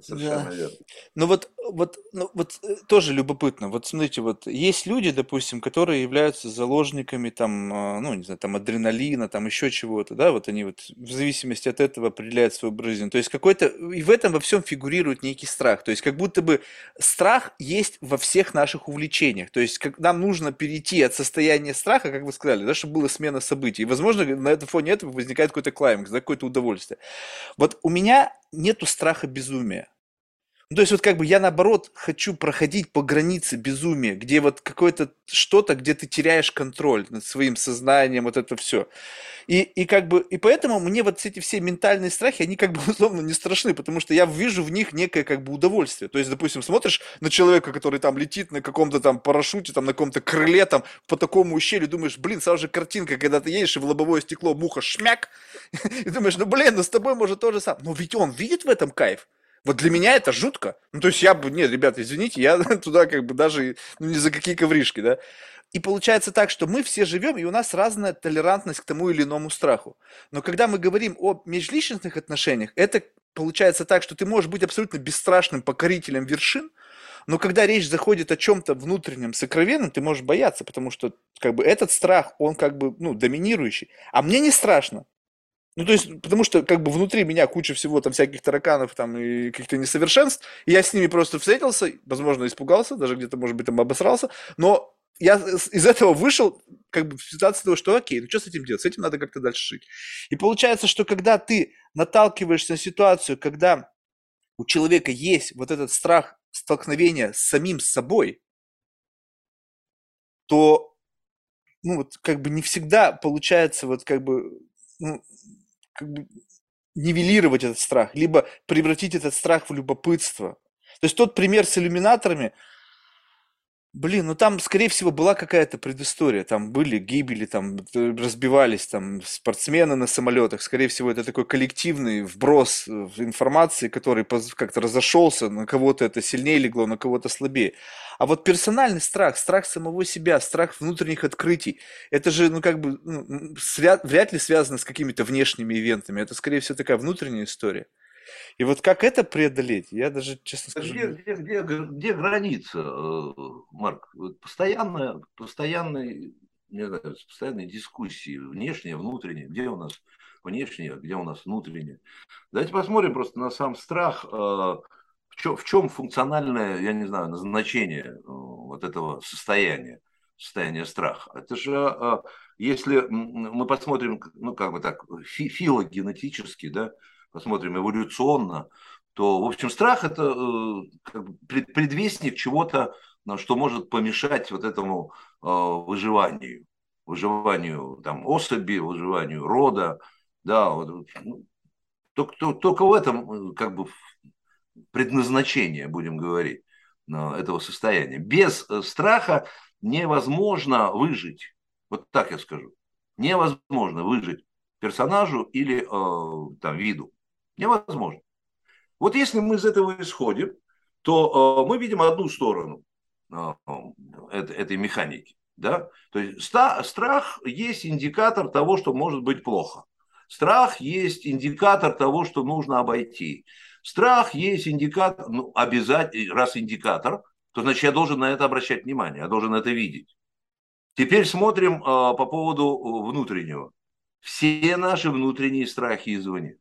[0.00, 0.76] Совершенно верно.
[1.14, 3.68] Ну вот, вот, ну вот э, тоже любопытно.
[3.68, 8.56] Вот смотрите, вот есть люди, допустим, которые являются заложниками там, а, ну не знаю, там
[8.56, 13.10] адреналина, там еще чего-то, да, вот они вот в зависимости от этого определяют свою жизнь.
[13.10, 15.84] То есть какой-то и в этом во всем фигурирует некий страх.
[15.84, 16.60] То есть как будто бы
[16.98, 19.50] страх есть во всех наших увлечениях.
[19.50, 23.08] То есть как нам нужно перейти от состояния страха, как вы сказали, да, чтобы была
[23.08, 23.82] смена событий.
[23.82, 26.98] И возможно на этом фоне этого возникает какой-то клаймакс, да, какое-то удовольствие.
[27.56, 29.88] Вот у меня нету страха безумия.
[30.72, 34.62] Ну, то есть вот как бы я наоборот хочу проходить по границе безумия, где вот
[34.62, 38.88] какое-то что-то, где ты теряешь контроль над своим сознанием, вот это все.
[39.46, 42.80] И, и как бы, и поэтому мне вот эти все ментальные страхи, они как бы
[42.90, 46.08] условно не страшны, потому что я вижу в них некое как бы удовольствие.
[46.08, 49.92] То есть, допустим, смотришь на человека, который там летит на каком-то там парашюте, там на
[49.92, 53.78] каком-то крыле, там по такому ущелью, думаешь, блин, сразу же картинка, когда ты едешь, и
[53.78, 55.28] в лобовое стекло муха шмяк,
[56.06, 57.84] и думаешь, ну блин, ну с тобой может то же самое.
[57.84, 59.28] Но ведь он видит в этом кайф.
[59.64, 60.76] Вот для меня это жутко.
[60.92, 64.14] Ну, то есть я бы, нет, ребята, извините, я туда как бы даже, ну, ни
[64.14, 65.18] за какие ковришки, да.
[65.72, 69.22] И получается так, что мы все живем, и у нас разная толерантность к тому или
[69.22, 69.96] иному страху.
[70.30, 73.02] Но когда мы говорим о межличностных отношениях, это
[73.32, 76.70] получается так, что ты можешь быть абсолютно бесстрашным покорителем вершин,
[77.26, 81.64] но когда речь заходит о чем-то внутреннем, сокровенном, ты можешь бояться, потому что как бы
[81.64, 83.90] этот страх, он как бы ну, доминирующий.
[84.12, 85.04] А мне не страшно.
[85.76, 89.16] Ну, то есть, потому что как бы внутри меня куча всего там всяких тараканов там
[89.16, 93.66] и каких-то несовершенств, и я с ними просто встретился, возможно, испугался, даже где-то, может быть,
[93.66, 94.28] там обосрался,
[94.58, 98.46] но я из этого вышел как бы в ситуации того, что окей, ну что с
[98.48, 98.82] этим делать?
[98.82, 99.86] С этим надо как-то дальше жить.
[100.30, 103.90] И получается, что когда ты наталкиваешься на ситуацию, когда
[104.58, 108.40] у человека есть вот этот страх столкновения с самим собой,
[110.46, 110.94] то
[111.82, 114.60] ну вот как бы не всегда получается вот как бы
[114.98, 115.22] ну,
[115.92, 116.26] как бы
[116.94, 120.58] нивелировать этот страх, либо превратить этот страх в любопытство.
[121.00, 122.52] То есть тот пример с иллюминаторами,
[123.94, 126.44] Блин, ну там, скорее всего, была какая-то предыстория.
[126.44, 130.62] Там были гибели, там э, разбивались там спортсмены на самолетах.
[130.62, 135.50] Скорее всего, это такой коллективный вброс э, информации, который как-то разошелся.
[135.50, 137.74] На кого-то это сильнее легло, на кого-то слабее.
[138.18, 141.78] А вот персональный страх, страх самого себя, страх внутренних открытий,
[142.10, 143.54] это же, ну, как бы, ну,
[144.04, 146.22] вряд ли связано с какими-то внешними ивентами.
[146.22, 147.86] Это, скорее всего, такая внутренняя история.
[148.58, 150.92] И вот как это преодолеть, я даже, честно скажу...
[150.92, 153.32] Где, где, где, где граница, э,
[153.72, 154.14] Марк?
[154.40, 156.32] Постоянно, постоянные,
[156.68, 160.00] не знаю, постоянные дискуссии, внешние, внутренние, где у нас
[160.44, 162.00] внешние, где у нас внутренние.
[162.50, 167.28] Давайте посмотрим просто на сам страх, э, в чем, в чем функциональное, я не знаю,
[167.28, 170.00] назначение э, вот этого состояния,
[170.36, 171.30] состояния страха.
[171.34, 172.22] Это же,
[172.58, 176.92] если мы посмотрим, ну, как бы так, филогенетически, да,
[177.32, 178.68] посмотрим эволюционно,
[179.14, 182.94] то, в общем, страх– это э, предвестник чего-то,
[183.36, 186.64] что может помешать вот этому э, выживанию,
[187.04, 189.98] выживанию там, особи, выживанию рода.
[190.44, 191.44] Да, вот, ну,
[192.14, 193.86] только, только в этом э, как бы
[194.90, 196.62] предназначение, будем говорить,
[197.08, 198.18] этого состояния.
[198.18, 199.46] Без страха
[199.82, 201.54] невозможно выжить.
[201.90, 202.72] Вот так я скажу.
[203.18, 204.44] Невозможно выжить
[204.78, 207.12] персонажу или э, там, виду.
[207.62, 208.20] Невозможно.
[208.98, 210.52] Вот если мы из этого исходим,
[211.02, 212.82] то э, мы видим одну сторону
[213.32, 213.54] э,
[214.32, 215.36] этой механики.
[215.56, 215.88] Да?
[216.10, 219.84] То есть страх есть индикатор того, что может быть плохо.
[220.28, 223.44] Страх есть индикатор того, что нужно обойти.
[223.82, 227.22] Страх есть индикатор, ну, обязательно, раз индикатор,
[227.52, 230.16] то значит я должен на это обращать внимание, я должен это видеть.
[230.94, 233.70] Теперь смотрим э, по поводу внутреннего.
[234.20, 236.56] Все наши внутренние страхи извне.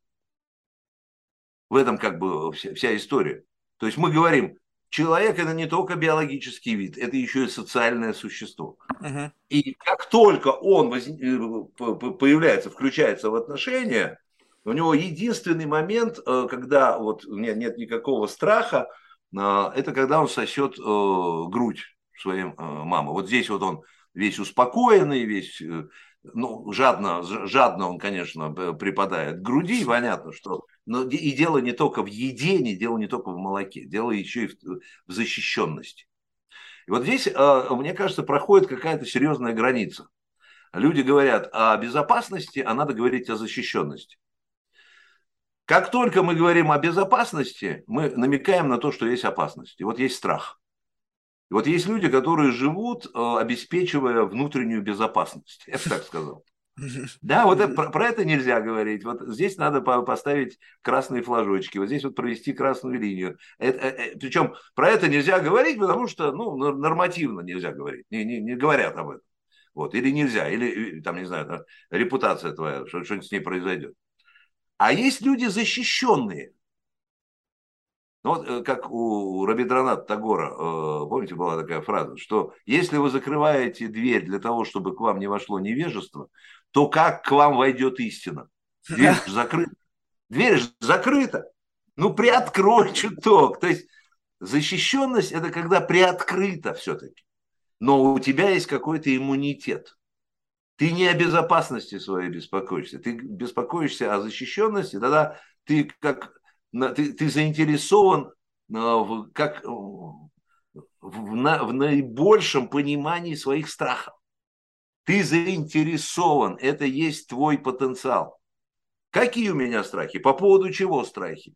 [1.72, 3.46] В этом как бы вся, вся история.
[3.78, 4.58] То есть мы говорим,
[4.90, 8.76] человек это не только биологический вид, это еще и социальное существо.
[9.02, 9.32] Uh-huh.
[9.48, 11.08] И как только он воз...
[11.08, 14.20] Э, появляется, включается в отношения,
[14.66, 18.90] у него единственный момент, э, когда вот нет, нет никакого страха,
[19.34, 21.86] э, это когда он сосет грудь
[22.18, 23.14] своей мамы.
[23.14, 23.82] Вот здесь вот он
[24.14, 25.64] весь успокоенный, весь
[26.24, 30.66] ну, жадно, жадно он, конечно, припадает к груди, понятно, что...
[30.86, 34.48] Но и дело не только в едении, дело не только в молоке, дело еще и
[34.48, 34.56] в,
[35.08, 36.08] в защищенности.
[36.88, 40.08] И вот здесь, а, мне кажется, проходит какая-то серьезная граница.
[40.74, 44.18] Люди говорят о безопасности, а надо говорить о защищенности.
[45.66, 49.80] Как только мы говорим о безопасности, мы намекаем на то, что есть опасность.
[49.80, 50.61] И вот есть страх.
[51.52, 56.46] И вот есть люди, которые живут, э, обеспечивая внутреннюю безопасность, я бы так сказал.
[57.22, 59.04] Да, вот про, это нельзя говорить.
[59.04, 63.38] Вот здесь надо поставить красные флажочки, вот здесь вот провести красную линию.
[63.60, 68.40] Это, э, причем про это нельзя говорить, потому что ну, нормативно нельзя говорить, не, не,
[68.40, 69.28] не говорят об этом.
[69.74, 73.94] Вот, или нельзя, или там, не знаю, репутация твоя, что-нибудь с ней произойдет.
[74.78, 76.54] А есть люди защищенные,
[78.24, 83.10] ну вот э, как у Рабиндраната Тагора, э, помните, была такая фраза, что если вы
[83.10, 86.28] закрываете дверь для того, чтобы к вам не вошло невежество,
[86.72, 88.48] то как к вам войдет истина?
[88.88, 89.72] Дверь же закрыта.
[90.30, 91.46] Дверь же закрыта.
[91.96, 93.60] Ну, приоткрой чуток.
[93.60, 93.88] То есть
[94.40, 97.24] защищенность– это когда приоткрыто все-таки.
[97.80, 99.98] Но у тебя есть какой-то иммунитет.
[100.78, 106.41] Ты не о безопасности своей беспокоишься, ты беспокоишься о защищенности, тогда ты как
[106.72, 108.32] ты, ты заинтересован
[108.70, 114.14] в, как, в, на, в наибольшем понимании своих страхов.
[115.04, 118.40] Ты заинтересован, это есть твой потенциал.
[119.10, 120.20] Какие у меня страхи?
[120.20, 121.54] По поводу чего страхи?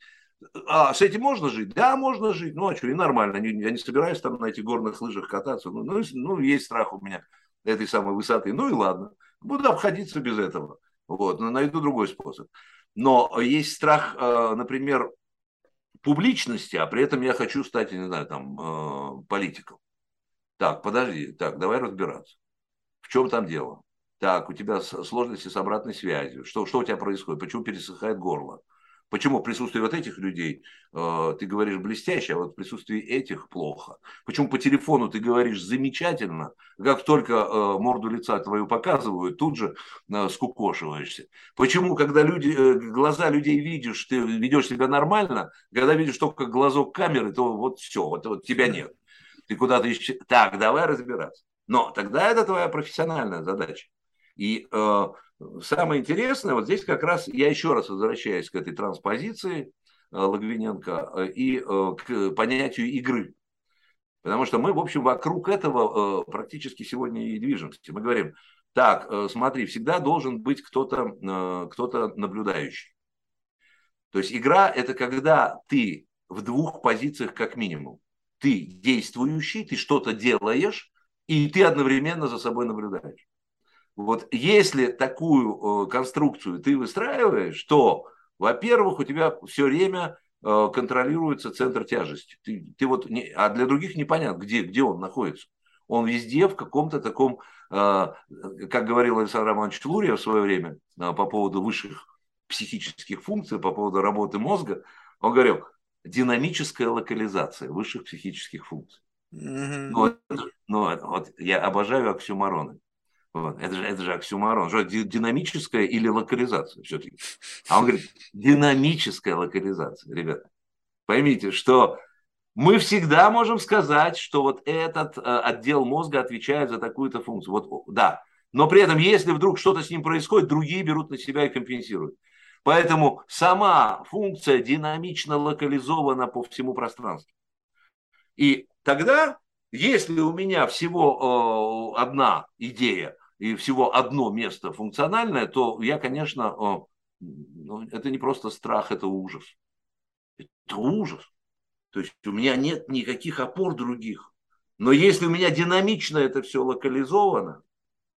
[0.68, 1.70] А с этим можно жить?
[1.70, 2.56] Да, можно жить.
[2.56, 3.38] Ну, а что, и нормально.
[3.38, 5.70] Я не собираюсь там на этих горных лыжах кататься.
[5.70, 7.24] Ну, ну, ну, есть страх у меня
[7.64, 8.52] этой самой высоты.
[8.54, 9.12] Ну и ладно.
[9.42, 10.80] Буду обходиться без этого.
[11.08, 12.48] Вот, но найду другой способ.
[12.96, 15.12] Но есть страх, э, например,
[16.02, 19.80] публичности, а при этом я хочу стать, не знаю, там, э, политиком.
[20.58, 22.38] Так, подожди, так, давай разбираться.
[23.02, 23.82] В чем там дело?
[24.20, 26.46] Так, у тебя сложности с обратной связью.
[26.46, 27.42] Что, что у тебя происходит?
[27.42, 28.62] Почему пересыхает горло?
[29.10, 30.64] Почему в присутствии вот этих людей
[30.94, 33.98] э, ты говоришь блестяще, а вот в присутствии этих плохо?
[34.26, 36.52] Почему по телефону ты говоришь замечательно,
[36.84, 39.76] как только э, морду лица твою показывают, тут же
[40.12, 41.28] э, скукошиваешься?
[41.56, 46.96] Почему, когда люди, э, глаза людей видишь, ты ведешь себя нормально, когда видишь только глазок
[46.96, 48.92] камеры, то вот все, вот, вот тебя нет.
[49.48, 50.18] Ты куда-то ищешь.
[50.28, 51.44] Так, давай разбираться.
[51.68, 53.88] Но тогда это твоя профессиональная задача.
[54.36, 55.08] И э,
[55.62, 59.72] самое интересное, вот здесь как раз я еще раз возвращаюсь к этой транспозиции
[60.12, 63.34] э, Логвиненко э, и к понятию игры.
[64.22, 67.80] Потому что мы, в общем, вокруг этого практически сегодня и движемся.
[67.90, 68.34] Мы говорим,
[68.74, 72.96] так, смотри, всегда должен быть кто-то кто наблюдающий.
[74.10, 78.00] То есть игра– это когда ты в двух позициях как минимум.
[78.40, 80.92] Ты действующий, ты что-то делаешь,
[81.28, 83.28] и ты одновременно за собой наблюдаешь.
[83.96, 88.06] Вот если такую э, конструкцию ты выстраиваешь, то,
[88.38, 92.38] во-первых, у тебя все время э, контролируется центр тяжести.
[92.44, 95.48] Ты, ты вот не, а для других непонятно, где, где он находится.
[95.88, 97.40] Он везде в каком-то таком,
[97.72, 98.08] э,
[98.70, 102.06] как говорил Александр Романович Лурия в свое время по поводу высших
[102.48, 104.84] психических функций, по поводу работы мозга,
[105.20, 105.64] он говорил,
[106.04, 109.02] динамическая локализация высших психических функций.
[109.34, 109.92] Mm-hmm.
[109.92, 110.20] Вот,
[110.68, 112.80] ну, вот я обожаю оксюмароны.
[113.36, 113.60] Вот.
[113.60, 114.70] Это, же, это же оксюмарон.
[114.70, 117.18] Что, динамическая или локализация все-таки?
[117.68, 120.16] А он говорит, динамическая локализация.
[120.16, 120.50] Ребята,
[121.06, 122.00] поймите, что
[122.54, 127.52] мы всегда можем сказать, что вот этот э, отдел мозга отвечает за такую-то функцию.
[127.52, 128.24] Вот, да.
[128.54, 132.16] Но при этом, если вдруг что-то с ним происходит, другие берут на себя и компенсируют.
[132.64, 137.34] Поэтому сама функция динамично локализована по всему пространству.
[138.38, 139.40] И тогда,
[139.74, 146.56] если у меня всего э, одна идея и всего одно место функциональное, то я, конечно,
[147.20, 149.44] ну, это не просто страх, это ужас.
[150.38, 151.24] Это ужас.
[151.92, 154.34] То есть у меня нет никаких опор других.
[154.78, 157.62] Но если у меня динамично это все локализовано,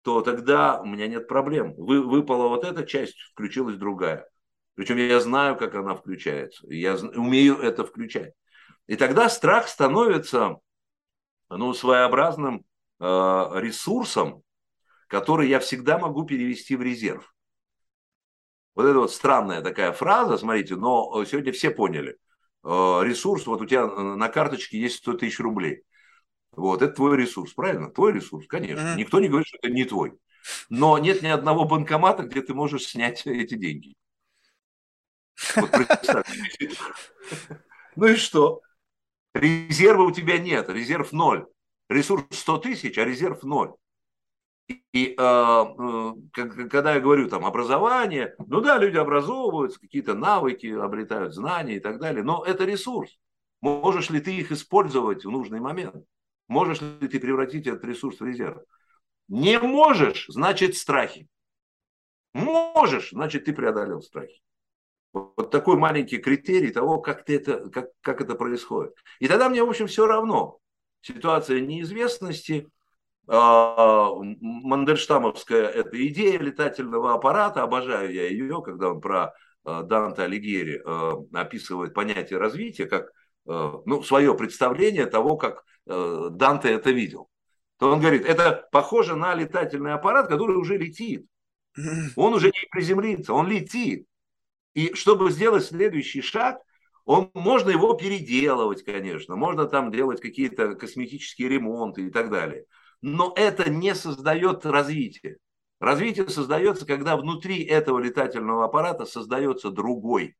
[0.01, 1.73] то тогда у меня нет проблем.
[1.75, 4.29] Вы, выпала вот эта часть, включилась другая.
[4.75, 6.65] Причем я знаю, как она включается.
[6.67, 8.33] Я умею это включать.
[8.87, 10.57] И тогда страх становится
[11.49, 12.65] ну, своеобразным
[12.99, 14.43] э, ресурсом,
[15.09, 17.33] который я всегда могу перевести в резерв.
[18.75, 22.17] Вот это вот странная такая фраза, смотрите, но сегодня все поняли.
[22.63, 25.83] Э, ресурс, вот у тебя на карточке есть 100 тысяч рублей.
[26.51, 27.89] Вот, это твой ресурс, правильно?
[27.89, 28.81] Твой ресурс, конечно.
[28.81, 28.97] Mm-hmm.
[28.97, 30.13] Никто не говорит, что это не твой.
[30.69, 33.95] Но нет ни одного банкомата, где ты можешь снять эти деньги.
[35.55, 35.71] Вот
[37.95, 38.61] ну и что?
[39.33, 41.47] Резерва у тебя нет, резерв ноль.
[41.89, 43.73] Ресурс 100 тысяч, а резерв ноль.
[44.69, 51.33] И э, э, когда я говорю там образование, ну да, люди образовываются, какие-то навыки обретают,
[51.33, 53.17] знания и так далее, но это ресурс.
[53.61, 56.05] Можешь ли ты их использовать в нужный момент?
[56.47, 58.63] Можешь ли ты превратить этот ресурс в резерв?
[59.27, 61.27] Не можешь, значит страхи.
[62.33, 64.41] Можешь, значит ты преодолел страхи.
[65.13, 68.93] Вот такой маленький критерий того, как, ты это, как, как это происходит.
[69.19, 70.59] И тогда мне, в общем, все равно.
[71.01, 72.78] Ситуация неизвестности, а,
[73.29, 81.13] Мандельштамовская это идея летательного аппарата, обожаю я ее, когда он про а, Данте Алигьери а,
[81.33, 83.11] описывает понятие развития, как
[83.45, 87.29] ну, свое представление того, как Данте это видел.
[87.79, 91.25] То он говорит, это похоже на летательный аппарат, который уже летит.
[92.15, 94.05] Он уже не приземлится, он летит.
[94.75, 96.59] И чтобы сделать следующий шаг,
[97.05, 102.65] он, можно его переделывать, конечно, можно там делать какие-то косметические ремонты и так далее.
[103.01, 105.37] Но это не создает развитие.
[105.79, 110.35] Развитие создается, когда внутри этого летательного аппарата создается другой,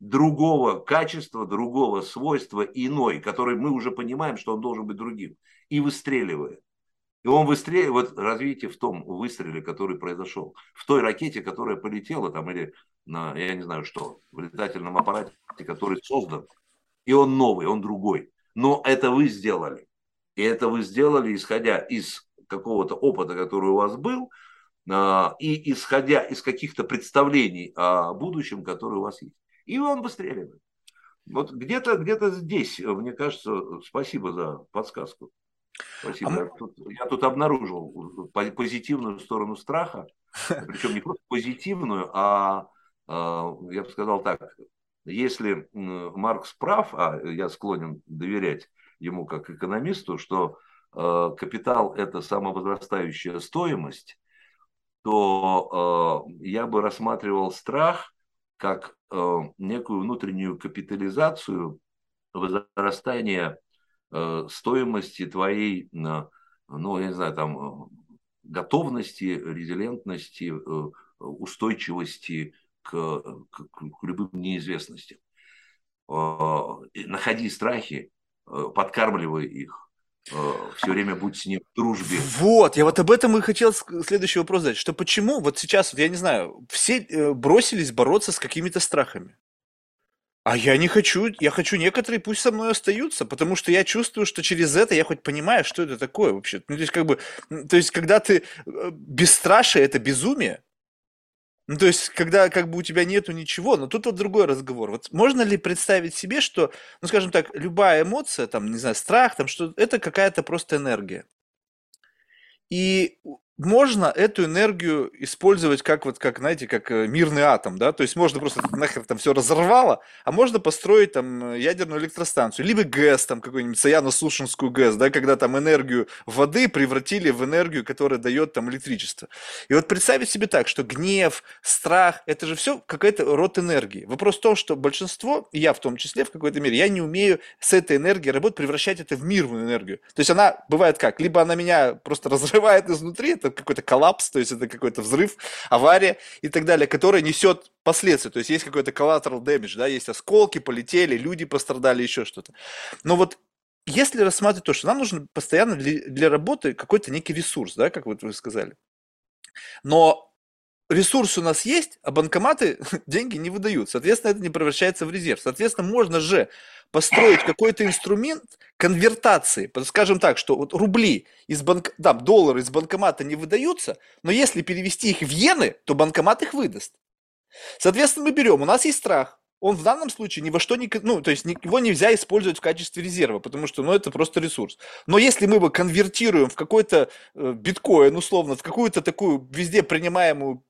[0.00, 5.36] другого качества, другого свойства, иной, который мы уже понимаем, что он должен быть другим,
[5.70, 6.60] и выстреливает.
[7.22, 12.30] И он выстрелил, вот развитие в том выстреле, который произошел, в той ракете, которая полетела
[12.30, 12.74] там, или
[13.06, 15.32] на, я не знаю что, в летательном аппарате,
[15.64, 16.46] который создан.
[17.04, 18.32] И он новый, он другой.
[18.54, 19.86] Но это вы сделали.
[20.34, 24.30] И это вы сделали, исходя из какого-то опыта, который у вас был,
[24.90, 29.36] а, и исходя из каких-то представлений о будущем, которые у вас есть.
[29.66, 30.60] И он выстреливает.
[31.26, 35.30] Вот где-то где здесь, мне кажется, спасибо за подсказку.
[36.00, 36.30] Спасибо.
[36.30, 40.06] А я, тут, я тут обнаружил позитивную сторону страха,
[40.48, 42.68] причем не просто позитивную, а,
[43.06, 44.56] а я бы сказал так,
[45.04, 48.68] если Маркс прав, а я склонен доверять
[49.02, 50.58] ему как экономисту, что
[50.94, 54.18] э, капитал это самовозрастающая стоимость,
[55.02, 58.14] то э, я бы рассматривал страх
[58.56, 61.80] как э, некую внутреннюю капитализацию
[62.32, 63.58] возрастания
[64.14, 67.88] Э, стоимости твоей, ну, я не знаю, там,
[68.42, 75.18] готовности, резилентности, э, устойчивости к, к, к любым неизвестностям.
[76.08, 78.11] Находи страхи,
[78.46, 79.90] подкармливай их,
[80.24, 82.18] все время будь с ним в дружбе.
[82.38, 85.98] Вот, я вот об этом и хотел следующий вопрос задать, что почему вот сейчас, вот
[85.98, 89.36] я не знаю, все э, бросились бороться с какими-то страхами.
[90.44, 94.26] А я не хочу, я хочу некоторые пусть со мной остаются, потому что я чувствую,
[94.26, 96.62] что через это я хоть понимаю, что это такое вообще.
[96.68, 100.62] Ну, то есть, как бы, то есть, когда ты э, бесстрашие, это безумие.
[101.68, 104.90] Ну, то есть, когда как бы у тебя нету ничего, но тут вот другой разговор.
[104.90, 109.36] Вот можно ли представить себе, что, ну, скажем так, любая эмоция, там, не знаю, страх,
[109.36, 111.24] там, что это какая-то просто энергия.
[112.70, 113.18] И
[113.58, 118.16] можно эту энергию использовать как вот, как, знаете, как э, мирный атом, да, то есть
[118.16, 123.40] можно просто нахер там все разорвало, а можно построить там ядерную электростанцию, либо ГЭС, там
[123.40, 129.28] какую-нибудь Саяно-Сушинскую ГЭС, да, когда там энергию воды превратили в энергию, которая дает там электричество.
[129.68, 134.04] И вот представить себе так, что гнев, страх, это же все какой-то род энергии.
[134.06, 137.40] Вопрос в том, что большинство, я в том числе в какой-то мере, я не умею
[137.60, 139.98] с этой энергией работать, превращать это в мирную энергию.
[140.14, 144.38] То есть она бывает как, либо она меня просто разрывает изнутри, это какой-то коллапс, то
[144.38, 145.36] есть это какой-то взрыв,
[145.70, 148.30] авария и так далее, которая несет последствия.
[148.30, 152.52] То есть есть какой-то collateral damage, да, есть осколки, полетели, люди пострадали, еще что-то.
[153.04, 153.38] Но вот
[153.86, 158.06] если рассматривать то, что нам нужен постоянно для, для работы какой-то некий ресурс, да, как
[158.06, 158.76] вот вы сказали,
[159.82, 160.31] но
[160.92, 163.90] ресурс у нас есть, а банкоматы деньги не выдают.
[163.90, 165.40] Соответственно, это не превращается в резерв.
[165.40, 166.48] Соответственно, можно же
[166.90, 168.42] построить какой-то инструмент
[168.76, 169.70] конвертации.
[169.84, 171.94] Скажем так, что вот рубли из банк...
[171.98, 176.54] да, доллары из банкомата не выдаются, но если перевести их в иены, то банкомат их
[176.54, 176.94] выдаст.
[177.78, 180.90] Соответственно, мы берем, у нас есть страх, он в данном случае ни во что не,
[181.02, 184.76] ну, то есть его нельзя использовать в качестве резерва, потому что, ну, это просто ресурс.
[185.06, 190.64] Но если мы его конвертируем в какой-то э, биткоин, условно, в какую-то такую везде принимаемую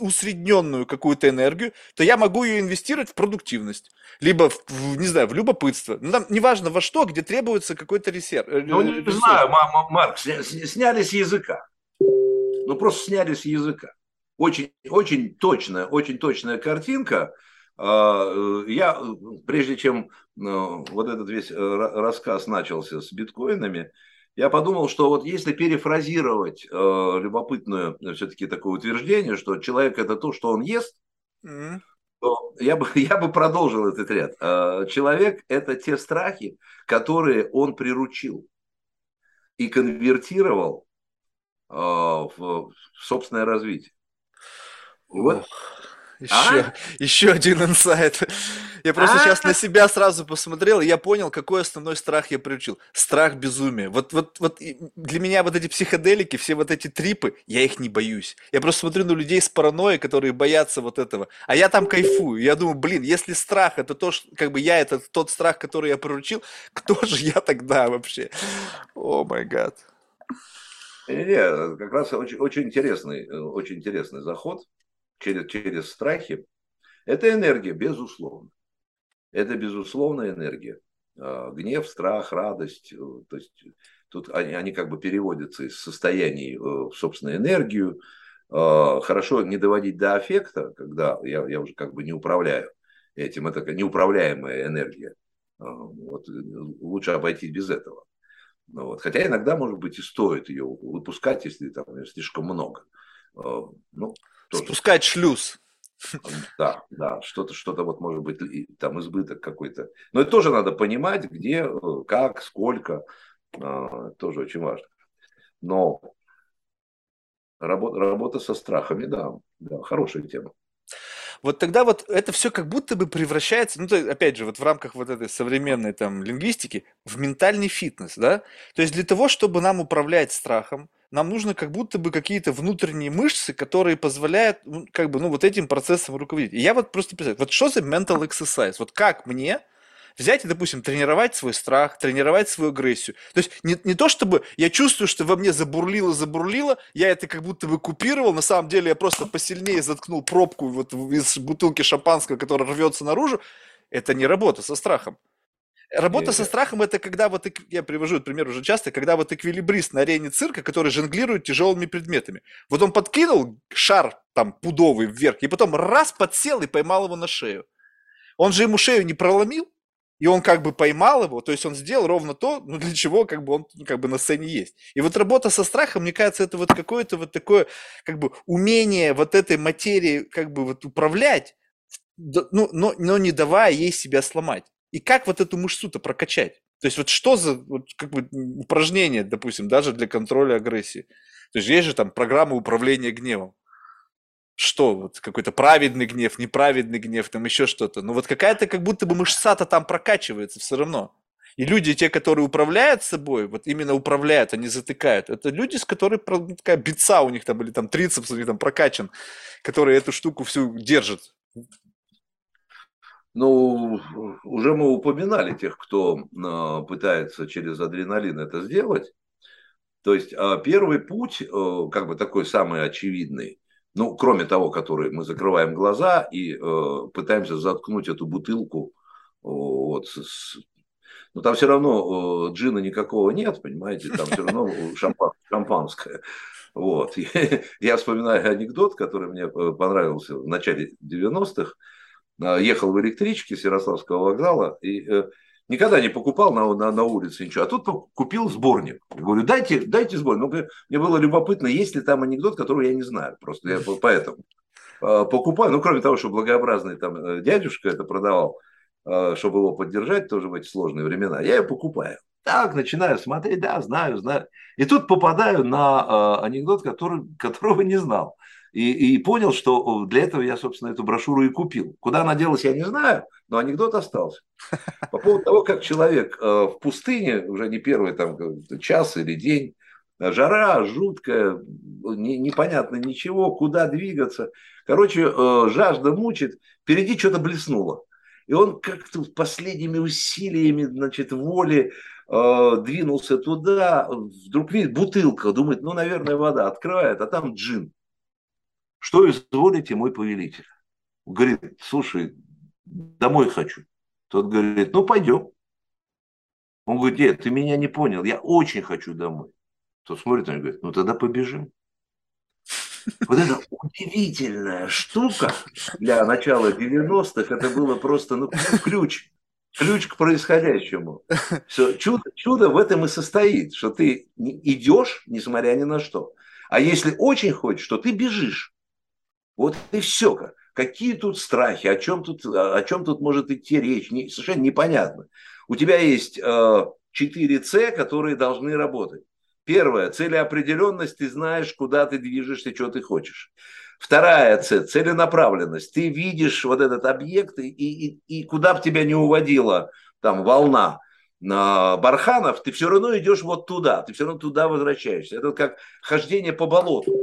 [0.00, 3.90] усредненную какую-то энергию, то я могу ее инвестировать в продуктивность,
[4.20, 5.98] либо, в, в, не знаю, в любопытство.
[6.00, 8.48] Ну, там, неважно во что, где требуется какой-то ресерв.
[8.48, 9.18] Э, ну, не ресурс.
[9.18, 9.48] знаю,
[9.90, 11.66] Марк, сняли с языка.
[12.00, 13.94] Ну, просто сняли с языка.
[14.36, 17.34] Очень, очень точная, очень точная картинка.
[17.76, 19.00] А, э, я,
[19.46, 23.92] прежде чем э, вот этот весь рассказ начался с биткоинами,
[24.36, 30.32] я подумал, что вот если перефразировать э, любопытное все-таки такое утверждение, что человек это то,
[30.32, 30.96] что он ест,
[31.46, 31.80] mm-hmm.
[32.20, 34.32] то я бы, я бы продолжил этот ряд.
[34.40, 38.46] Э, человек это те страхи, которые он приручил
[39.56, 40.84] и конвертировал
[41.70, 43.92] э, в, в собственное развитие.
[45.12, 45.46] И вот
[46.24, 46.74] еще, а?
[46.98, 48.22] еще один инсайт.
[48.84, 49.18] Я просто а?
[49.20, 52.78] сейчас на себя сразу посмотрел, и я понял, какой основной страх я приучил.
[52.92, 53.88] Страх безумия.
[53.88, 57.88] Вот, вот, вот для меня вот эти психоделики, все вот эти трипы, я их не
[57.88, 58.36] боюсь.
[58.52, 61.28] Я просто смотрю на людей с паранойей, которые боятся вот этого.
[61.46, 62.42] А я там кайфую.
[62.42, 65.88] Я думаю, блин, если страх это то, что, как бы я это тот страх, который
[65.88, 66.42] я приручил,
[66.74, 68.30] кто же я тогда вообще?
[68.94, 69.76] О май гад.
[71.08, 74.62] Не, как раз очень, очень интересный, э, очень интересный заход
[75.24, 76.44] через, через страхи,
[77.06, 78.50] это энергия, безусловно.
[79.32, 80.78] Это безусловная энергия.
[81.18, 82.92] А, гнев, страх, радость.
[82.92, 82.96] Э,
[83.28, 83.64] то есть
[84.08, 88.00] тут они, они как бы переводятся из состояний э, в собственную энергию.
[88.50, 92.70] А, хорошо не доводить до аффекта, когда я, я уже как бы не управляю
[93.14, 93.46] этим.
[93.46, 95.14] Это неуправляемая энергия.
[95.58, 98.04] А, вот, лучше обойтись без этого.
[98.72, 99.02] Вот.
[99.02, 102.84] Хотя иногда, может быть, и стоит ее выпускать, если там слишком много.
[103.34, 104.14] Ну,
[104.54, 104.64] тоже.
[104.64, 105.58] Спускать шлюз.
[106.58, 108.38] Да, да, что-то, что-то вот может быть
[108.78, 109.88] там избыток какой-то.
[110.12, 113.04] Но это тоже надо понимать, где, э, как, сколько,
[113.58, 114.86] а, тоже очень важно.
[115.62, 116.00] Но
[117.58, 120.52] работа, работа со страхами, да, да, хорошая тема.
[121.42, 124.62] Вот тогда вот это все как будто бы превращается, ну, то, опять же, вот в
[124.62, 128.42] рамках вот этой современной там лингвистики, в ментальный фитнес, да?
[128.74, 133.08] То есть для того, чтобы нам управлять страхом, нам нужно как будто бы какие-то внутренние
[133.08, 134.58] мышцы, которые позволяют,
[134.90, 136.52] как бы, ну, вот этим процессом руководить.
[136.52, 138.74] И я вот просто представляю, вот что за mental exercise?
[138.80, 139.60] Вот как мне
[140.18, 143.14] взять и, допустим, тренировать свой страх, тренировать свою агрессию.
[143.32, 147.28] То есть не, не то, чтобы я чувствую, что во мне забурлило, забурлило, я это
[147.28, 151.82] как будто бы купировал, на самом деле я просто посильнее заткнул пробку вот из бутылки
[151.82, 153.40] шампанского, которая рвется наружу.
[153.90, 155.16] Это не работа со страхом.
[155.96, 159.92] Работа со страхом это когда вот, я привожу этот пример уже часто, когда вот эквилибрист
[159.92, 162.42] на арене цирка, который жонглирует тяжелыми предметами.
[162.68, 167.28] Вот он подкинул шар там пудовый вверх, и потом раз подсел и поймал его на
[167.28, 167.64] шею.
[168.36, 169.70] Он же ему шею не проломил,
[170.18, 173.24] и он как бы поймал его, то есть он сделал ровно то, ну для чего
[173.24, 174.76] как бы он как бы на сцене есть.
[174.94, 177.66] И вот работа со страхом, мне кажется, это вот какое-то вот такое
[178.04, 181.54] как бы умение вот этой материи как бы вот управлять,
[182.16, 184.64] ну, но, но не давая ей себя сломать.
[184.94, 186.62] И как вот эту мышцу-то прокачать?
[186.80, 191.08] То есть вот что за вот, как бы упражнение, допустим, даже для контроля агрессии?
[191.52, 193.56] То есть есть же там программа управления гневом.
[194.54, 194.94] Что?
[194.94, 198.02] Вот какой-то праведный гнев, неправедный гнев, там еще что-то.
[198.02, 201.12] Но вот какая-то как будто бы мышца-то там прокачивается все равно.
[201.56, 205.28] И люди, те, которые управляют собой, вот именно управляют, они затыкают.
[205.28, 208.58] Это люди, с которыми такая бица у них там, или там трицепс у них там
[208.58, 209.10] прокачан,
[209.62, 211.33] которые эту штуку всю держат.
[213.34, 214.00] Ну,
[214.44, 219.12] уже мы упоминали тех, кто э, пытается через адреналин это сделать.
[220.02, 223.58] То есть э, первый путь, э, как бы такой самый очевидный,
[223.94, 228.92] ну, кроме того, который мы закрываем глаза и пытаемся заткнуть эту бутылку
[229.40, 230.56] вот, с,
[231.34, 236.20] но там все равно джина никакого нет, понимаете, там все равно шампан, шампанское.
[236.74, 237.16] Вот.
[237.80, 241.74] Я вспоминаю анекдот, который мне понравился в начале 90-х.
[242.42, 245.30] А, ехал в электричке с Ярославского вокзала и э,
[245.68, 247.64] никогда не покупал на, на, на улице ничего.
[247.64, 249.02] А тут купил сборник.
[249.14, 250.42] Говорю, дайте, дайте сборник.
[250.42, 253.36] Ну, мне было любопытно, есть ли там анекдот, который я не знаю.
[253.40, 254.38] Просто я поэтому
[255.00, 255.72] а, покупаю.
[255.72, 258.58] Ну, кроме того, что благообразный там э, дядюшка это продавал,
[259.06, 262.16] чтобы его поддержать тоже в эти сложные времена, я ее покупаю.
[262.42, 264.46] Так, начинаю смотреть, да, знаю, знаю.
[264.78, 268.36] И тут попадаю на анекдот, который, которого не знал.
[268.74, 271.96] И, и понял, что для этого я, собственно, эту брошюру и купил.
[272.00, 274.40] Куда она делась, я не знаю, но анекдот остался.
[275.12, 278.36] По поводу того, как человек э, в пустыне, уже не первый там
[278.80, 279.74] час или день,
[280.18, 284.50] жара жуткая, не, непонятно ничего, куда двигаться.
[284.86, 288.02] Короче, э, жажда мучит, впереди что-то блеснуло.
[288.48, 291.92] И он как-то последними усилиями, значит, воли
[292.28, 297.92] э, двинулся туда, вдруг видит бутылка, думает, ну, наверное, вода, открывает, а там джин.
[299.04, 300.64] Что изволите, мой повелитель?
[301.26, 302.34] Говорит, слушай,
[302.86, 303.82] домой хочу.
[304.28, 305.50] Тот говорит, ну пойдем.
[306.86, 309.50] Он говорит, нет, ты меня не понял, я очень хочу домой.
[310.04, 311.70] Тот смотрит и говорит, ну тогда побежим.
[313.28, 315.52] Вот это удивительная штука
[315.98, 318.50] для начала 90-х, это было просто ну,
[318.82, 319.30] ключ,
[319.76, 321.24] ключ к происходящему.
[321.66, 326.32] Все, чудо, чудо в этом и состоит, что ты идешь, несмотря ни на что.
[326.70, 328.73] А если очень хочешь, то ты бежишь.
[329.56, 330.52] Вот и все.
[330.72, 335.26] Какие тут страхи, о чем тут, о чем тут может идти речь, не, совершенно непонятно.
[335.68, 339.22] У тебя есть э, 4 С, которые должны работать.
[339.64, 343.52] Первое, целеопределенность, ты знаешь, куда ты движешься, что ты хочешь.
[343.98, 345.94] Вторая цель, целенаправленность.
[345.94, 349.90] Ты видишь вот этот объект, и, и, и куда бы тебя не уводила
[350.20, 350.98] там волна
[351.40, 355.36] на барханов, ты все равно идешь вот туда, ты все равно туда возвращаешься.
[355.36, 357.14] Это как хождение по болоту.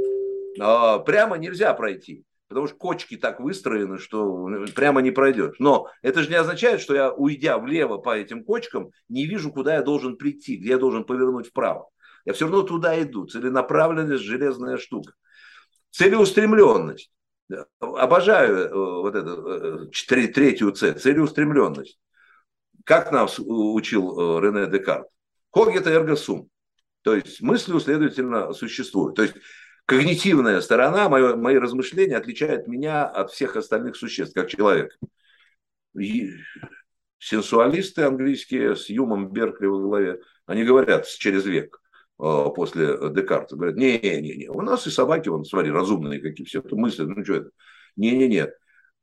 [0.60, 2.24] А, прямо нельзя пройти.
[2.48, 5.56] Потому что кочки так выстроены, что прямо не пройдешь.
[5.58, 9.76] Но это же не означает, что я, уйдя влево по этим кочкам, не вижу, куда
[9.76, 11.88] я должен прийти, где я должен повернуть вправо.
[12.26, 13.26] Я все равно туда иду.
[13.26, 15.14] Целенаправленность– железная штука.
[15.90, 17.10] Целеустремленность.
[17.80, 20.94] Обожаю э, вот эту э, третью С.
[20.94, 21.98] Целеустремленность.
[22.84, 25.08] Как нас учил э, Рене Декарт?
[25.50, 26.48] Когита эрго сум.
[27.02, 29.16] То есть мысли, следовательно, существуют.
[29.16, 29.34] То есть
[29.86, 34.96] когнитивная сторона, мои, мои размышления отличают меня от всех остальных существ, как человек.
[35.98, 36.30] И
[37.18, 41.80] сенсуалисты английские с Юмом Беркли в голове, они говорят через век
[42.18, 46.74] э, после Декарта, говорят, не-не-не, у нас и собаки, вон, смотри, разумные какие все, это
[46.74, 47.50] мысли, ну что это,
[47.96, 48.48] не-не-не.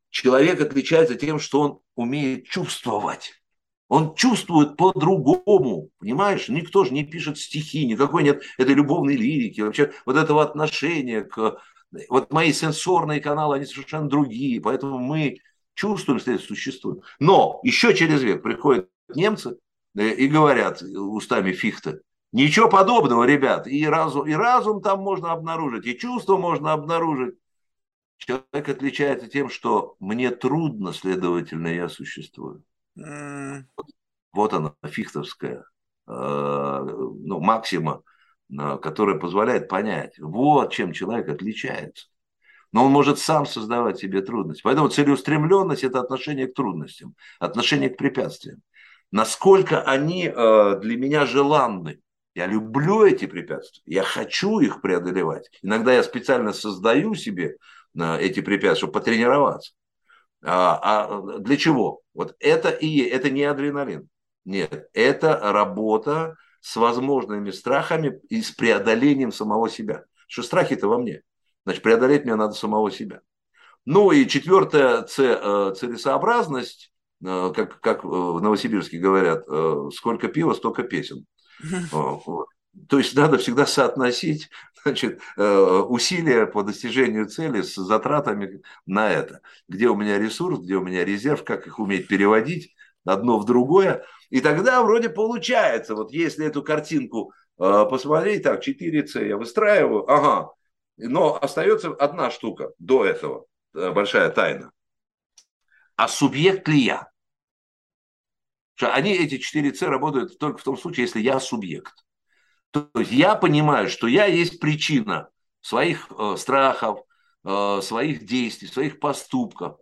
[0.09, 3.39] Человек отличается тем, что он умеет чувствовать.
[3.89, 6.47] Он чувствует по-другому, понимаешь?
[6.47, 11.57] Никто же не пишет стихи, никакой нет этой любовной лирики, вообще вот этого отношения к...
[12.07, 15.39] Вот мои сенсорные каналы, они совершенно другие, поэтому мы
[15.73, 17.01] чувствуем, что это существует.
[17.19, 19.57] Но еще через век приходят немцы
[19.95, 22.01] и говорят устами Фихта,
[22.31, 27.35] ничего подобного, ребят, и разум, и разум там можно обнаружить, и чувство можно обнаружить.
[28.17, 32.63] Человек отличается тем, что мне трудно, следовательно, я существую.
[34.31, 35.65] Вот она, фихтовская,
[36.07, 38.03] э, ну, максима,
[38.51, 42.07] э, которая позволяет понять, вот чем человек отличается.
[42.71, 44.61] Но он может сам создавать себе трудности.
[44.63, 48.61] Поэтому целеустремленность– это отношение к трудностям, отношение к препятствиям.
[49.11, 51.99] Насколько они э, для меня желанны.
[52.35, 55.49] Я люблю эти препятствия, я хочу их преодолевать.
[55.63, 57.57] Иногда я специально создаю себе
[57.97, 59.73] эти препятствия, чтобы потренироваться.
[60.43, 62.01] А, а для чего?
[62.13, 64.09] Вот это и это не адреналин.
[64.45, 70.05] Нет, это работа с возможными страхами и с преодолением самого себя.
[70.27, 71.21] Что страхи-то во мне.
[71.65, 73.21] Значит, преодолеть мне надо самого себя.
[73.85, 76.91] Ну и четвертое, э, целесообразность,
[77.25, 79.45] э, как, как в Новосибирске говорят,
[79.93, 81.25] сколько пива, столько песен.
[82.87, 84.49] То есть надо всегда соотносить
[84.83, 89.41] значит, усилия по достижению цели с затратами на это.
[89.67, 92.73] Где у меня ресурс, где у меня резерв, как их уметь переводить
[93.05, 94.05] одно в другое.
[94.29, 100.53] И тогда вроде получается, вот если эту картинку посмотреть, так, 4C я выстраиваю, ага,
[100.99, 104.71] но остается одна штука до этого, э, большая тайна.
[105.95, 107.09] А субъект ли я?
[108.81, 112.05] Они, эти 4С, работают только в том случае, если я субъект.
[112.71, 115.29] То есть я понимаю, что я есть причина
[115.61, 116.99] своих э, страхов,
[117.43, 119.77] э, своих действий, своих поступков.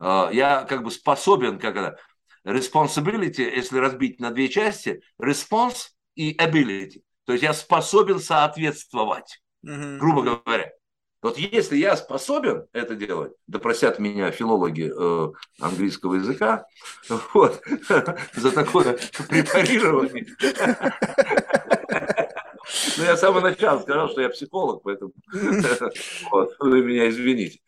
[0.00, 1.98] Э, я как бы способен, как это,
[2.44, 7.02] responsibility, если разбить на две части, response и ability.
[7.24, 9.98] То есть я способен соответствовать угу.
[9.98, 10.70] грубо говоря.
[11.20, 16.64] Вот если я способен это делать, да просят меня филологи э, английского языка,
[17.34, 17.60] вот,
[18.34, 18.98] за такое
[19.28, 20.26] препарирование.
[22.98, 25.12] Ну, я с самого начала сказал, что я психолог, поэтому
[26.30, 27.60] вот, вы меня извините.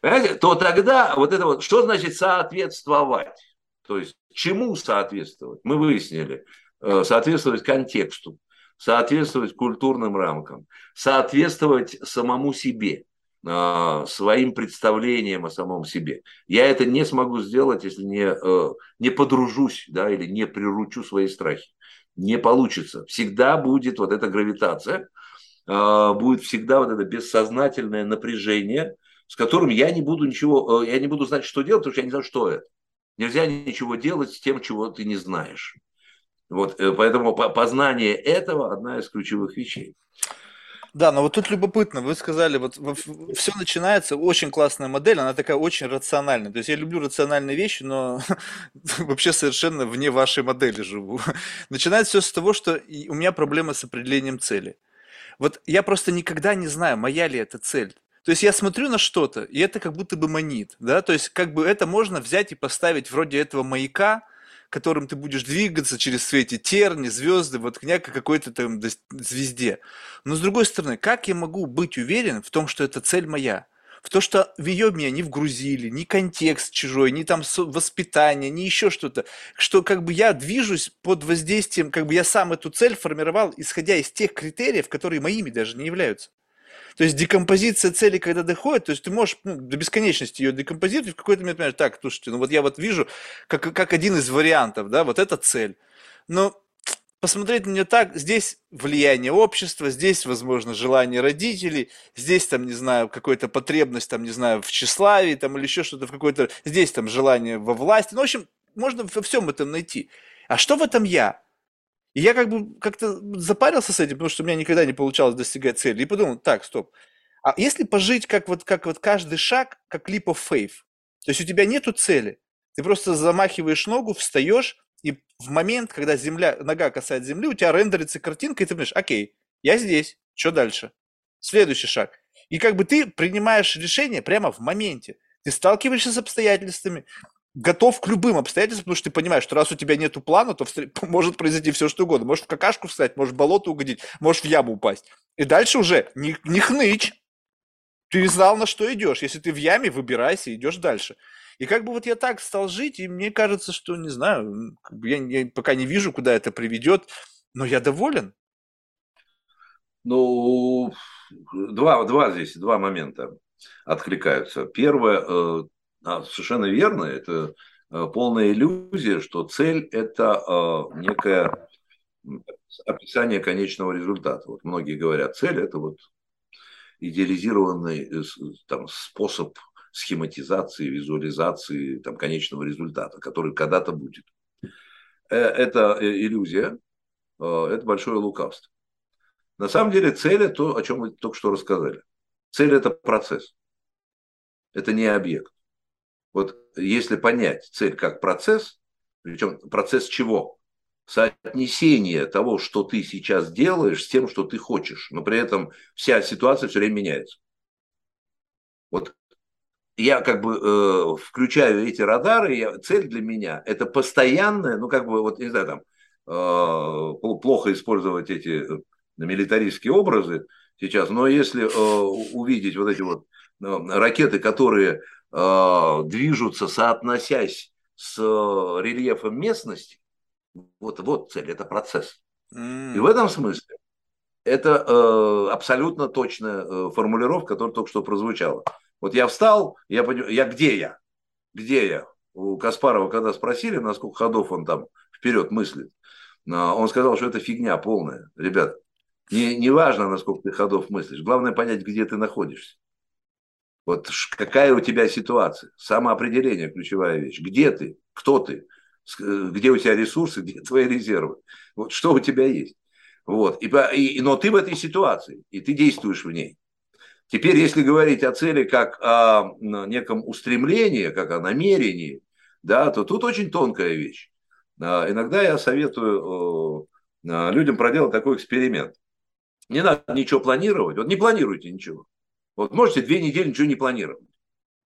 [0.00, 3.38] Понимаете, то тогда вот это вот, что значит соответствовать?
[3.86, 5.60] То есть чему соответствовать?
[5.62, 6.44] Мы выяснили,
[6.80, 8.38] э, соответствовать контексту
[8.80, 13.04] соответствовать культурным рамкам, соответствовать самому себе,
[13.46, 16.22] а, своим представлениям о самом себе.
[16.48, 21.28] Я это не смогу сделать, если не, э, не подружусь да, или не приручу свои
[21.28, 21.68] страхи.
[22.20, 23.06] Не получится.
[23.06, 25.08] Всегда будет вот эта гравитация,
[25.66, 28.94] а, будет всегда вот это бессознательное напряжение,
[29.26, 32.00] с которым я не буду ничего, э, я не буду знать, что делать, потому что
[32.02, 32.64] я не знаю, что это.
[33.16, 35.78] Нельзя ничего делать с тем, чего ты не знаешь.
[36.50, 39.94] Вот, э, поэтому познание этого одна из ключевых вещей.
[40.92, 42.76] Да, но вот тут любопытно, вы сказали, вот
[43.36, 46.50] все начинается, очень классная модель, она такая очень рациональная.
[46.50, 48.20] То есть я люблю рациональные вещи, но
[48.98, 51.20] вообще совершенно вне вашей модели живу.
[51.70, 54.76] Начинается все с того, что у меня проблема с определением цели.
[55.38, 57.94] Вот я просто никогда не знаю, моя ли это цель.
[58.24, 61.30] То есть я смотрю на что-то, и это как будто бы манит, да, то есть
[61.30, 64.22] как бы это можно взять и поставить вроде этого маяка,
[64.70, 68.80] которым ты будешь двигаться через эти терни, звезды, вот к некой какой-то там
[69.10, 69.80] звезде.
[70.24, 73.66] Но с другой стороны, как я могу быть уверен в том, что это цель моя?
[74.02, 78.90] в то, что ее меня не вгрузили, ни контекст чужой, ни там воспитание, ни еще
[78.90, 79.24] что-то,
[79.54, 83.96] что как бы я движусь под воздействием, как бы я сам эту цель формировал, исходя
[83.96, 86.30] из тех критериев, которые моими даже не являются.
[87.00, 91.14] То есть декомпозиция цели, когда доходит, то есть ты можешь ну, до бесконечности ее декомпозировать,
[91.14, 93.08] в какой-то момент понимаешь, так, слушайте, ну вот я вот вижу,
[93.46, 95.78] как, как один из вариантов, да, вот эта цель.
[96.28, 96.62] Но
[97.20, 103.08] посмотреть на нее так, здесь влияние общества, здесь, возможно, желание родителей, здесь, там, не знаю,
[103.08, 107.08] какая-то потребность, там, не знаю, в тщеславии, там, или еще что-то в какой-то, здесь, там,
[107.08, 108.12] желание во власти.
[108.12, 110.10] Ну, в общем, можно во всем этом найти.
[110.48, 111.40] А что в этом я?
[112.14, 115.36] И я как бы как-то запарился с этим, потому что у меня никогда не получалось
[115.36, 116.02] достигать цели.
[116.02, 116.92] И подумал, так, стоп.
[117.42, 120.72] А если пожить как вот, как вот каждый шаг, как of faith,
[121.24, 122.40] то есть у тебя нету цели,
[122.74, 127.72] ты просто замахиваешь ногу, встаешь, и в момент, когда земля, нога касается земли, у тебя
[127.72, 130.92] рендерится картинка, и ты понимаешь, окей, я здесь, что дальше?
[131.38, 132.20] Следующий шаг.
[132.48, 135.16] И как бы ты принимаешь решение прямо в моменте.
[135.42, 137.06] Ты сталкиваешься с обстоятельствами,
[137.54, 140.66] готов к любым обстоятельствам, потому что ты понимаешь, что раз у тебя нету плана, то
[141.02, 142.26] может произойти все что угодно.
[142.26, 145.10] Может в какашку встать, может в болото угодить, может в яму упасть.
[145.36, 147.12] И дальше уже не, не хнычь.
[148.08, 149.22] Ты знал, на что идешь.
[149.22, 151.16] Если ты в яме, выбирайся, идешь дальше.
[151.58, 155.16] И как бы вот я так стал жить, и мне кажется, что, не знаю, я,
[155.18, 157.08] я пока не вижу, куда это приведет,
[157.54, 158.34] но я доволен.
[160.02, 160.92] Ну,
[161.52, 163.36] два, два здесь, два момента
[163.84, 164.64] откликаются.
[164.64, 165.68] Первое,
[166.04, 167.54] э, а, совершенно верно, это
[167.90, 171.68] э, полная иллюзия, что цель– это э, некое
[172.86, 174.42] описание конечного результата.
[174.46, 175.98] Вот многие говорят, цель– это вот
[177.00, 178.22] идеализированный э,
[178.66, 179.58] там, способ
[179.92, 184.24] схематизации, визуализации там, конечного результата, который когда-то будет.
[185.28, 186.78] Это иллюзия,
[187.38, 188.70] это большое лукавство.
[189.58, 192.02] На самом деле цель– это то, о чем вы только что рассказали.
[192.50, 193.54] Цель– это процесс,
[194.72, 195.52] это не объект.
[196.32, 198.78] Вот если понять цель как процесс,
[199.22, 200.58] причем процесс чего?
[201.06, 205.08] Соотнесение того, что ты сейчас делаешь, с тем, что ты хочешь.
[205.10, 207.38] Но при этом вся ситуация все время меняется.
[208.90, 209.14] Вот
[209.96, 215.06] я как бы э, включаю эти радары, я, цель для меня это постоянная, ну как
[215.06, 215.80] бы вот не знаю там
[216.26, 218.78] э, плохо использовать эти э,
[219.18, 220.46] милитаристские образы
[220.76, 223.26] сейчас, но если э, увидеть вот эти вот
[223.62, 225.02] э, ракеты, которые
[225.32, 227.70] движутся, соотносясь
[228.00, 230.00] с э, рельефом местности,
[230.80, 232.22] вот, вот цель, это процесс.
[232.54, 232.96] Mm.
[232.96, 233.76] И в этом смысле
[234.42, 238.64] это э, абсолютно точная э, формулировка, которая только что прозвучала.
[239.02, 240.98] Вот я встал, я, понимаю, я где я?
[241.52, 242.06] Где я?
[242.32, 245.92] У Каспарова, когда спросили, на сколько ходов он там вперед мыслит,
[246.46, 248.30] он сказал, что это фигня полная.
[248.34, 248.76] Ребят,
[249.30, 252.76] не, не важно, на сколько ты ходов мыслишь, главное понять, где ты находишься.
[253.86, 257.40] Вот какая у тебя ситуация, самоопределение ключевая вещь.
[257.40, 258.66] Где ты, кто ты,
[259.20, 261.36] э, где у тебя ресурсы, где твои резервы.
[261.76, 262.76] Вот что у тебя есть.
[263.26, 263.62] Вот.
[263.62, 266.56] И, и, но ты в этой ситуации, и ты действуешь в ней.
[267.28, 272.22] Теперь, если говорить о цели как о неком устремлении, как о намерении,
[272.62, 274.30] да, то тут очень тонкая вещь.
[274.80, 276.88] А, иногда я советую
[277.28, 278.96] а, людям проделать такой эксперимент.
[279.68, 280.96] Не надо ничего планировать.
[280.96, 282.06] Вот не планируйте ничего.
[282.60, 284.22] Вот можете две недели ничего не планировать.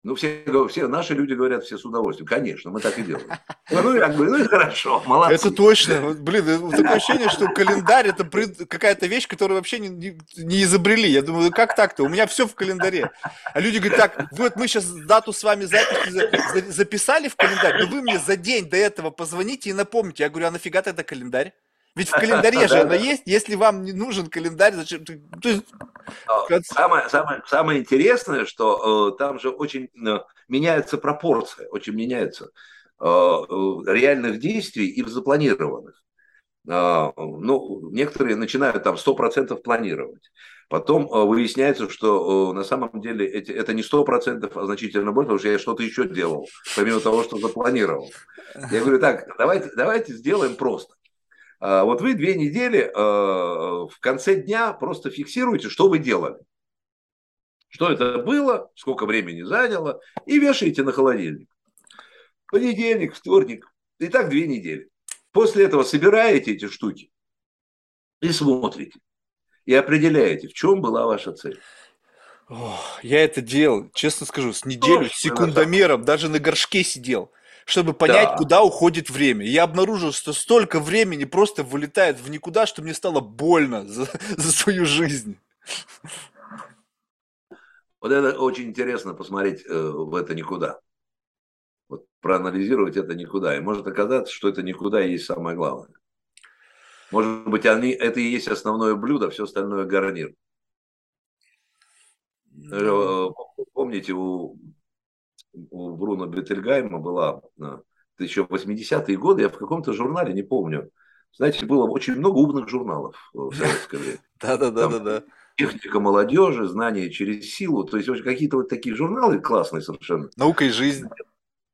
[0.04, 2.28] Ну, все, все наши люди говорят все с удовольствием.
[2.28, 3.26] Конечно, мы так и делаем.
[3.68, 5.34] Ну, как бы, ну и хорошо, молодцы.
[5.34, 6.14] Это точно.
[6.14, 8.22] Блин, такое ощущение, что календарь это
[8.66, 11.08] какая-то вещь, которую вообще не, не, изобрели.
[11.08, 12.04] Я думаю, как так-то?
[12.04, 13.10] У меня все в календаре.
[13.52, 17.34] А люди говорят, так, вот мы сейчас дату с вами записи за, за, записали в
[17.34, 20.22] календарь, но вы мне за день до этого позвоните и напомните.
[20.22, 21.54] Я говорю, а нафига тогда календарь?
[21.96, 23.22] Ведь в календаре же она есть.
[23.26, 25.04] Если вам не нужен календарь, зачем?
[26.64, 30.18] Самое, самое, самое интересное, что э, там же очень э,
[30.48, 32.50] меняется пропорция, очень меняется
[33.00, 36.00] э, реальных действий и запланированных.
[36.66, 40.30] Ну, некоторые начинают там 100% планировать.
[40.70, 45.48] Потом выясняется, что на самом деле эти, это не 100%, а значительно больше, потому что
[45.50, 48.10] я что-то еще делал, помимо того, что запланировал.
[48.70, 50.94] Я говорю, так, давайте, давайте сделаем просто.
[51.66, 56.36] А, вот вы две недели а, в конце дня просто фиксируете, что вы делали.
[57.68, 61.48] Что это было, сколько времени заняло, и вешаете на холодильник.
[62.48, 64.90] Понедельник, вторник, и так две недели.
[65.32, 67.10] После этого собираете эти штуки
[68.20, 69.00] и смотрите.
[69.64, 71.58] И определяете, в чем была ваша цель.
[73.02, 77.32] я это делал, честно скажу, с неделю, с секундомером, даже на горшке сидел
[77.64, 78.36] чтобы понять, да.
[78.36, 79.46] куда уходит время.
[79.46, 84.52] я обнаружил, что столько времени просто вылетает в никуда, что мне стало больно за, за
[84.52, 85.38] свою жизнь.
[88.00, 90.78] Вот это очень интересно посмотреть э, в это никуда.
[91.88, 93.56] Вот проанализировать это никуда.
[93.56, 95.96] И может оказаться, что это никуда и есть самое главное.
[97.10, 100.34] Может быть, они, это и есть основное блюдо, все остальное гарнир.
[102.52, 103.32] Mm.
[103.72, 104.58] Помните, у
[105.70, 107.40] у Бруно Бетельгайма была
[108.18, 110.90] еще 80-е годы, я в каком-то журнале, не помню,
[111.36, 114.18] знаете, было очень много умных журналов в советское время.
[114.40, 115.24] Да-да-да.
[115.56, 120.28] Техника молодежи, знания через силу, то есть какие-то вот такие журналы классные совершенно.
[120.36, 121.08] Наука и жизнь.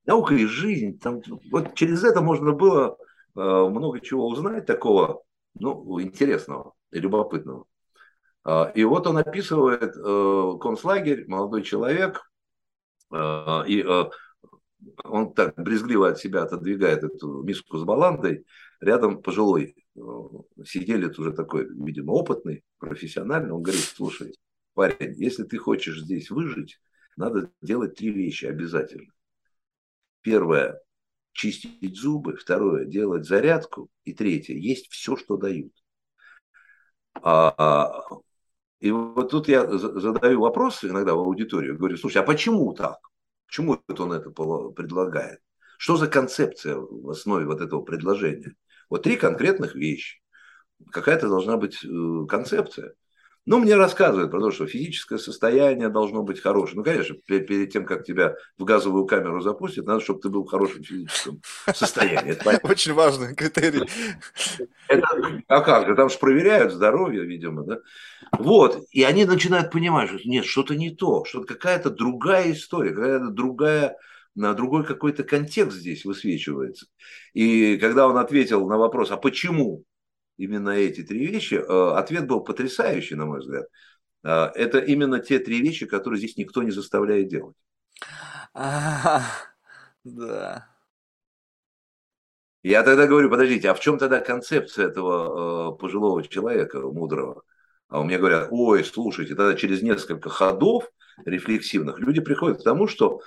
[0.07, 0.99] Наука и жизнь.
[0.99, 2.99] Там, вот через это можно было
[3.37, 5.23] э, много чего узнать такого,
[5.59, 7.65] ну, интересного и любопытного.
[8.47, 12.30] Э, и вот он описывает э, концлагерь, молодой человек, а,
[13.13, 14.11] и а,
[15.05, 18.47] он так брезгливо от себя отодвигает эту миску с баландой.
[18.81, 20.01] Рядом пожилой а,
[20.65, 23.53] сиделец уже такой, видимо, опытный, профессиональный.
[23.53, 24.35] Он говорит, слушай,
[24.75, 26.81] парень, если ты хочешь здесь выжить,
[27.17, 29.13] надо делать три вещи обязательно.
[30.23, 30.81] Первое–
[31.33, 32.37] чистить зубы.
[32.37, 33.89] Второе– делать зарядку.
[34.05, 35.73] И третье– есть все, что дают.
[37.15, 38.01] А,
[38.81, 42.99] и вот тут я задаю вопрос иногда в аудиторию, говорю, слушай, а почему так?
[43.47, 45.41] Почему он это предлагает?
[45.77, 48.55] Что за концепция в основе вот этого предложения?
[48.89, 50.21] Вот три конкретных вещи.
[50.91, 52.95] Какая-то должна быть э, концепция.
[53.47, 56.77] Ну, мне рассказывают про то, что физическое состояние должно быть хорошее.
[56.77, 60.51] Ну, конечно, перед тем, как тебя в газовую камеру запустят, надо, чтобы ты был в
[60.51, 61.41] хорошем физическом
[61.75, 62.37] состоянии.
[62.69, 63.89] Очень важный критерий.
[65.49, 67.79] А как же, там же проверяют здоровье, видимо, да?
[68.39, 73.31] Вот, и они начинают понимать, что нет, что-то не то, что-то какая-то другая история, какая-то
[73.31, 73.97] другая
[74.37, 76.87] на другой какой-то контекст здесь высвечивается.
[77.33, 79.83] И когда он ответил на вопрос, а почему
[80.41, 83.67] именно эти три вещи, э, ответ был потрясающий, на мой взгляд.
[84.25, 87.57] Э, это именно те три вещи, которые здесь никто не заставляет делать.
[88.55, 89.23] А,
[90.05, 90.67] да.
[92.63, 97.43] Я тогда говорю, подождите, а в чем тогда концепция этого э, пожилого человека, мудрого?
[97.89, 100.91] А у меня говорят, ой, слушайте, тогда через несколько ходов
[101.27, 103.21] рефлексивных люди приходят к тому, что,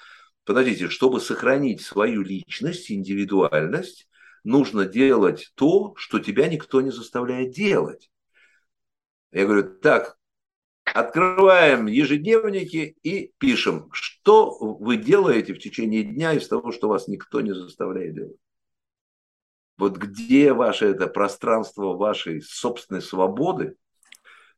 [0.46, 4.08] подождите, чтобы сохранить свою личность, индивидуальность,
[4.44, 8.12] нужно делать то, что тебя никто не заставляет делать.
[9.32, 10.18] Я говорю, так,
[10.86, 17.40] Открываем ежедневники и пишем, что вы делаете в течение дня из того, что вас никто
[17.40, 18.38] не заставляет делать.
[19.78, 23.76] Вот где ваше это пространство вашей собственной свободы,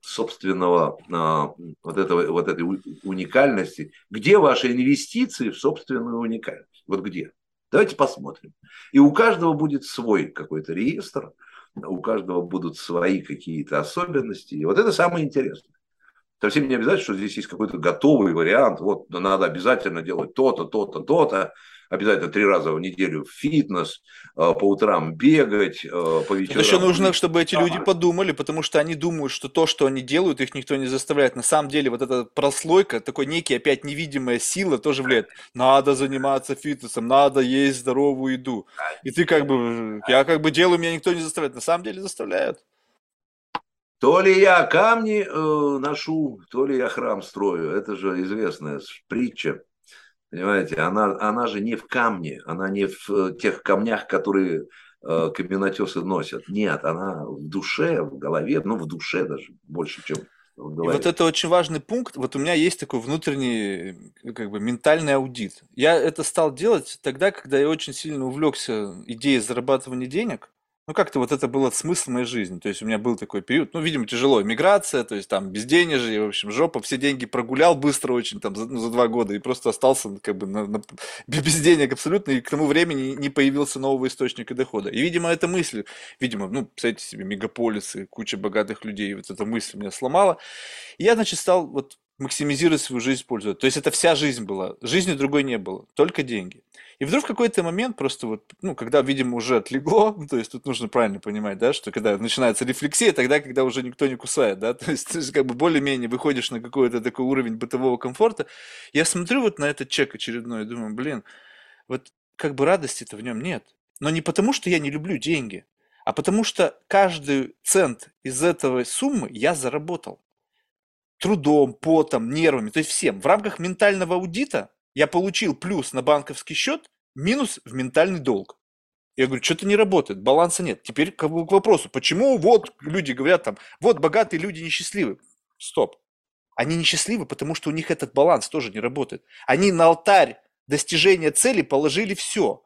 [0.01, 1.53] собственного а,
[1.83, 2.63] вот, этого, вот этой
[3.03, 6.83] уникальности, где ваши инвестиции в собственную уникальность?
[6.87, 7.31] Вот где?
[7.75, 8.53] Давайте посмотрим.
[8.93, 11.33] И у каждого будет свой какой-то реестр,
[11.75, 14.53] у каждого будут свои какие-то особенности.
[14.55, 15.75] И вот это самое интересное.
[16.39, 18.79] Совсем не обязательно, что здесь есть какой-то готовый вариант.
[18.79, 21.53] Вот надо обязательно делать то-то, то-то, то-то
[21.89, 24.01] обязательно три раза в неделю в фитнес,
[24.35, 26.59] э, по утрам бегать, э, по вечерам.
[26.59, 30.01] Это еще нужно, чтобы эти люди подумали, потому что они думают, что то, что они
[30.01, 31.35] делают, их никто не заставляет.
[31.35, 35.29] На самом деле вот эта прослойка, такой некий опять невидимая сила тоже влияет.
[35.53, 38.67] Надо заниматься фитнесом, надо есть здоровую еду.
[39.03, 41.55] И ты как бы, я как бы делаю, меня никто не заставляет.
[41.55, 42.59] На самом деле заставляют.
[43.99, 47.71] То ли я камни э, ношу, то ли я храм строю.
[47.71, 49.63] Это же известная притча.
[50.31, 54.65] Понимаете, она, она же не в камне, она не в э, тех камнях, которые
[55.03, 56.47] э, каменотесы носят.
[56.49, 60.17] Нет, она в душе, в голове, ну в душе даже больше, чем
[60.57, 60.93] в голове.
[60.93, 62.17] И вот это очень важный пункт.
[62.17, 65.63] Вот у меня есть такой внутренний, как бы, ментальный аудит.
[65.75, 70.49] Я это стал делать тогда, когда я очень сильно увлекся идеей зарабатывания денег.
[70.87, 72.59] Ну, как-то вот это был смысл моей жизни.
[72.59, 76.21] То есть у меня был такой период, ну, видимо, тяжело, миграция, то есть там безденежье,
[76.21, 79.39] в общем, жопа, все деньги прогулял быстро очень, там, за, ну, за два года, и
[79.39, 80.81] просто остался ну, как бы на, на,
[81.27, 84.89] без денег абсолютно, и к тому времени не появился нового источника дохода.
[84.89, 85.85] И, видимо, эта мысль,
[86.19, 90.37] видимо, ну, представьте себе, мегаполисы, куча богатых людей, вот эта мысль меня сломала.
[90.99, 93.59] И я, значит, стал вот максимизировать свою жизнь, использовать.
[93.59, 96.61] То есть это вся жизнь была, жизни другой не было, только деньги.
[96.99, 100.65] И вдруг в какой-то момент просто вот, ну, когда, видимо, уже отлегло, то есть тут
[100.65, 104.73] нужно правильно понимать, да, что когда начинается рефлексия, тогда, когда уже никто не кусает, да,
[104.73, 108.47] то есть ты как бы более-менее выходишь на какой-то такой уровень бытового комфорта.
[108.93, 111.23] Я смотрю вот на этот чек очередной и думаю, блин,
[111.87, 113.63] вот как бы радости-то в нем нет.
[113.99, 115.65] Но не потому, что я не люблю деньги,
[116.05, 120.21] а потому что каждый цент из этой суммы я заработал
[121.17, 123.21] трудом, потом, нервами, то есть всем.
[123.21, 128.57] В рамках ментального аудита я получил плюс на банковский счет, минус в ментальный долг.
[129.17, 130.83] Я говорю, что-то не работает, баланса нет.
[130.83, 135.19] Теперь к вопросу, почему вот люди говорят там, вот богатые люди несчастливы.
[135.57, 135.97] Стоп.
[136.55, 139.23] Они несчастливы, потому что у них этот баланс тоже не работает.
[139.45, 142.65] Они на алтарь достижения цели положили все.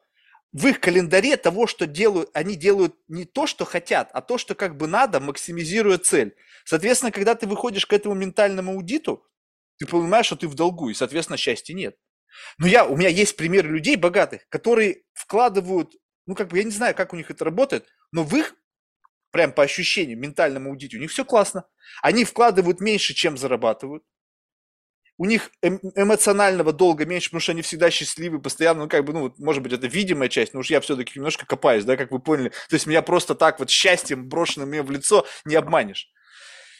[0.52, 4.56] В их календаре того, что делают, они делают не то, что хотят, а то, что
[4.56, 6.36] как бы надо, максимизируя цель.
[6.66, 9.24] Соответственно, когда ты выходишь к этому ментальному аудиту,
[9.78, 11.96] ты понимаешь, что ты в долгу, и, соответственно, счастья нет.
[12.58, 15.96] Но я, у меня есть примеры людей богатых, которые вкладывают,
[16.26, 18.56] ну, как бы, я не знаю, как у них это работает, но в их,
[19.32, 21.66] прям по ощущениям, ментальном аудите, у них все классно.
[22.02, 24.04] Они вкладывают меньше, чем зарабатывают.
[25.18, 29.12] У них эм, эмоционального долга меньше, потому что они всегда счастливы, постоянно, ну, как бы,
[29.12, 32.20] ну, может быть, это видимая часть, но уж я все-таки немножко копаюсь, да, как вы
[32.20, 32.50] поняли.
[32.70, 36.10] То есть меня просто так вот счастьем, брошенным мне в лицо, не обманешь.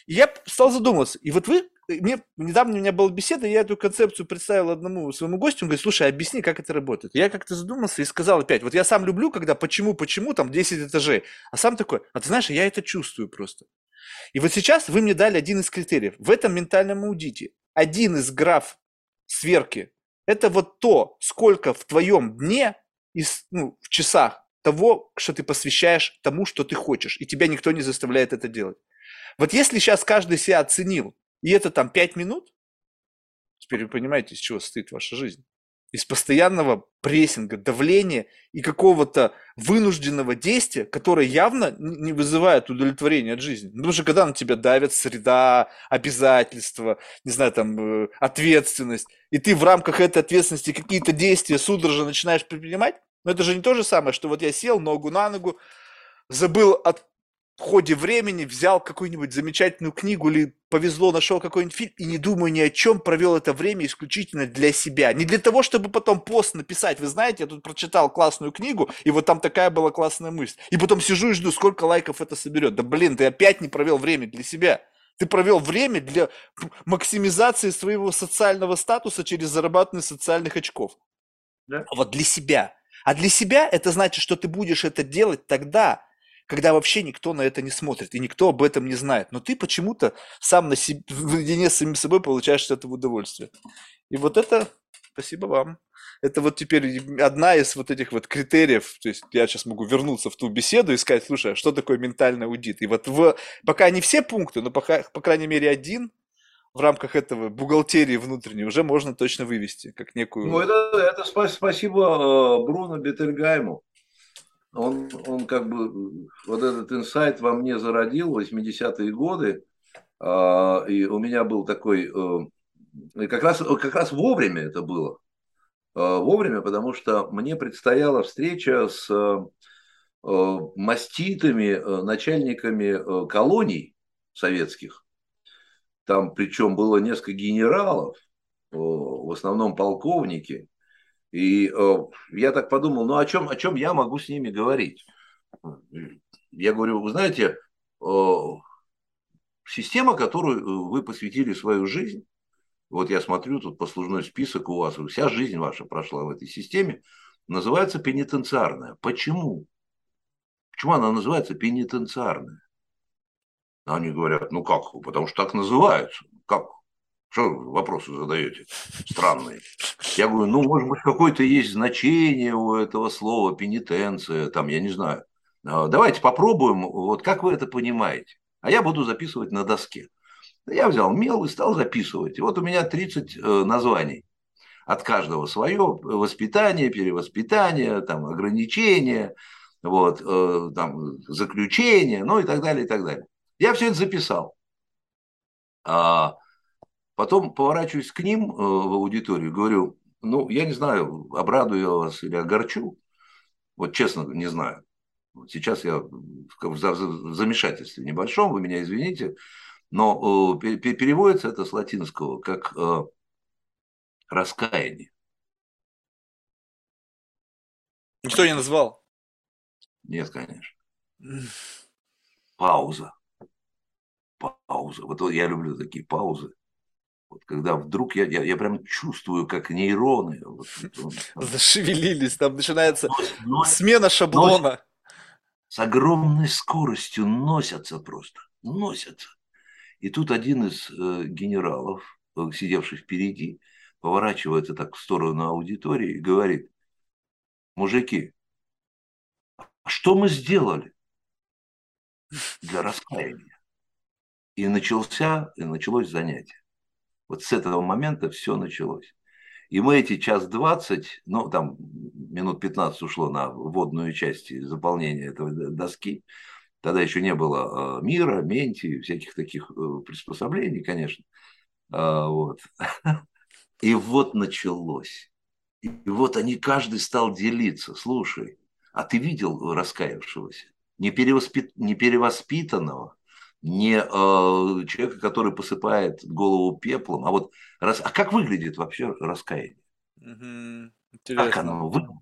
[0.06, 1.18] И я стал задумываться.
[1.18, 1.68] И вот вы,
[2.00, 5.82] мне, недавно у меня была беседа, я эту концепцию представил одному своему гостю, он говорит,
[5.82, 7.14] слушай, объясни, как это работает.
[7.14, 10.88] Я как-то задумался и сказал опять, вот я сам люблю, когда почему, почему, там 10
[10.88, 13.66] этажей, а сам такой, а ты знаешь, я это чувствую просто.
[14.32, 16.14] И вот сейчас вы мне дали один из критериев.
[16.18, 18.78] В этом ментальном аудите один из граф
[19.26, 19.90] сверки–
[20.26, 22.76] это вот то, сколько в твоем дне,
[23.14, 27.72] из, ну, в часах того, что ты посвящаешь тому, что ты хочешь, и тебя никто
[27.72, 28.76] не заставляет это делать.
[29.38, 32.52] Вот если сейчас каждый себя оценил, и это там 5 минут,
[33.58, 35.44] теперь вы понимаете, из чего состоит ваша жизнь.
[35.92, 43.70] Из постоянного прессинга, давления и какого-то вынужденного действия, которое явно не вызывает удовлетворения от жизни.
[43.70, 49.56] Потому что когда на тебя давят среда, обязательства, не знаю, там, э, ответственность, и ты
[49.56, 52.94] в рамках этой ответственности какие-то действия судорожно начинаешь предпринимать,
[53.24, 55.58] но это же не то же самое, что вот я сел ногу на ногу,
[56.28, 57.04] забыл от
[57.60, 62.50] в ходе времени взял какую-нибудь замечательную книгу или повезло, нашел какой-нибудь фильм и не думаю
[62.50, 65.12] ни о чем, провел это время исключительно для себя.
[65.12, 67.00] Не для того, чтобы потом пост написать.
[67.00, 70.56] Вы знаете, я тут прочитал классную книгу, и вот там такая была классная мысль.
[70.70, 72.76] И потом сижу и жду, сколько лайков это соберет.
[72.76, 74.80] Да блин, ты опять не провел время для себя.
[75.18, 76.30] Ты провел время для
[76.86, 80.96] максимизации своего социального статуса через зарабатывание социальных очков.
[81.66, 81.84] Да?
[81.94, 82.72] Вот для себя.
[83.04, 86.02] А для себя это значит, что ты будешь это делать тогда,
[86.50, 89.30] когда вообще никто на это не смотрит, и никто об этом не знает.
[89.30, 93.50] Но ты почему-то сам на себе, наедине с самим собой получаешь от этого удовольствие.
[94.10, 94.66] И вот это,
[95.12, 95.78] спасибо вам.
[96.22, 100.28] Это вот теперь одна из вот этих вот критериев, то есть я сейчас могу вернуться
[100.28, 102.82] в ту беседу и сказать, слушай, а что такое ментальный аудит?
[102.82, 106.10] И вот в, пока не все пункты, но пока, по крайней мере один,
[106.74, 110.48] в рамках этого бухгалтерии внутренней уже можно точно вывести, как некую...
[110.48, 113.84] Ну, это, это спасибо Бруно Бетельгайму.
[114.72, 119.64] Он, он как бы вот этот инсайт во мне зародил в 80-е годы.
[120.20, 122.10] А, и у меня был такой...
[122.14, 122.46] Э,
[123.28, 125.18] как раз, как раз вовремя это было.
[125.94, 129.38] А, вовремя, потому что мне предстояла встреча с э,
[130.22, 133.96] маститыми э, начальниками колоний
[134.34, 135.04] советских.
[136.04, 138.16] Там причем было несколько генералов,
[138.70, 140.68] в основном полковники.
[141.32, 141.72] И
[142.32, 145.04] я так подумал, ну о чем, о чем я могу с ними говорить?
[146.50, 147.56] Я говорю, вы знаете,
[149.64, 152.24] система, которую вы посвятили свою жизнь,
[152.88, 157.02] вот я смотрю, тут послужной список у вас, вся жизнь ваша прошла в этой системе,
[157.46, 158.96] называется пенитенциарная.
[159.00, 159.66] Почему?
[160.72, 162.60] Почему она называется пенитенциарная?
[163.84, 166.24] Они говорят, ну как, потому что так называются.
[166.46, 166.66] Как?
[167.30, 168.66] Что вопросы задаете
[169.08, 169.60] странные?
[170.16, 174.88] Я говорю, ну, может быть, какое-то есть значение у этого слова пенитенция, там, я не
[174.88, 175.24] знаю.
[175.64, 178.34] А, давайте попробуем, вот как вы это понимаете?
[178.60, 180.08] А я буду записывать на доске.
[180.66, 182.36] Я взял мел и стал записывать.
[182.36, 184.24] И вот у меня 30 э, названий.
[184.84, 189.34] От каждого свое воспитание, перевоспитание, там, ограничения,
[189.84, 193.26] вот, э, там, заключение, ну и так далее, и так далее.
[193.60, 194.56] Я все это записал.
[197.20, 202.22] Потом поворачиваюсь к ним э, в аудиторию, говорю, ну, я не знаю, обрадую я вас
[202.22, 202.98] или огорчу.
[203.76, 204.86] Вот честно, не знаю.
[205.46, 209.34] Сейчас я в замешательстве небольшом, вы меня извините,
[209.90, 213.04] но э, переводится это с латинского как э,
[214.30, 215.12] раскаяние.
[218.22, 219.04] Никто не назвал?
[220.04, 220.74] Нет, конечно.
[222.56, 223.12] Пауза.
[224.38, 225.02] Пауза.
[225.04, 226.54] Вот я люблю такие паузы.
[227.30, 230.66] Вот когда вдруг я, я, я прям чувствую, как нейроны вот,
[230.96, 233.08] вот, зашевелились, там начинается
[233.46, 234.58] но, смена шаблона.
[234.58, 234.78] Но,
[235.68, 239.28] с огромной скоростью носятся просто, носятся.
[240.00, 242.02] И тут один из э, генералов,
[242.36, 243.60] э, сидевший впереди,
[244.00, 246.68] поворачивается так в сторону аудитории и говорит,
[247.76, 248.32] мужики,
[249.56, 250.92] а что мы сделали
[252.62, 253.60] для раскаяния?
[254.56, 256.59] И начался, и началось занятие.
[257.30, 259.14] Вот с этого момента все началось.
[259.68, 265.52] И мы эти час двадцать, ну, там минут 15 ушло на вводную часть заполнения этого
[265.52, 266.24] доски,
[266.80, 271.24] Тогда еще не было а, мира, менти, всяких таких э, приспособлений, конечно.
[271.92, 272.62] А, вот.
[273.82, 275.30] И вот началось.
[275.82, 277.94] И вот они, каждый стал делиться.
[277.94, 278.58] Слушай,
[278.92, 280.66] а ты видел раскаявшегося?
[280.98, 281.76] Не, перевоспит...
[281.76, 283.14] не перевоспитанного,
[283.62, 288.00] не э, человека, который посыпает голову пеплом, а вот раз...
[288.04, 289.76] а как выглядит вообще раскаяние?
[290.16, 291.34] Угу.
[291.36, 292.16] Как оно выглядит?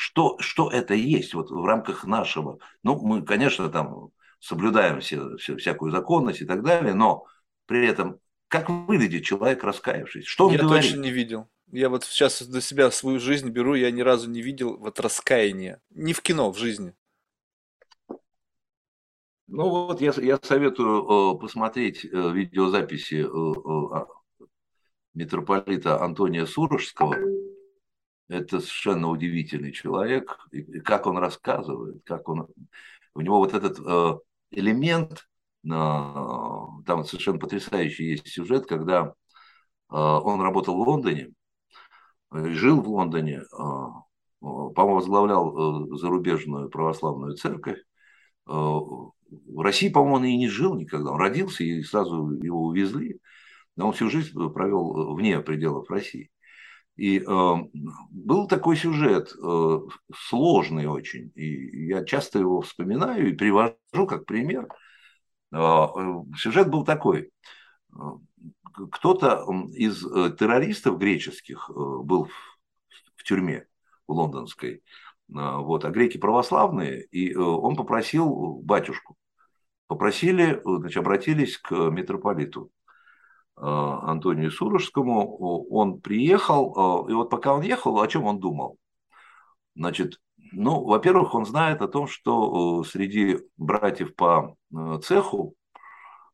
[0.00, 2.58] что, что это есть вот в рамках нашего.
[2.82, 7.26] Ну, мы, конечно, там соблюдаем все, все, всякую законность и так далее, но
[7.66, 8.18] при этом
[8.48, 10.24] как выглядит человек, раскаявшись?
[10.24, 10.84] Что он я говорит?
[10.84, 11.50] точно не видел.
[11.70, 15.82] Я вот сейчас для себя свою жизнь беру, я ни разу не видел вот раскаяния.
[15.90, 16.94] Не в кино, в жизни.
[19.52, 24.44] Ну вот я, я советую э, посмотреть э, видеозаписи э, э,
[25.14, 27.16] митрополита Антония Сурожского
[28.28, 30.38] это совершенно удивительный человек.
[30.52, 32.46] И как он рассказывает, как он...
[33.14, 33.80] У него вот этот
[34.52, 35.28] элемент,
[35.64, 39.14] там совершенно потрясающий есть сюжет, когда
[39.88, 41.32] он работал в Лондоне,
[42.30, 47.80] жил в Лондоне, по-моему, возглавлял зарубежную православную церковь.
[49.30, 51.12] В России, по-моему, он и не жил никогда.
[51.12, 53.20] Он родился, и сразу его увезли.
[53.76, 56.30] Но он всю жизнь провел вне пределов России.
[56.96, 57.54] И э,
[58.10, 59.78] был такой сюжет, э,
[60.14, 64.68] сложный очень, и я часто его вспоминаю и привожу как пример.
[65.50, 65.86] Э,
[66.36, 67.30] сюжет был такой.
[68.92, 72.32] Кто-то из э, террористов греческих э, был в,
[73.16, 73.66] в тюрьме
[74.06, 74.80] в лондонской, э,
[75.28, 79.16] вот, а греки православные, и он попросил батюшку,
[79.90, 82.70] попросили, значит, обратились к митрополиту
[83.62, 88.78] Э, Антонию Сурожскому, он приехал, э, и вот пока он ехал, о чем он думал?
[89.74, 90.18] Значит,
[90.52, 94.56] ну, во-первых, он знает о том, что э, среди братьев по
[95.04, 95.54] цеху,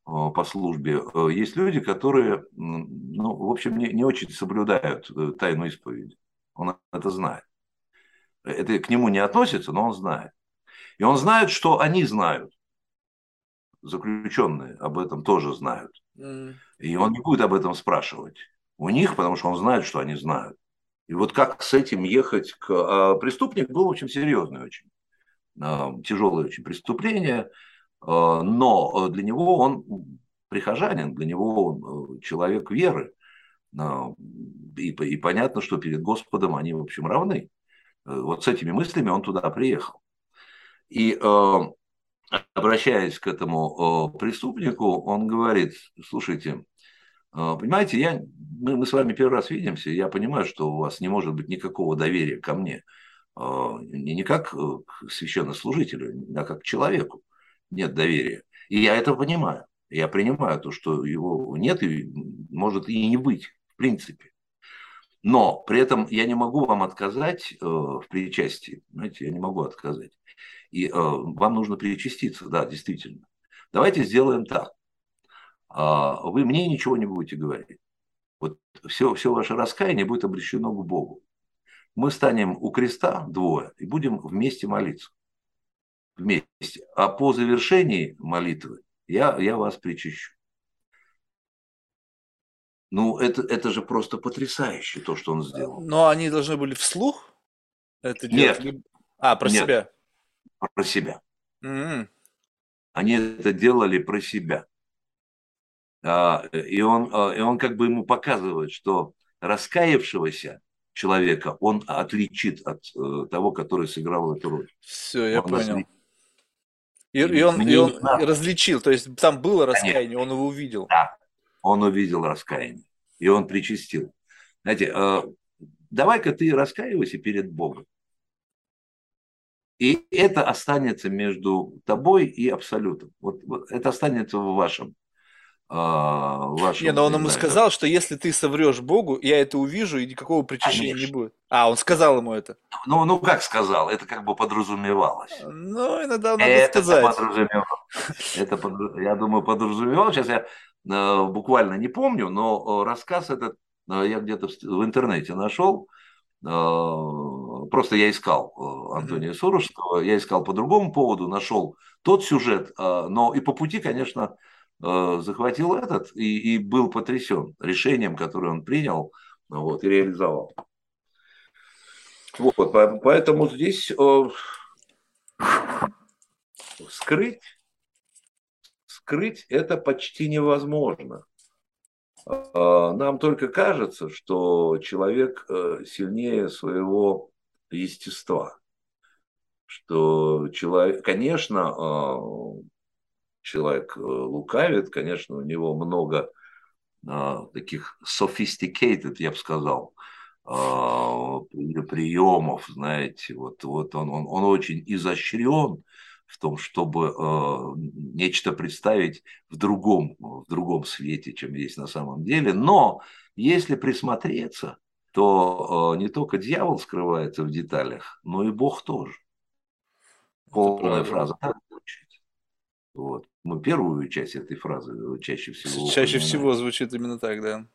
[0.04, 1.02] по службе,
[1.34, 6.16] есть люди, которые, ну, в общем, не, не очень соблюдают тайну исповеди.
[6.54, 7.42] Он это знает.
[8.44, 10.30] Это к нему не относится, но он знает.
[10.98, 12.52] И он знает, что они знают.
[13.86, 15.92] Заключенные об этом тоже знают.
[16.18, 16.54] М.
[16.78, 18.38] И он не будет об этом спрашивать
[18.78, 20.56] у них, потому что он знает, что они знают.
[21.08, 22.70] И вот как с этим ехать к...
[22.70, 24.88] а преступник был очень серьезный очень.
[25.60, 27.48] А, Тяжелое очень преступление,
[28.00, 29.84] а, но для него он
[30.48, 33.12] прихожанин, для него он э, человек веры.
[33.78, 34.10] А,
[34.76, 37.48] И, и понятно, что перед Господом они, в общем, равны.
[38.06, 40.00] Э, Вот с этими мыслями он туда приехал.
[40.88, 41.60] И э,
[42.54, 45.74] обращаясь к этому преступнику, он говорит,
[46.04, 46.64] слушайте,
[47.34, 48.22] э, понимаете, я,
[48.60, 51.48] мы, мы с вами первый раз видимся, я понимаю, что у вас не может быть
[51.48, 52.84] никакого доверия ко мне,
[53.38, 53.40] э,
[53.80, 57.22] не, не как э, к священнослужителю, а как к человеку
[57.70, 58.42] нет доверия.
[58.68, 59.64] И я это понимаю.
[59.88, 62.10] Я принимаю то, что его нет и
[62.50, 64.32] может и не быть, в принципе.
[65.22, 68.82] Но при этом я не могу вам отказать э, в причастии.
[68.92, 70.12] Знаете, я не могу отказать.
[70.70, 73.26] И э, вам нужно причаститься, да, действительно.
[73.72, 74.72] Давайте сделаем так.
[75.68, 77.78] А, вы мне ничего не будете говорить.
[78.40, 81.22] Вот все, все ваше раскаяние будет обращено к Богу.
[81.94, 85.10] Мы станем у креста двое и будем вместе молиться.
[86.16, 86.86] Вместе.
[86.94, 90.32] А по завершении молитвы я, я вас причащу.
[92.90, 95.80] Ну, это, это же просто потрясающе, то, что он сделал.
[95.80, 97.32] Но они должны были вслух
[98.02, 98.64] это делать?
[98.64, 98.76] Нет.
[99.18, 99.64] А, про Нет.
[99.64, 99.90] себя.
[100.58, 101.20] Про себя.
[101.62, 102.08] М.
[102.92, 104.66] Они это делали про себя.
[106.02, 110.60] А, И он, а, и он как бы ему показывает, что раскаявшегося
[110.92, 114.70] человека он отличит от э, того, который сыграл эту роль.
[114.80, 115.76] Все, я Он нас понял.
[115.78, 115.86] не-
[117.12, 120.88] И, и он, Мне и он различил, то есть там было раскаяние, он его увидел.
[121.62, 122.84] Он увидел раскаяние,
[123.18, 124.12] и он причастил.
[124.62, 125.22] Знаете, э,
[125.90, 127.86] давай-ка ты раскаивайся перед Богом.
[129.78, 133.10] И это останется между тобой и Абсолютом.
[133.20, 134.94] Вот, вот это останется в вашем.
[135.68, 139.40] а, в вашем Не, но он ему знаю, сказал, что если ты соврешь Богу, я
[139.40, 141.34] это увижу, и никакого причащения не будет.
[141.50, 142.56] А, он сказал ему это.
[142.86, 145.32] Ну, ну, как сказал, это как бы подразумевалось.
[145.42, 147.04] Ну, иногда надо это сказать.
[147.16, 148.36] подразумевалось.
[148.36, 150.14] Это, под- я думаю, подразумевалось.
[150.14, 150.46] Сейчас я
[150.88, 153.56] э, буквально не помню, но э, рассказ этот
[153.90, 155.88] э, я где-то в, в интернете нашел.
[156.44, 156.48] Э,
[157.70, 163.06] просто я искал э, Антония Сурожского, я искал по другому поводу, нашел тот сюжет, э,
[163.08, 164.36] но и по пути, конечно,
[164.82, 169.12] э, захватил этот и, и был потрясен решением, которое он принял
[169.48, 170.54] вот, и реализовал.
[172.38, 173.92] Вот, по- поэтому здесь
[176.88, 177.40] скрыть,
[178.86, 181.24] скрыть это почти невозможно.
[182.26, 185.46] Нам только кажется, что человек
[185.86, 187.30] сильнее своего
[187.70, 188.58] естества.
[189.66, 192.62] Что человек, конечно, э,
[193.42, 196.30] человек э, лукавит, конечно, у него много
[197.06, 199.94] а, таких sophisticated, я бы сказал,
[200.44, 205.84] а, при- приемов, знаете, вот, вот он, он, он очень изощрен
[206.26, 207.14] в том, чтобы
[207.94, 212.52] нечто представить в другом, в другом свете, чем есть на самом деле.
[212.52, 213.00] Но
[213.36, 214.78] если присмотреться,
[215.16, 219.14] то э, не только дьявол скрывается в деталях, но и Бог тоже.
[220.50, 222.06] Полная фраза так звучит.
[222.92, 223.26] Вот.
[223.42, 227.66] Мы первую часть этой фразы чаще всего Чаще упоминаем всего звучит именно так, да.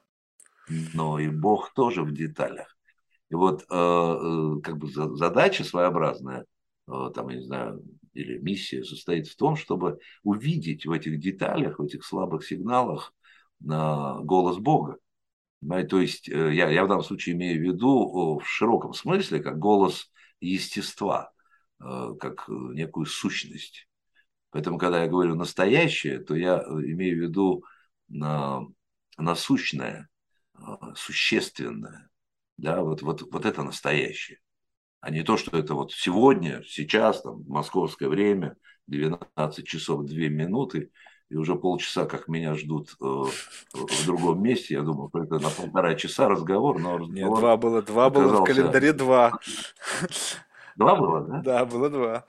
[0.93, 2.77] но и Бог тоже в деталях.
[3.31, 6.45] И вот э, э, как бы за- задача своеобразная,
[6.88, 11.80] э, там, я не знаю, или миссия состоит в том, чтобы увидеть в этих деталях,
[11.80, 13.15] в этих слабых сигналах
[13.63, 14.99] э, голос Бога.
[15.61, 15.89] Понимаете?
[15.89, 19.41] То есть э, я, я в данном случае имею в виду э, в широком смысле
[19.41, 21.31] как голос естества,
[21.79, 23.88] э, как э, некую сущность.
[24.49, 27.63] Поэтому, когда я говорю настоящее, то я э, имею в виду
[28.09, 28.59] э,
[29.17, 30.09] насущное,
[30.55, 30.59] э,
[30.95, 32.09] существенное.
[32.57, 34.39] Да, вот, вот, вот это настоящее.
[34.99, 38.55] А не то, что это вот сегодня, сейчас, там, московское время,
[38.88, 40.91] 12 часов 2 минуты,
[41.32, 44.74] и уже полчаса, как меня ждут э, в другом месте.
[44.74, 47.40] Я думал, это на полтора часа разговор, но Нет, разговор...
[47.40, 49.32] два было, два было в оказался- календаре два.
[50.78, 51.41] Два было, да?
[51.44, 52.24] Да, было два.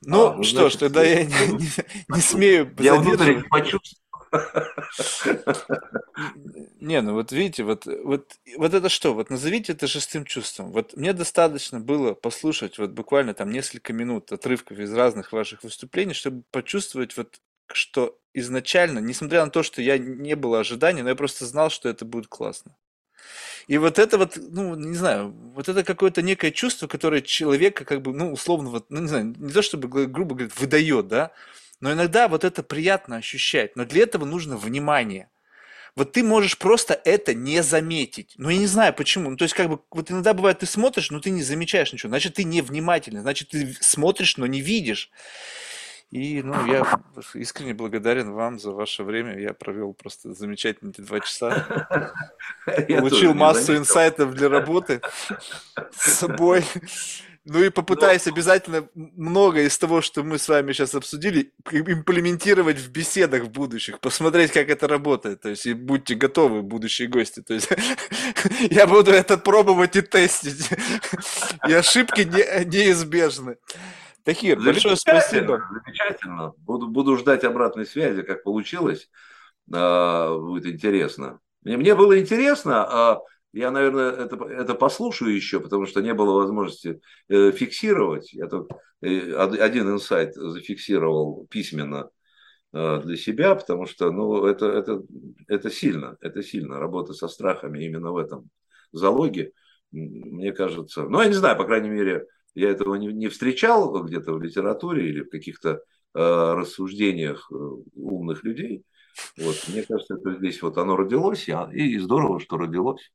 [0.00, 1.68] Ну, ну, что ж, значит, тогда я не, не-
[2.08, 4.00] не смею Я внутренне почувствовал.
[6.80, 9.14] Не, ну вот видите, вот, вот, вот это что?
[9.14, 10.72] Вот назовите это шестым чувством.
[10.72, 16.14] Вот мне достаточно было послушать вот буквально там несколько минут отрывков из разных ваших выступлений,
[16.14, 17.40] чтобы почувствовать вот,
[17.72, 21.88] что изначально, несмотря на то, что я не было ожиданий, но я просто знал, что
[21.88, 22.76] это будет классно.
[23.66, 28.02] И вот это вот, ну, не знаю, вот это какое-то некое чувство, которое человека как
[28.02, 31.32] бы, ну, условно, вот, ну, не знаю, не то чтобы, гру- грубо говоря, выдает, да,
[31.80, 33.76] Но иногда вот это приятно ощущать.
[33.76, 35.28] Но для этого нужно внимание.
[35.96, 38.34] Вот ты можешь просто это не заметить.
[38.38, 39.30] Ну, я не знаю почему.
[39.30, 42.10] Ну, то есть, как бы, вот иногда бывает, ты смотришь, но ты не замечаешь ничего.
[42.10, 43.20] Значит, ты невнимательный.
[43.22, 45.10] Значит, ты смотришь, но не видишь.
[46.14, 46.86] И, ну, я
[47.34, 49.36] искренне благодарен вам за ваше время.
[49.36, 52.12] Я провел просто замечательные эти два часа.
[52.88, 55.00] Получил массу инсайтов для работы
[55.90, 56.64] с собой.
[57.44, 62.92] Ну и попытаюсь обязательно многое из того, что мы с вами сейчас обсудили, имплементировать в
[62.92, 65.40] беседах в будущих, посмотреть, как это работает.
[65.40, 67.42] То есть и будьте готовы, будущие гости.
[67.42, 67.68] То есть
[68.70, 70.70] я буду это пробовать и тестить.
[71.66, 73.56] И ошибки не, неизбежны.
[74.24, 75.62] Тахир, большое спасибо.
[75.70, 76.52] Замечательно.
[76.58, 79.10] Буду, буду ждать обратной связи, как получилось.
[79.72, 81.40] А, будет интересно.
[81.62, 83.20] Мне, мне было интересно, а
[83.52, 88.32] я, наверное, это, это послушаю еще, потому что не было возможности э, фиксировать.
[88.32, 88.70] Я тут
[89.02, 92.10] э, один инсайт зафиксировал письменно
[92.72, 95.02] э, для себя, потому что ну, это, это,
[95.48, 96.80] это сильно, это сильно.
[96.80, 98.50] Работа со страхами именно в этом
[98.90, 99.52] залоге,
[99.92, 101.02] мне кажется.
[101.02, 105.08] Ну, я не знаю, по крайней мере, я этого не, не встречал где-то в литературе
[105.08, 105.78] или в каких-то э,
[106.14, 107.54] рассуждениях э,
[107.96, 108.84] умных людей.
[109.36, 113.12] Вот, мне кажется, это здесь вот оно родилось, и здорово, что родилось.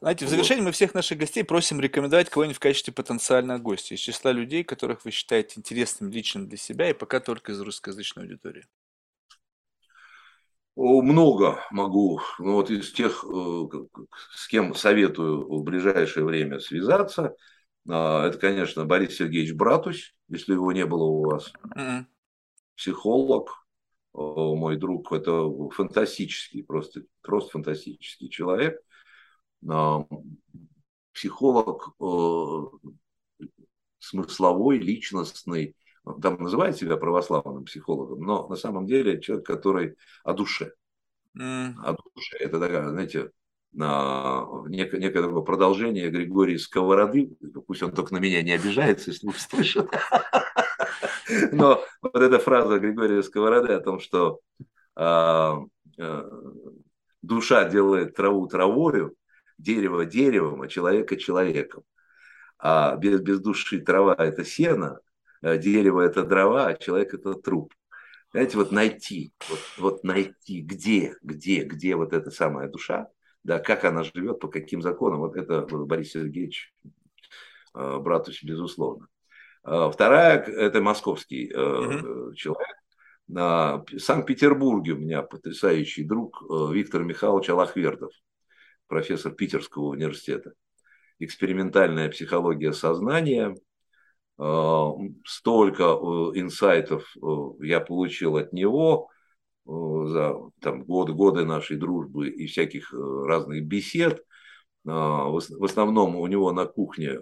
[0.00, 4.00] Знаете, в завершении мы всех наших гостей просим рекомендовать кого-нибудь в качестве потенциального гостя из
[4.00, 8.66] числа людей, которых вы считаете интересным лично для себя и пока только из русскоязычной аудитории.
[10.76, 12.20] Много могу.
[12.38, 13.68] Ну, вот из тех, э,
[14.34, 17.55] с кем советую в ближайшее время связаться– а,
[17.86, 21.52] это, конечно, Борис Сергеевич Братусь, если его не было у вас.
[21.76, 22.04] Mm-hmm.
[22.76, 23.66] Психолог,
[24.12, 28.80] мой друг, это фантастический, просто, просто фантастический человек.
[29.68, 30.06] А,
[31.12, 31.94] психолог
[33.98, 35.76] смысловой, личностный,
[36.22, 40.72] там называет себя православным психологом, но на самом деле человек, который о душе.
[41.36, 41.74] Mm.
[41.82, 42.36] О душе.
[42.38, 43.30] Это такая, знаете,
[43.76, 47.36] некое, некое такое продолжение Григория Сковороды,
[47.66, 49.88] пусть он только на меня не обижается, если услышит.
[51.52, 54.40] Но вот эта фраза Григория Сковороды о том, что
[54.94, 55.60] а,
[55.98, 56.30] а,
[57.22, 59.14] душа делает траву травою,
[59.58, 61.82] дерево деревом, а человека человеком.
[62.58, 65.00] А без, без души трава– это сено,
[65.42, 67.74] а дерево– это дрова, а человек– это труп.
[68.32, 73.08] Знаете, вот найти, вот, вот найти, где, где, где вот эта самая душа,
[73.46, 76.74] да, как она живет, по каким законам, вот это Борис Сергеевич
[77.74, 79.06] э, Братусь, безусловно.
[79.64, 82.34] Э, вторая, это московский угу.
[82.34, 82.76] человек.
[83.28, 86.42] На Санкт-Петербурге у меня потрясающий друг
[86.72, 88.12] Виктор Михайлович Алахвердов,
[88.88, 90.52] профессор Питерского университета.
[91.18, 93.56] Экспериментальная психология сознания.
[94.36, 95.82] Столько
[96.34, 97.16] инсайтов
[97.58, 99.10] я получил от него
[99.66, 104.24] за там, год, годы нашей дружбы и всяких э, разных бесед.
[104.86, 107.20] А, в основном у него на кухне э,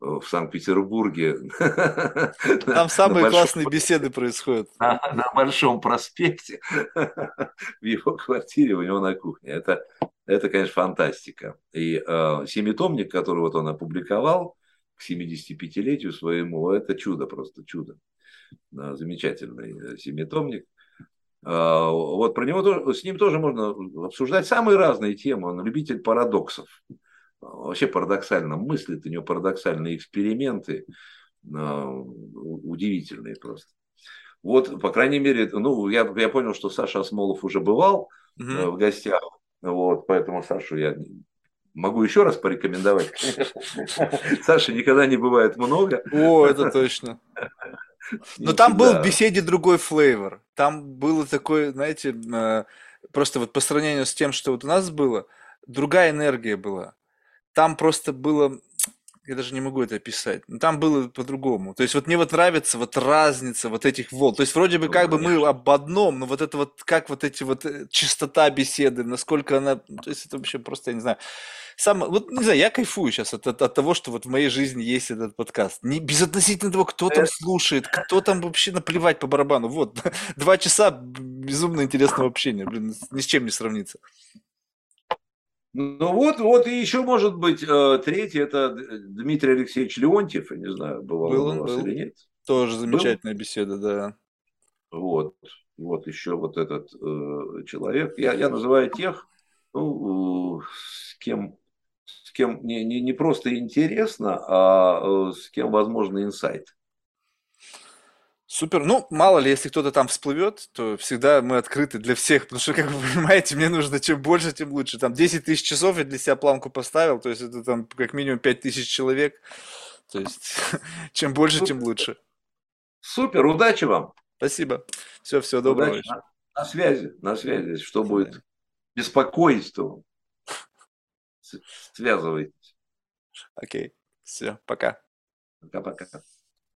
[0.00, 1.38] в Санкт-Петербурге.
[2.66, 4.68] Там самые большом, классные беседы происходят.
[4.78, 6.60] На, на Большом проспекте,
[6.94, 9.50] в его квартире, у него на кухне.
[9.50, 9.84] Это,
[10.26, 11.56] это конечно, фантастика.
[11.72, 14.56] И э, семитомник, который вот он опубликовал
[14.96, 17.96] к 75-летию своему, это чудо, просто чудо.
[18.70, 20.66] Замечательный э, семитомник.
[21.48, 23.68] А, вот про него с ним тоже можно
[24.04, 25.50] обсуждать самые разные темы.
[25.50, 26.66] Он любитель парадоксов.
[27.40, 30.86] Вообще парадоксально мыслит, у него парадоксальные эксперименты
[31.54, 33.70] а, удивительные просто.
[34.42, 38.08] Вот, по крайней мере, ну, я, я понял, что Саша Осмолов уже бывал
[38.38, 38.72] угу.
[38.72, 39.22] в гостях.
[39.62, 40.96] Вот, поэтому Сашу я
[41.74, 43.12] могу еще раз порекомендовать.
[44.42, 46.02] Саша никогда не бывает много.
[46.12, 47.20] О, это точно.
[48.38, 50.42] Но там был в беседе другой флейвор.
[50.54, 52.14] Там было такое, знаете,
[53.12, 55.26] просто вот по сравнению с тем, что вот у нас было,
[55.66, 56.94] другая энергия была.
[57.52, 58.60] Там просто было,
[59.26, 61.74] я даже не могу это описать, но там было по-другому.
[61.74, 64.34] То есть вот мне вот нравится вот разница вот этих волн.
[64.34, 67.24] То есть вроде бы как бы мы об одном, но вот это вот, как вот
[67.24, 71.18] эти вот э, чистота беседы, насколько она, то есть это вообще просто, я не знаю,
[71.76, 74.48] сам, вот не знаю, я кайфую сейчас от, от, от того, что вот в моей
[74.48, 75.82] жизни есть этот подкаст.
[75.82, 79.68] Не безотносительно того, кто там слушает, кто там вообще наплевать по барабану.
[79.68, 80.00] Вот,
[80.36, 83.98] два часа безумно интересного общения, блин, ни с чем не сравнится.
[85.74, 90.72] Ну вот, вот и еще может быть э, третий, это Дмитрий Алексеевич Леонтьев, я не
[90.72, 91.86] знаю, бывал был он у вас был.
[91.86, 92.14] или нет.
[92.46, 93.40] Тоже замечательная был?
[93.40, 94.16] беседа, да.
[94.90, 95.34] Вот,
[95.76, 98.14] вот еще вот этот э, человек.
[98.16, 99.28] Я, я называю тех,
[99.74, 101.58] ну, с кем
[102.36, 106.76] кем не, не, не просто интересно, а э, с кем возможно инсайт.
[108.46, 108.84] Супер.
[108.84, 112.74] Ну, мало ли, если кто-то там всплывет, то всегда мы открыты для всех, потому что,
[112.74, 114.98] как вы понимаете, мне нужно чем больше, тем лучше.
[114.98, 118.38] Там 10 тысяч часов я для себя планку поставил, то есть это там как минимум
[118.38, 119.40] 5 тысяч человек.
[120.12, 120.60] То есть
[121.12, 122.18] чем больше, тем лучше.
[123.00, 124.12] Супер, удачи вам.
[124.36, 124.84] Спасибо.
[125.22, 125.92] Все, всего доброго.
[125.92, 126.08] Удачи.
[126.08, 126.22] На,
[126.54, 127.82] на связи, на связи.
[127.82, 128.42] Что будет
[128.94, 130.02] беспокоить, то
[131.92, 132.76] связывайтесь.
[133.54, 133.94] Окей.
[134.22, 135.00] Все, пока.
[135.60, 136.06] Пока-пока.